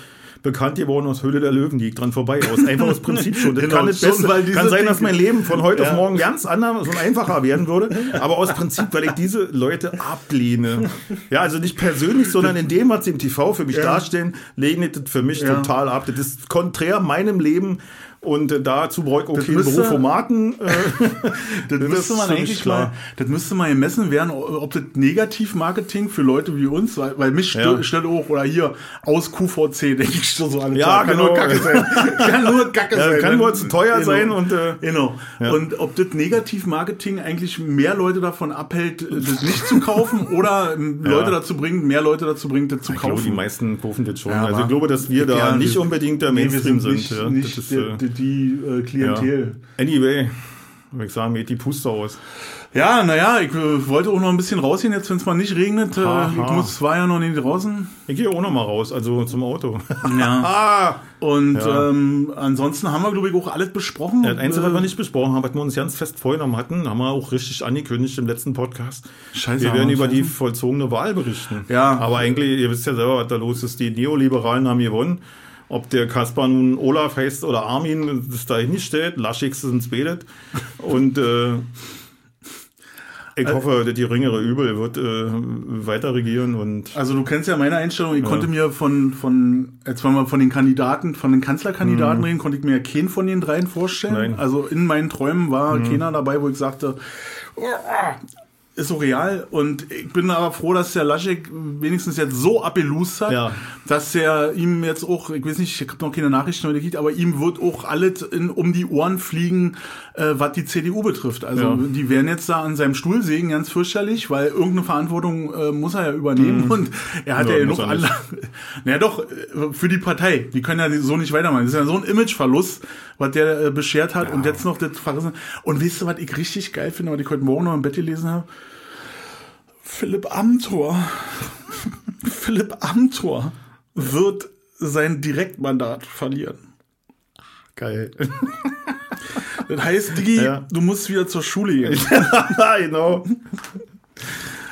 bekannt 0.43 0.77
geworden 0.77 1.07
aus 1.07 1.23
Höhle 1.23 1.41
der 1.41 1.53
Löwen, 1.53 1.79
die 1.79 1.89
ich 1.89 1.95
dran 1.95 2.13
vorbei 2.13 2.41
aus. 2.53 2.65
Einfach 2.67 2.87
aus 2.89 3.01
Prinzip 3.01 3.37
schon. 3.37 3.55
Das 3.55 3.63
Genau, 3.65 3.77
kann 3.77 3.87
das 3.87 4.01
schon, 4.01 4.09
Beste. 4.11 4.29
weil 4.29 4.45
Kann 4.53 4.69
sein, 4.69 4.87
dass 4.87 5.01
mein 5.01 5.15
Leben 5.15 5.45
von 5.45 5.63
heute 5.63 5.83
Ja. 5.85 5.91
auf 5.91 5.97
morgen 5.97 6.17
ganz 6.17 6.45
anders 6.47 6.89
und 6.89 6.97
einfacher 6.97 7.43
werden 7.43 7.67
würde, 7.67 7.97
aber 8.21 8.39
aus 8.39 8.53
Prinzip, 8.53 8.87
weil 8.93 9.05
ich 9.05 9.13
diese 9.13 9.45
Leute 9.53 9.93
ablehne. 10.01 10.91
Ja, 11.31 11.41
also 11.43 11.59
nicht 11.59 11.77
persönlich, 11.79 12.31
sondern 12.31 12.57
in 12.57 12.69
dem, 12.69 12.89
was 12.89 13.05
sie 13.05 13.11
im 13.13 13.19
TV 13.19 13.53
für 13.55 13.65
mich 13.65 13.77
Ja. 13.77 13.83
darstellen, 13.85 14.35
lehne 14.57 14.87
ich 14.87 14.93
das 14.93 15.05
für 15.11 15.23
mich 15.23 15.41
Ja. 15.41 15.55
total 15.55 15.89
ab. 15.89 16.05
Das 16.07 16.19
ist 16.19 16.49
konträr 16.49 17.01
meinem 17.01 17.39
Leben 17.41 17.79
und 18.25 18.53
äh, 18.53 18.61
dazu 18.63 19.03
Das 19.03 19.45
keinen 19.47 19.57
müsste- 19.57 19.73
Beruf 19.73 19.89
Formaten. 19.89 20.53
Äh, 20.61 20.67
Das, 21.69 21.79
Das 21.81 21.89
müsste 21.89 22.15
man 22.15 22.31
eigentlich 22.31 22.65
mal, 22.67 22.93
das 23.17 23.27
müsste 23.29 23.55
mal 23.55 23.69
gemessen 23.69 24.11
werden, 24.11 24.31
ob 24.31 24.73
das 24.73 24.83
Negativ-Marketing 24.95 26.09
für 26.09 26.23
Leute 26.23 26.57
wie 26.57 26.67
uns, 26.67 26.97
weil, 26.97 27.15
weil 27.19 27.31
mich 27.33 27.55
Ja. 27.55 27.83
stellt 27.83 28.05
auch, 28.07 28.29
oder 28.29 28.45
hier 28.45 28.75
aus 29.05 29.33
QVC, 29.33 29.81
denke 29.99 30.05
ich 30.05 30.31
schon 30.31 30.51
so 30.51 30.61
alle 30.61 30.79
Ja, 30.79 30.99
kann 31.05 31.17
genau. 31.17 31.27
nur 31.27 31.35
Kacke 31.35 31.57
sein. 31.59 31.85
kann 32.19 32.45
nur 32.45 32.73
Kacke 32.73 32.97
Ja, 32.97 33.09
sein. 33.11 33.21
kann 33.21 33.31
ne? 33.33 33.37
nur 33.39 33.55
zu 33.55 33.69
teuer 33.69 33.95
Genau. 33.95 34.07
sein 34.07 34.31
und 34.31 34.53
äh, 34.53 34.75
Genau. 34.81 35.15
Ja. 35.41 35.51
Und 35.53 35.79
ob 35.81 35.97
das 35.97 36.07
Negativ-Marketing 36.13 37.19
eigentlich 37.21 37.59
mehr 37.59 37.95
Leute 37.95 38.21
davon 38.21 38.53
abhält, 38.53 39.03
das 39.11 39.43
nicht 39.43 39.67
zu 39.67 39.81
kaufen 39.81 40.29
oder 40.29 40.75
ähm, 40.77 41.01
Leute 41.03 41.31
dazu 41.31 41.57
bringt, 41.57 41.85
mehr 41.85 42.01
Leute 42.03 42.25
dazu 42.25 42.49
bringt, 42.49 42.71
das 42.73 42.83
zu 42.83 42.93
Ich 42.93 43.01
glaube, 43.01 43.17
kaufen. 43.17 43.25
die 43.27 43.33
meisten 43.33 43.81
kaufen 43.81 44.05
das 44.05 44.21
schon. 44.21 44.33
Also 44.33 44.61
ich 44.63 44.69
glaube, 44.69 44.87
dass 44.87 45.11
wir 45.11 45.27
da 45.27 45.57
nicht 45.57 45.77
unbedingt 45.77 46.23
der 46.23 46.31
Nee, 46.33 46.45
Mainstream 46.47 46.81
sind. 46.81 46.93
nicht, 46.93 47.11
ja. 47.11 47.29
nicht 47.29 47.59
das 47.59 47.71
ist, 47.71 47.73
die, 48.15 48.59
äh, 48.65 48.69
äh, 48.69 48.77
ja. 48.79 48.83
Klientel. 48.83 49.57
Anyway, 49.79 50.31
würde 50.91 51.07
ich 51.07 51.13
sagen, 51.13 51.35
geht 51.35 51.49
die 51.49 51.57
Puste 51.57 51.89
aus. 51.91 52.19
Ja, 52.75 53.03
naja, 53.05 53.39
ich 53.41 53.51
äh, 53.55 53.87
wollte 53.87 54.09
auch 54.09 54.19
noch 54.19 54.31
ein 54.31 54.39
bisschen 54.39 54.59
rausgehen, 54.59 54.95
jetzt 54.95 55.11
wenn 55.11 55.19
es 55.19 55.27
mal 55.27 55.35
nicht 55.35 55.55
regnet. 55.55 55.95
Äh, 55.99 56.29
ich 56.31 56.53
muss 56.53 56.77
zwei 56.77 56.97
ja 56.97 57.07
noch 57.07 57.19
nicht 57.19 57.37
draußen. 57.37 57.87
Ich 58.07 58.17
gehe 58.17 58.31
auch 58.31 58.41
noch 58.41 58.51
mal 58.51 58.63
raus, 58.63 58.93
also 58.93 59.25
zum 59.25 59.43
Auto. 59.43 59.79
Ja. 60.19 60.43
ah! 60.43 60.95
Und 61.21 61.57
Ja. 61.57 61.91
ähm, 61.91 62.33
ansonsten 62.35 62.91
haben 62.91 63.03
wir, 63.03 63.13
glaube 63.13 63.29
ich, 63.29 63.35
auch 63.35 63.49
alles 63.53 63.69
besprochen. 63.75 64.23
Das 64.23 64.39
Einzige, 64.39 64.65
was 64.65 64.71
Äh, 64.71 64.75
wir 64.75 64.81
nicht 64.81 64.97
besprochen 64.97 65.35
haben, 65.35 65.45
was 65.45 65.53
wir 65.53 65.61
uns 65.61 65.75
ganz 65.75 65.97
fest 65.97 66.19
vorgenommen 66.19 66.57
hatten, 66.57 66.89
haben 66.89 66.97
wir 66.99 67.11
auch 67.11 67.31
richtig 67.31 67.63
angekündigt 67.63 68.17
im 68.17 68.27
letzten 68.27 68.55
Podcast. 68.55 69.05
Scheiße, 69.35 69.65
wir 69.65 69.75
werden 69.75 69.91
über 69.91 70.09
die 70.09 70.23
vollzogene 70.23 70.91
Wahl 70.91 71.13
berichten. 71.13 71.67
Ja. 71.69 71.99
Aber 71.99 72.19
eigentlich, 72.19 72.59
ihr 72.59 72.71
wisst 72.71 72.87
ja 72.87 72.95
selber, 72.95 73.19
was 73.19 73.29
da 73.29 73.37
los 73.37 73.63
ist. 73.63 73.81
Die 73.81 73.91
Neoliberalen 73.91 74.67
haben 74.67 74.79
gewonnen. 74.79 75.21
Ob 75.73 75.89
der 75.89 76.07
Kaspar 76.07 76.49
nun 76.49 76.77
Olaf 76.77 77.17
heißt 77.17 77.45
oder 77.45 77.63
Armin, 77.63 78.27
das 78.31 78.45
da 78.45 78.59
hingestellt. 78.59 79.17
Laschig 79.17 79.53
ist 79.53 79.65
ins 79.65 79.89
Betet. 79.89 80.27
Und 80.77 81.17
äh, 81.17 81.55
ich 83.37 83.49
hoffe, 83.49 83.83
die 83.87 83.95
geringere 84.03 84.43
Übel 84.43 84.77
wird 84.77 84.99
äh, 84.99 85.31
weiter 85.87 86.13
regieren 86.15 86.55
und 86.55 86.95
Also 86.95 87.15
du 87.15 87.25
kennst 87.25 87.49
ja 87.49 87.57
meine 87.57 87.77
Einstellung, 87.77 88.15
ich 88.15 88.23
konnte 88.23 88.49
mir 88.49 88.71
von, 88.71 89.15
von, 89.15 89.79
jetzt 89.87 90.05
wollen 90.05 90.15
wir 90.15 90.27
von 90.27 90.41
den 90.41 90.51
Kandidaten, 90.51 91.15
von 91.15 91.33
den 91.33 91.41
Kanzlerkandidaten 91.41 92.23
reden, 92.23 92.37
konnte 92.37 92.59
ich 92.59 92.65
mir 92.65 92.73
ja 92.73 92.83
keinen 92.83 93.09
von 93.09 93.27
den 93.27 93.41
dreien 93.41 93.67
vorstellen. 93.67 94.13
Mhm. 94.13 94.21
Nein. 94.21 94.31
Mhm. 94.33 94.39
Also 94.41 94.67
in 94.67 94.85
meinen 94.85 95.09
Träumen 95.09 95.51
war 95.51 95.79
keiner 95.81 96.13
dabei, 96.13 96.43
wo 96.43 96.51
ich 96.51 96.59
sagte, 96.59 96.97
"Oh, 97.57 97.63
ist 98.75 98.89
so 98.89 98.97
real. 98.97 99.47
Und 99.51 99.91
ich 99.93 100.11
bin 100.13 100.31
aber 100.31 100.51
froh, 100.53 100.73
dass 100.73 100.95
der 100.95 101.05
Laschek 101.05 101.49
wenigstens 101.53 102.17
jetzt 102.17 102.35
so 102.35 102.63
abgelust 102.65 103.21
hat, 103.21 103.33
Ja. 103.33 103.53
dass 103.87 104.15
er 104.15 104.55
ihm 104.55 104.83
jetzt 104.85 105.05
auch, 105.05 105.29
ich 105.31 105.45
weiß 105.45 105.59
nicht, 105.59 105.79
ich 105.81 105.89
habe 105.89 106.03
noch 106.05 106.13
keine 106.13 106.31
Nachrichten 106.31 106.67
heute 106.67 106.77
gekriegt, 106.79 106.97
aber 106.97 107.13
ihm 107.13 107.39
wird 107.41 107.61
auch 107.61 107.85
alles 107.85 108.23
in, 108.23 108.49
um 108.51 108.73
die 108.73 108.87
Ohren 108.87 109.19
fliegen, 109.19 109.77
äh, 110.15 110.33
was 110.35 110.53
die 110.53 110.65
CDU 110.65 111.03
betrifft. 111.03 111.45
Also 111.45 111.63
Ja. 111.63 111.77
die 111.79 112.09
werden 112.09 112.29
jetzt 112.29 112.49
da 112.49 112.61
an 112.63 112.77
seinem 112.77 112.95
Stuhl 112.95 113.23
sägen, 113.23 113.49
ganz 113.51 113.71
fürchterlich, 113.71 114.29
weil 114.31 114.49
irgendeine 114.49 114.83
Verantwortung 114.85 115.55
äh, 115.55 115.73
muss 115.73 115.95
er 115.95 116.07
ja 116.07 116.13
übernehmen 116.13 116.71
und 116.71 116.91
er 117.25 117.39
hat 117.39 117.47
Mhm. 117.47 117.51
Ja, 117.53 117.59
ja, 117.59 117.65
genug. 117.65 117.79
Anlagen. 117.81 118.15
Naja 118.85 118.99
doch, 118.99 119.25
äh, 119.31 119.73
für 119.73 119.89
die 119.89 119.99
Partei. 119.99 120.49
Die 120.53 120.61
können 120.63 120.81
ja 120.81 121.01
so 121.01 121.17
nicht 121.17 121.33
weitermachen. 121.33 121.65
Das 121.65 121.73
ist 121.75 121.79
ja 121.81 121.85
so 121.87 121.97
ein 121.97 122.05
Imageverlust, 122.05 122.83
was 123.19 123.31
der 123.31 123.61
äh, 123.67 123.71
beschert 123.71 124.15
hat 124.15 124.33
und 124.33 124.45
jetzt 124.45 124.65
noch 124.65 124.77
das 124.79 124.99
Verrissen. 124.99 125.33
Und 125.63 125.83
weißt 125.85 126.03
du, 126.03 126.07
was 126.07 126.19
ich 126.19 126.37
richtig 126.37 126.73
geil 126.73 126.91
finde, 126.91 127.13
was 127.13 127.21
ich 127.21 127.31
heute 127.31 127.45
Morgen 127.45 127.65
noch 127.65 127.75
im 127.75 127.83
Bett 127.83 127.95
gelesen 127.95 128.29
habe? 128.31 128.49
Philipp 129.83 130.35
Amthor. 130.37 130.97
Philipp 132.25 132.77
Amthor 132.81 133.53
wird 133.95 134.49
sein 134.79 135.21
Direktmandat 135.21 136.05
verlieren. 136.07 136.59
geil. 137.77 138.11
Das 139.77 139.85
heißt, 139.85 140.19
Digi, 140.19 140.43
Ja. 140.43 140.67
du 140.71 140.81
musst 140.81 141.09
wieder 141.09 141.27
zur 141.27 141.43
Schule 141.43 141.75
gehen. 141.75 141.99
genau. 142.79 143.25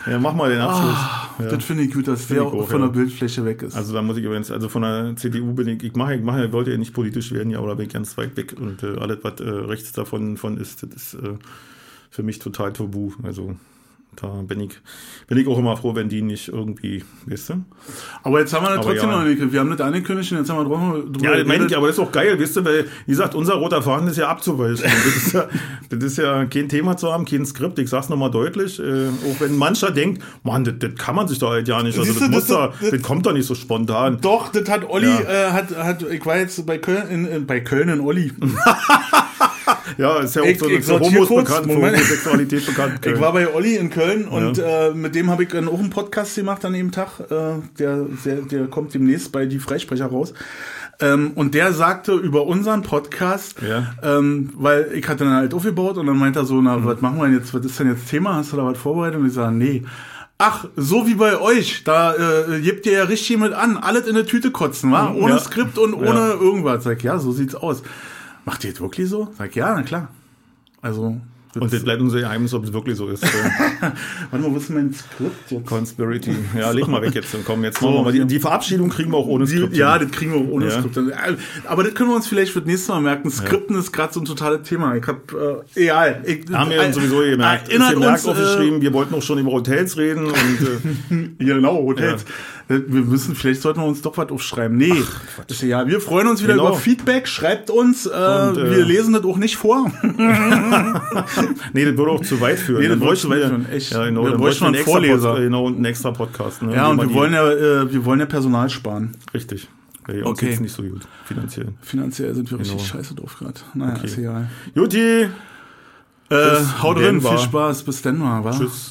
Ja, 0.06 0.18
mach 0.18 0.34
mal 0.34 0.50
den 0.50 0.60
Abschluss. 0.60 0.96
ja. 1.40 1.56
Das 1.56 1.64
finde 1.64 1.82
ich 1.84 1.92
gut, 1.92 2.08
dass 2.08 2.26
der 2.28 2.42
auch 2.42 2.68
von 2.68 2.80
ja. 2.80 2.86
der 2.86 2.92
Bildfläche 2.94 3.44
weg 3.44 3.62
ist. 3.62 3.76
Also 3.76 3.92
da 3.92 4.00
muss 4.02 4.16
ich 4.16 4.24
übrigens, 4.24 4.50
also 4.50 4.68
von 4.68 4.82
der 4.82 5.14
CDU 5.16 5.52
bin 5.52 5.68
ich, 5.68 5.82
ich 5.82 5.94
mache, 5.94 6.14
ich 6.14 6.22
mache, 6.22 6.46
ich 6.46 6.52
wollte 6.52 6.70
ja 6.70 6.78
nicht 6.78 6.94
politisch 6.94 7.32
werden, 7.32 7.50
ja, 7.50 7.58
oder 7.60 7.76
bin 7.76 7.86
ich 7.86 7.92
ganz 7.92 8.16
weit 8.16 8.36
weg 8.36 8.54
und 8.58 8.82
äh, 8.82 8.96
alles, 8.98 9.18
was 9.22 9.40
äh, 9.40 9.48
rechts 9.48 9.92
davon 9.92 10.36
von 10.36 10.56
ist, 10.56 10.82
das 10.82 10.90
ist 10.90 11.14
äh, 11.14 11.34
für 12.10 12.22
mich 12.22 12.38
total 12.38 12.72
tabu. 12.72 13.12
Also 13.22 13.56
da 14.16 14.28
bin 14.42 14.60
ich, 14.60 14.72
bin 15.28 15.38
ich 15.38 15.46
auch 15.46 15.58
immer 15.58 15.76
froh, 15.76 15.94
wenn 15.94 16.08
die 16.08 16.20
nicht 16.20 16.48
irgendwie, 16.48 17.04
weißt 17.26 17.50
du? 17.50 17.64
aber 18.22 18.40
jetzt 18.40 18.52
haben 18.52 18.66
wir 18.66 18.76
das 18.76 18.84
trotzdem 18.84 19.10
ja. 19.10 19.18
noch 19.18 19.24
nicht. 19.24 19.52
Wir 19.52 19.60
haben 19.60 19.70
das 19.70 19.80
angekündigt 19.80 20.32
und 20.32 20.38
jetzt 20.38 20.50
haben 20.50 20.58
wir 20.58 20.64
drüber, 20.64 21.02
Ja, 21.22 21.36
das 21.36 21.46
meine 21.46 21.66
ich, 21.66 21.76
aber 21.76 21.86
das 21.86 21.96
ist 21.96 22.02
auch 22.02 22.12
geil, 22.12 22.38
weißt 22.40 22.56
du, 22.56 22.64
weil, 22.64 22.84
wie 23.06 23.10
gesagt, 23.12 23.34
unser 23.34 23.54
roter 23.54 23.82
Faden 23.82 24.08
ist 24.08 24.16
ja 24.18 24.28
abzuweichen. 24.28 24.84
Das 25.10 25.16
ist 25.16 25.32
ja, 25.32 25.48
das 25.88 26.04
ist 26.04 26.18
ja 26.18 26.44
kein 26.46 26.68
Thema 26.68 26.96
zu 26.96 27.12
haben, 27.12 27.24
kein 27.24 27.46
Skript, 27.46 27.78
ich 27.78 27.88
sag's 27.88 28.08
nochmal 28.08 28.30
deutlich, 28.30 28.78
äh, 28.78 29.08
auch 29.08 29.40
wenn 29.40 29.56
mancher 29.56 29.90
denkt, 29.90 30.22
Mann, 30.42 30.64
das, 30.64 30.74
das 30.78 30.94
kann 30.96 31.14
man 31.14 31.28
sich 31.28 31.38
doch 31.38 31.50
halt 31.50 31.68
ja 31.68 31.82
nicht, 31.82 31.98
also 31.98 32.12
das, 32.12 32.28
muss 32.28 32.46
da, 32.46 32.72
das 32.80 33.02
kommt 33.02 33.26
doch 33.26 33.32
nicht 33.32 33.46
so 33.46 33.54
spontan. 33.54 34.18
Doch, 34.20 34.50
das 34.50 34.68
hat 34.68 34.88
Olli, 34.88 35.06
Ja. 35.06 35.20
äh, 35.20 35.52
hat, 35.52 35.76
hat, 35.76 36.02
ich 36.02 36.24
war 36.26 36.36
jetzt 36.36 36.64
bei 36.66 36.78
Köln, 36.78 37.08
in, 37.08 37.26
in, 37.26 37.46
bei 37.46 37.60
Köln 37.60 37.88
in 37.88 38.00
Olli. 38.00 38.32
Ja, 39.98 40.18
ist 40.20 40.36
ja 40.36 40.42
auch 40.42 40.46
Ich- 40.46 40.58
so 40.58 40.68
ich 40.68 40.84
für 40.84 41.00
Homos 41.00 41.28
kurz, 41.28 41.48
bekannt, 41.48 41.66
für 41.66 41.72
Moment. 41.74 41.96
Homosexualität 41.96 42.66
bekannt. 42.66 43.06
Ich 43.06 43.20
war 43.20 43.32
bei 43.32 43.52
Olli 43.52 43.76
in 43.76 43.90
Köln 43.90 44.26
und 44.28 44.58
Ja. 44.58 44.88
äh, 44.88 44.94
mit 44.94 45.14
dem 45.14 45.30
habe 45.30 45.42
ich 45.44 45.48
dann 45.50 45.68
auch 45.68 45.78
einen 45.78 45.90
Podcast 45.90 46.34
gemacht 46.36 46.64
an 46.64 46.72
dem 46.72 46.90
Tag. 46.92 47.20
Äh, 47.30 47.60
der, 47.78 48.06
der, 48.24 48.36
der 48.42 48.66
kommt 48.68 48.94
demnächst 48.94 49.32
bei 49.32 49.46
die 49.46 49.58
Freisprecher 49.58 50.06
raus. 50.06 50.32
Ähm, 51.02 51.32
und 51.34 51.54
der 51.54 51.72
sagte 51.72 52.12
über 52.12 52.46
unseren 52.46 52.82
Podcast, 52.82 53.56
Ja. 53.66 53.94
ähm, 54.02 54.50
weil 54.54 54.90
ich 54.94 55.08
hatte 55.08 55.24
dann 55.24 55.32
halt 55.34 55.54
aufgebaut 55.54 55.96
und 55.96 56.06
dann 56.06 56.18
meint 56.18 56.36
er 56.36 56.44
so, 56.44 56.54
Mhm. 56.56 56.64
na, 56.64 56.84
was 56.84 57.00
machen 57.00 57.16
wir 57.18 57.24
denn 57.24 57.38
jetzt, 57.38 57.54
was 57.54 57.64
ist 57.64 57.78
denn 57.80 57.88
jetzt 57.88 58.08
Thema? 58.10 58.34
Hast 58.34 58.52
du 58.52 58.56
da 58.58 58.66
was 58.66 58.76
vorbereitet? 58.78 59.18
Und 59.18 59.26
ich 59.26 59.32
sage, 59.32 59.54
nee. 59.54 59.82
Ach, 60.42 60.64
so 60.74 61.06
wie 61.06 61.14
bei 61.16 61.38
euch, 61.38 61.84
da 61.84 62.14
äh, 62.14 62.60
gebt 62.62 62.86
ihr 62.86 62.92
ja 62.92 63.04
richtig 63.04 63.38
mit 63.38 63.52
an, 63.52 63.76
alles 63.76 64.06
in 64.06 64.16
eine 64.16 64.24
Tüte 64.24 64.50
kotzen, 64.50 64.90
wa? 64.90 65.10
Ohne 65.14 65.32
Ja. 65.34 65.38
Skript 65.38 65.76
und 65.76 65.92
ohne 65.92 66.06
Ja. 66.08 66.30
irgendwas. 66.32 66.82
Sag, 66.84 67.02
ja, 67.02 67.18
so 67.18 67.30
sieht's 67.32 67.54
aus. 67.54 67.82
Macht 68.44 68.64
ihr 68.64 68.70
das 68.70 68.80
wirklich 68.80 69.08
so? 69.08 69.28
Sag, 69.36 69.54
ja, 69.56 69.74
na 69.74 69.82
klar. 69.82 70.08
Also, 70.82 71.20
Und 71.58 71.72
das 71.72 71.82
bleibt 71.82 72.00
unser 72.00 72.20
Geheimnis, 72.20 72.54
ob 72.54 72.64
es 72.64 72.72
wirklich 72.72 72.96
so 72.96 73.08
ist. 73.08 73.24
Äh, 73.82 73.92
Warte 74.30 74.46
mal, 74.46 74.54
wo 74.54 74.58
ist 74.58 74.68
mein 74.70 74.92
Skript 74.92 75.50
jetzt? 75.50 75.66
Conspiracy. 75.66 76.36
Ja, 76.56 76.70
leg 76.70 76.86
mal 76.86 77.00
weg 77.00 77.14
jetzt 77.14 77.34
und 77.34 77.44
komm, 77.46 77.64
jetzt 77.64 77.80
machen 77.80 77.94
wir 77.94 78.02
mal. 78.02 78.12
Die, 78.12 78.18
ja. 78.18 78.24
die 78.26 78.38
Verabschiedung 78.38 78.90
kriegen 78.90 79.10
wir 79.10 79.16
auch 79.16 79.26
ohne 79.26 79.46
Die, 79.46 79.56
Skript. 79.56 79.74
ja, 79.76 79.98
das 79.98 80.10
kriegen 80.10 80.32
wir 80.34 80.40
auch 80.40 80.52
ohne 80.52 80.66
Ja. 80.68 80.78
Skript. 80.80 80.98
Aber 81.66 81.82
das 81.82 81.94
können 81.94 82.10
wir 82.10 82.16
uns 82.16 82.26
vielleicht 82.28 82.52
für 82.52 82.60
das 82.60 82.66
nächste 82.68 82.92
Mal 82.92 83.00
merken. 83.00 83.30
Skripten 83.30 83.76
ist 83.78 83.90
gerade 83.90 84.12
so 84.12 84.20
ein 84.20 84.26
totales 84.26 84.68
Thema. 84.68 84.94
Ich 84.96 85.06
hab, 85.06 85.32
äh, 85.32 85.82
egal. 85.82 86.22
Ich, 86.26 86.50
haben 86.52 86.70
wir 86.70 86.82
uns 86.84 86.94
sowieso 86.94 87.20
gemerkt. 87.20 87.64
Ist 87.68 87.70
Erinnert 87.70 87.92
gemerkt 87.94 88.12
uns, 88.12 88.26
äh, 88.26 88.30
aufgeschrieben, 88.42 88.82
wir 88.82 88.92
wollten 88.92 89.14
auch 89.14 89.22
schon 89.22 89.38
über 89.38 89.50
Hotels 89.52 89.96
reden 89.96 90.26
und 90.26 90.34
äh, 90.34 91.44
Ja, 91.44 91.54
genau, 91.56 91.76
Hotels. 91.78 92.24
Wir 92.70 93.02
müssen, 93.02 93.34
vielleicht 93.34 93.62
sollten 93.62 93.80
wir 93.80 93.86
uns 93.86 94.00
doch 94.00 94.16
was 94.16 94.30
aufschreiben. 94.30 94.76
Nee, 94.76 94.94
ist 95.48 95.62
ja, 95.62 95.86
wir 95.88 96.00
freuen 96.00 96.28
uns 96.28 96.40
wieder 96.40 96.52
Genau. 96.54 96.68
über 96.68 96.76
Feedback. 96.76 97.26
Schreibt 97.26 97.68
uns. 97.68 98.06
Äh, 98.06 98.10
Und, 98.10 98.58
äh, 98.58 98.70
wir 98.76 98.84
lesen 98.84 99.12
das 99.12 99.24
auch 99.24 99.38
nicht 99.38 99.56
vor. 99.56 99.90
nee, 101.72 101.84
das 101.84 101.96
würde 101.96 102.10
auch 102.12 102.22
zu 102.24 102.40
weit 102.40 102.58
führen. 102.60 102.82
Nee, 102.82 102.88
das 102.88 103.00
würde 103.00 103.16
zu 103.16 103.28
weit 103.30 103.42
führen, 103.44 103.68
echt. 103.70 103.92
Ja, 103.92 104.04
genau, 104.04 104.22
Wir 104.24 104.30
dann 104.30 104.40
bräuchten 104.40 104.64
einen 104.66 104.76
Vorleser. 104.84 105.32
Pod, 105.32 105.40
genau, 105.40 105.64
und 105.66 105.76
einen 105.76 105.84
extra 105.86 106.12
Podcast. 106.12 106.62
Ne, 106.62 106.74
Ja, 106.74 106.86
und 106.88 107.00
wir 107.00 107.12
wollen 107.12 107.32
ja, 107.32 107.50
äh, 107.50 107.92
wir 107.92 108.04
wollen 108.04 108.20
ja 108.20 108.26
Personal 108.26 108.70
sparen. 108.70 109.16
Richtig. 109.34 109.68
Weil 110.06 110.22
uns 110.22 110.38
Okay. 110.38 110.46
geht's 110.50 110.60
nicht 110.60 110.72
so 110.74 110.82
gut, 110.82 111.02
finanziell. 111.24 111.68
Finanziell 111.82 112.34
sind 112.34 112.50
wir 112.50 112.58
richtig 112.60 112.76
Genau. 112.76 112.88
scheiße 112.88 113.14
drauf 113.14 113.36
gerade. 113.38 113.54
Naja, 113.74 113.94
Okay. 113.96 114.06
ist 114.06 114.18
egal. 114.18 114.48
Juti, 114.74 115.26
Äh, 116.30 116.36
haut 116.82 116.96
drin, 116.96 117.04
Denver. 117.16 117.30
viel 117.30 117.38
Spaß. 117.38 117.82
Bis 117.82 118.02
dann 118.02 118.18
mal, 118.18 118.44
wa? 118.44 118.50
tschüss. 118.52 118.90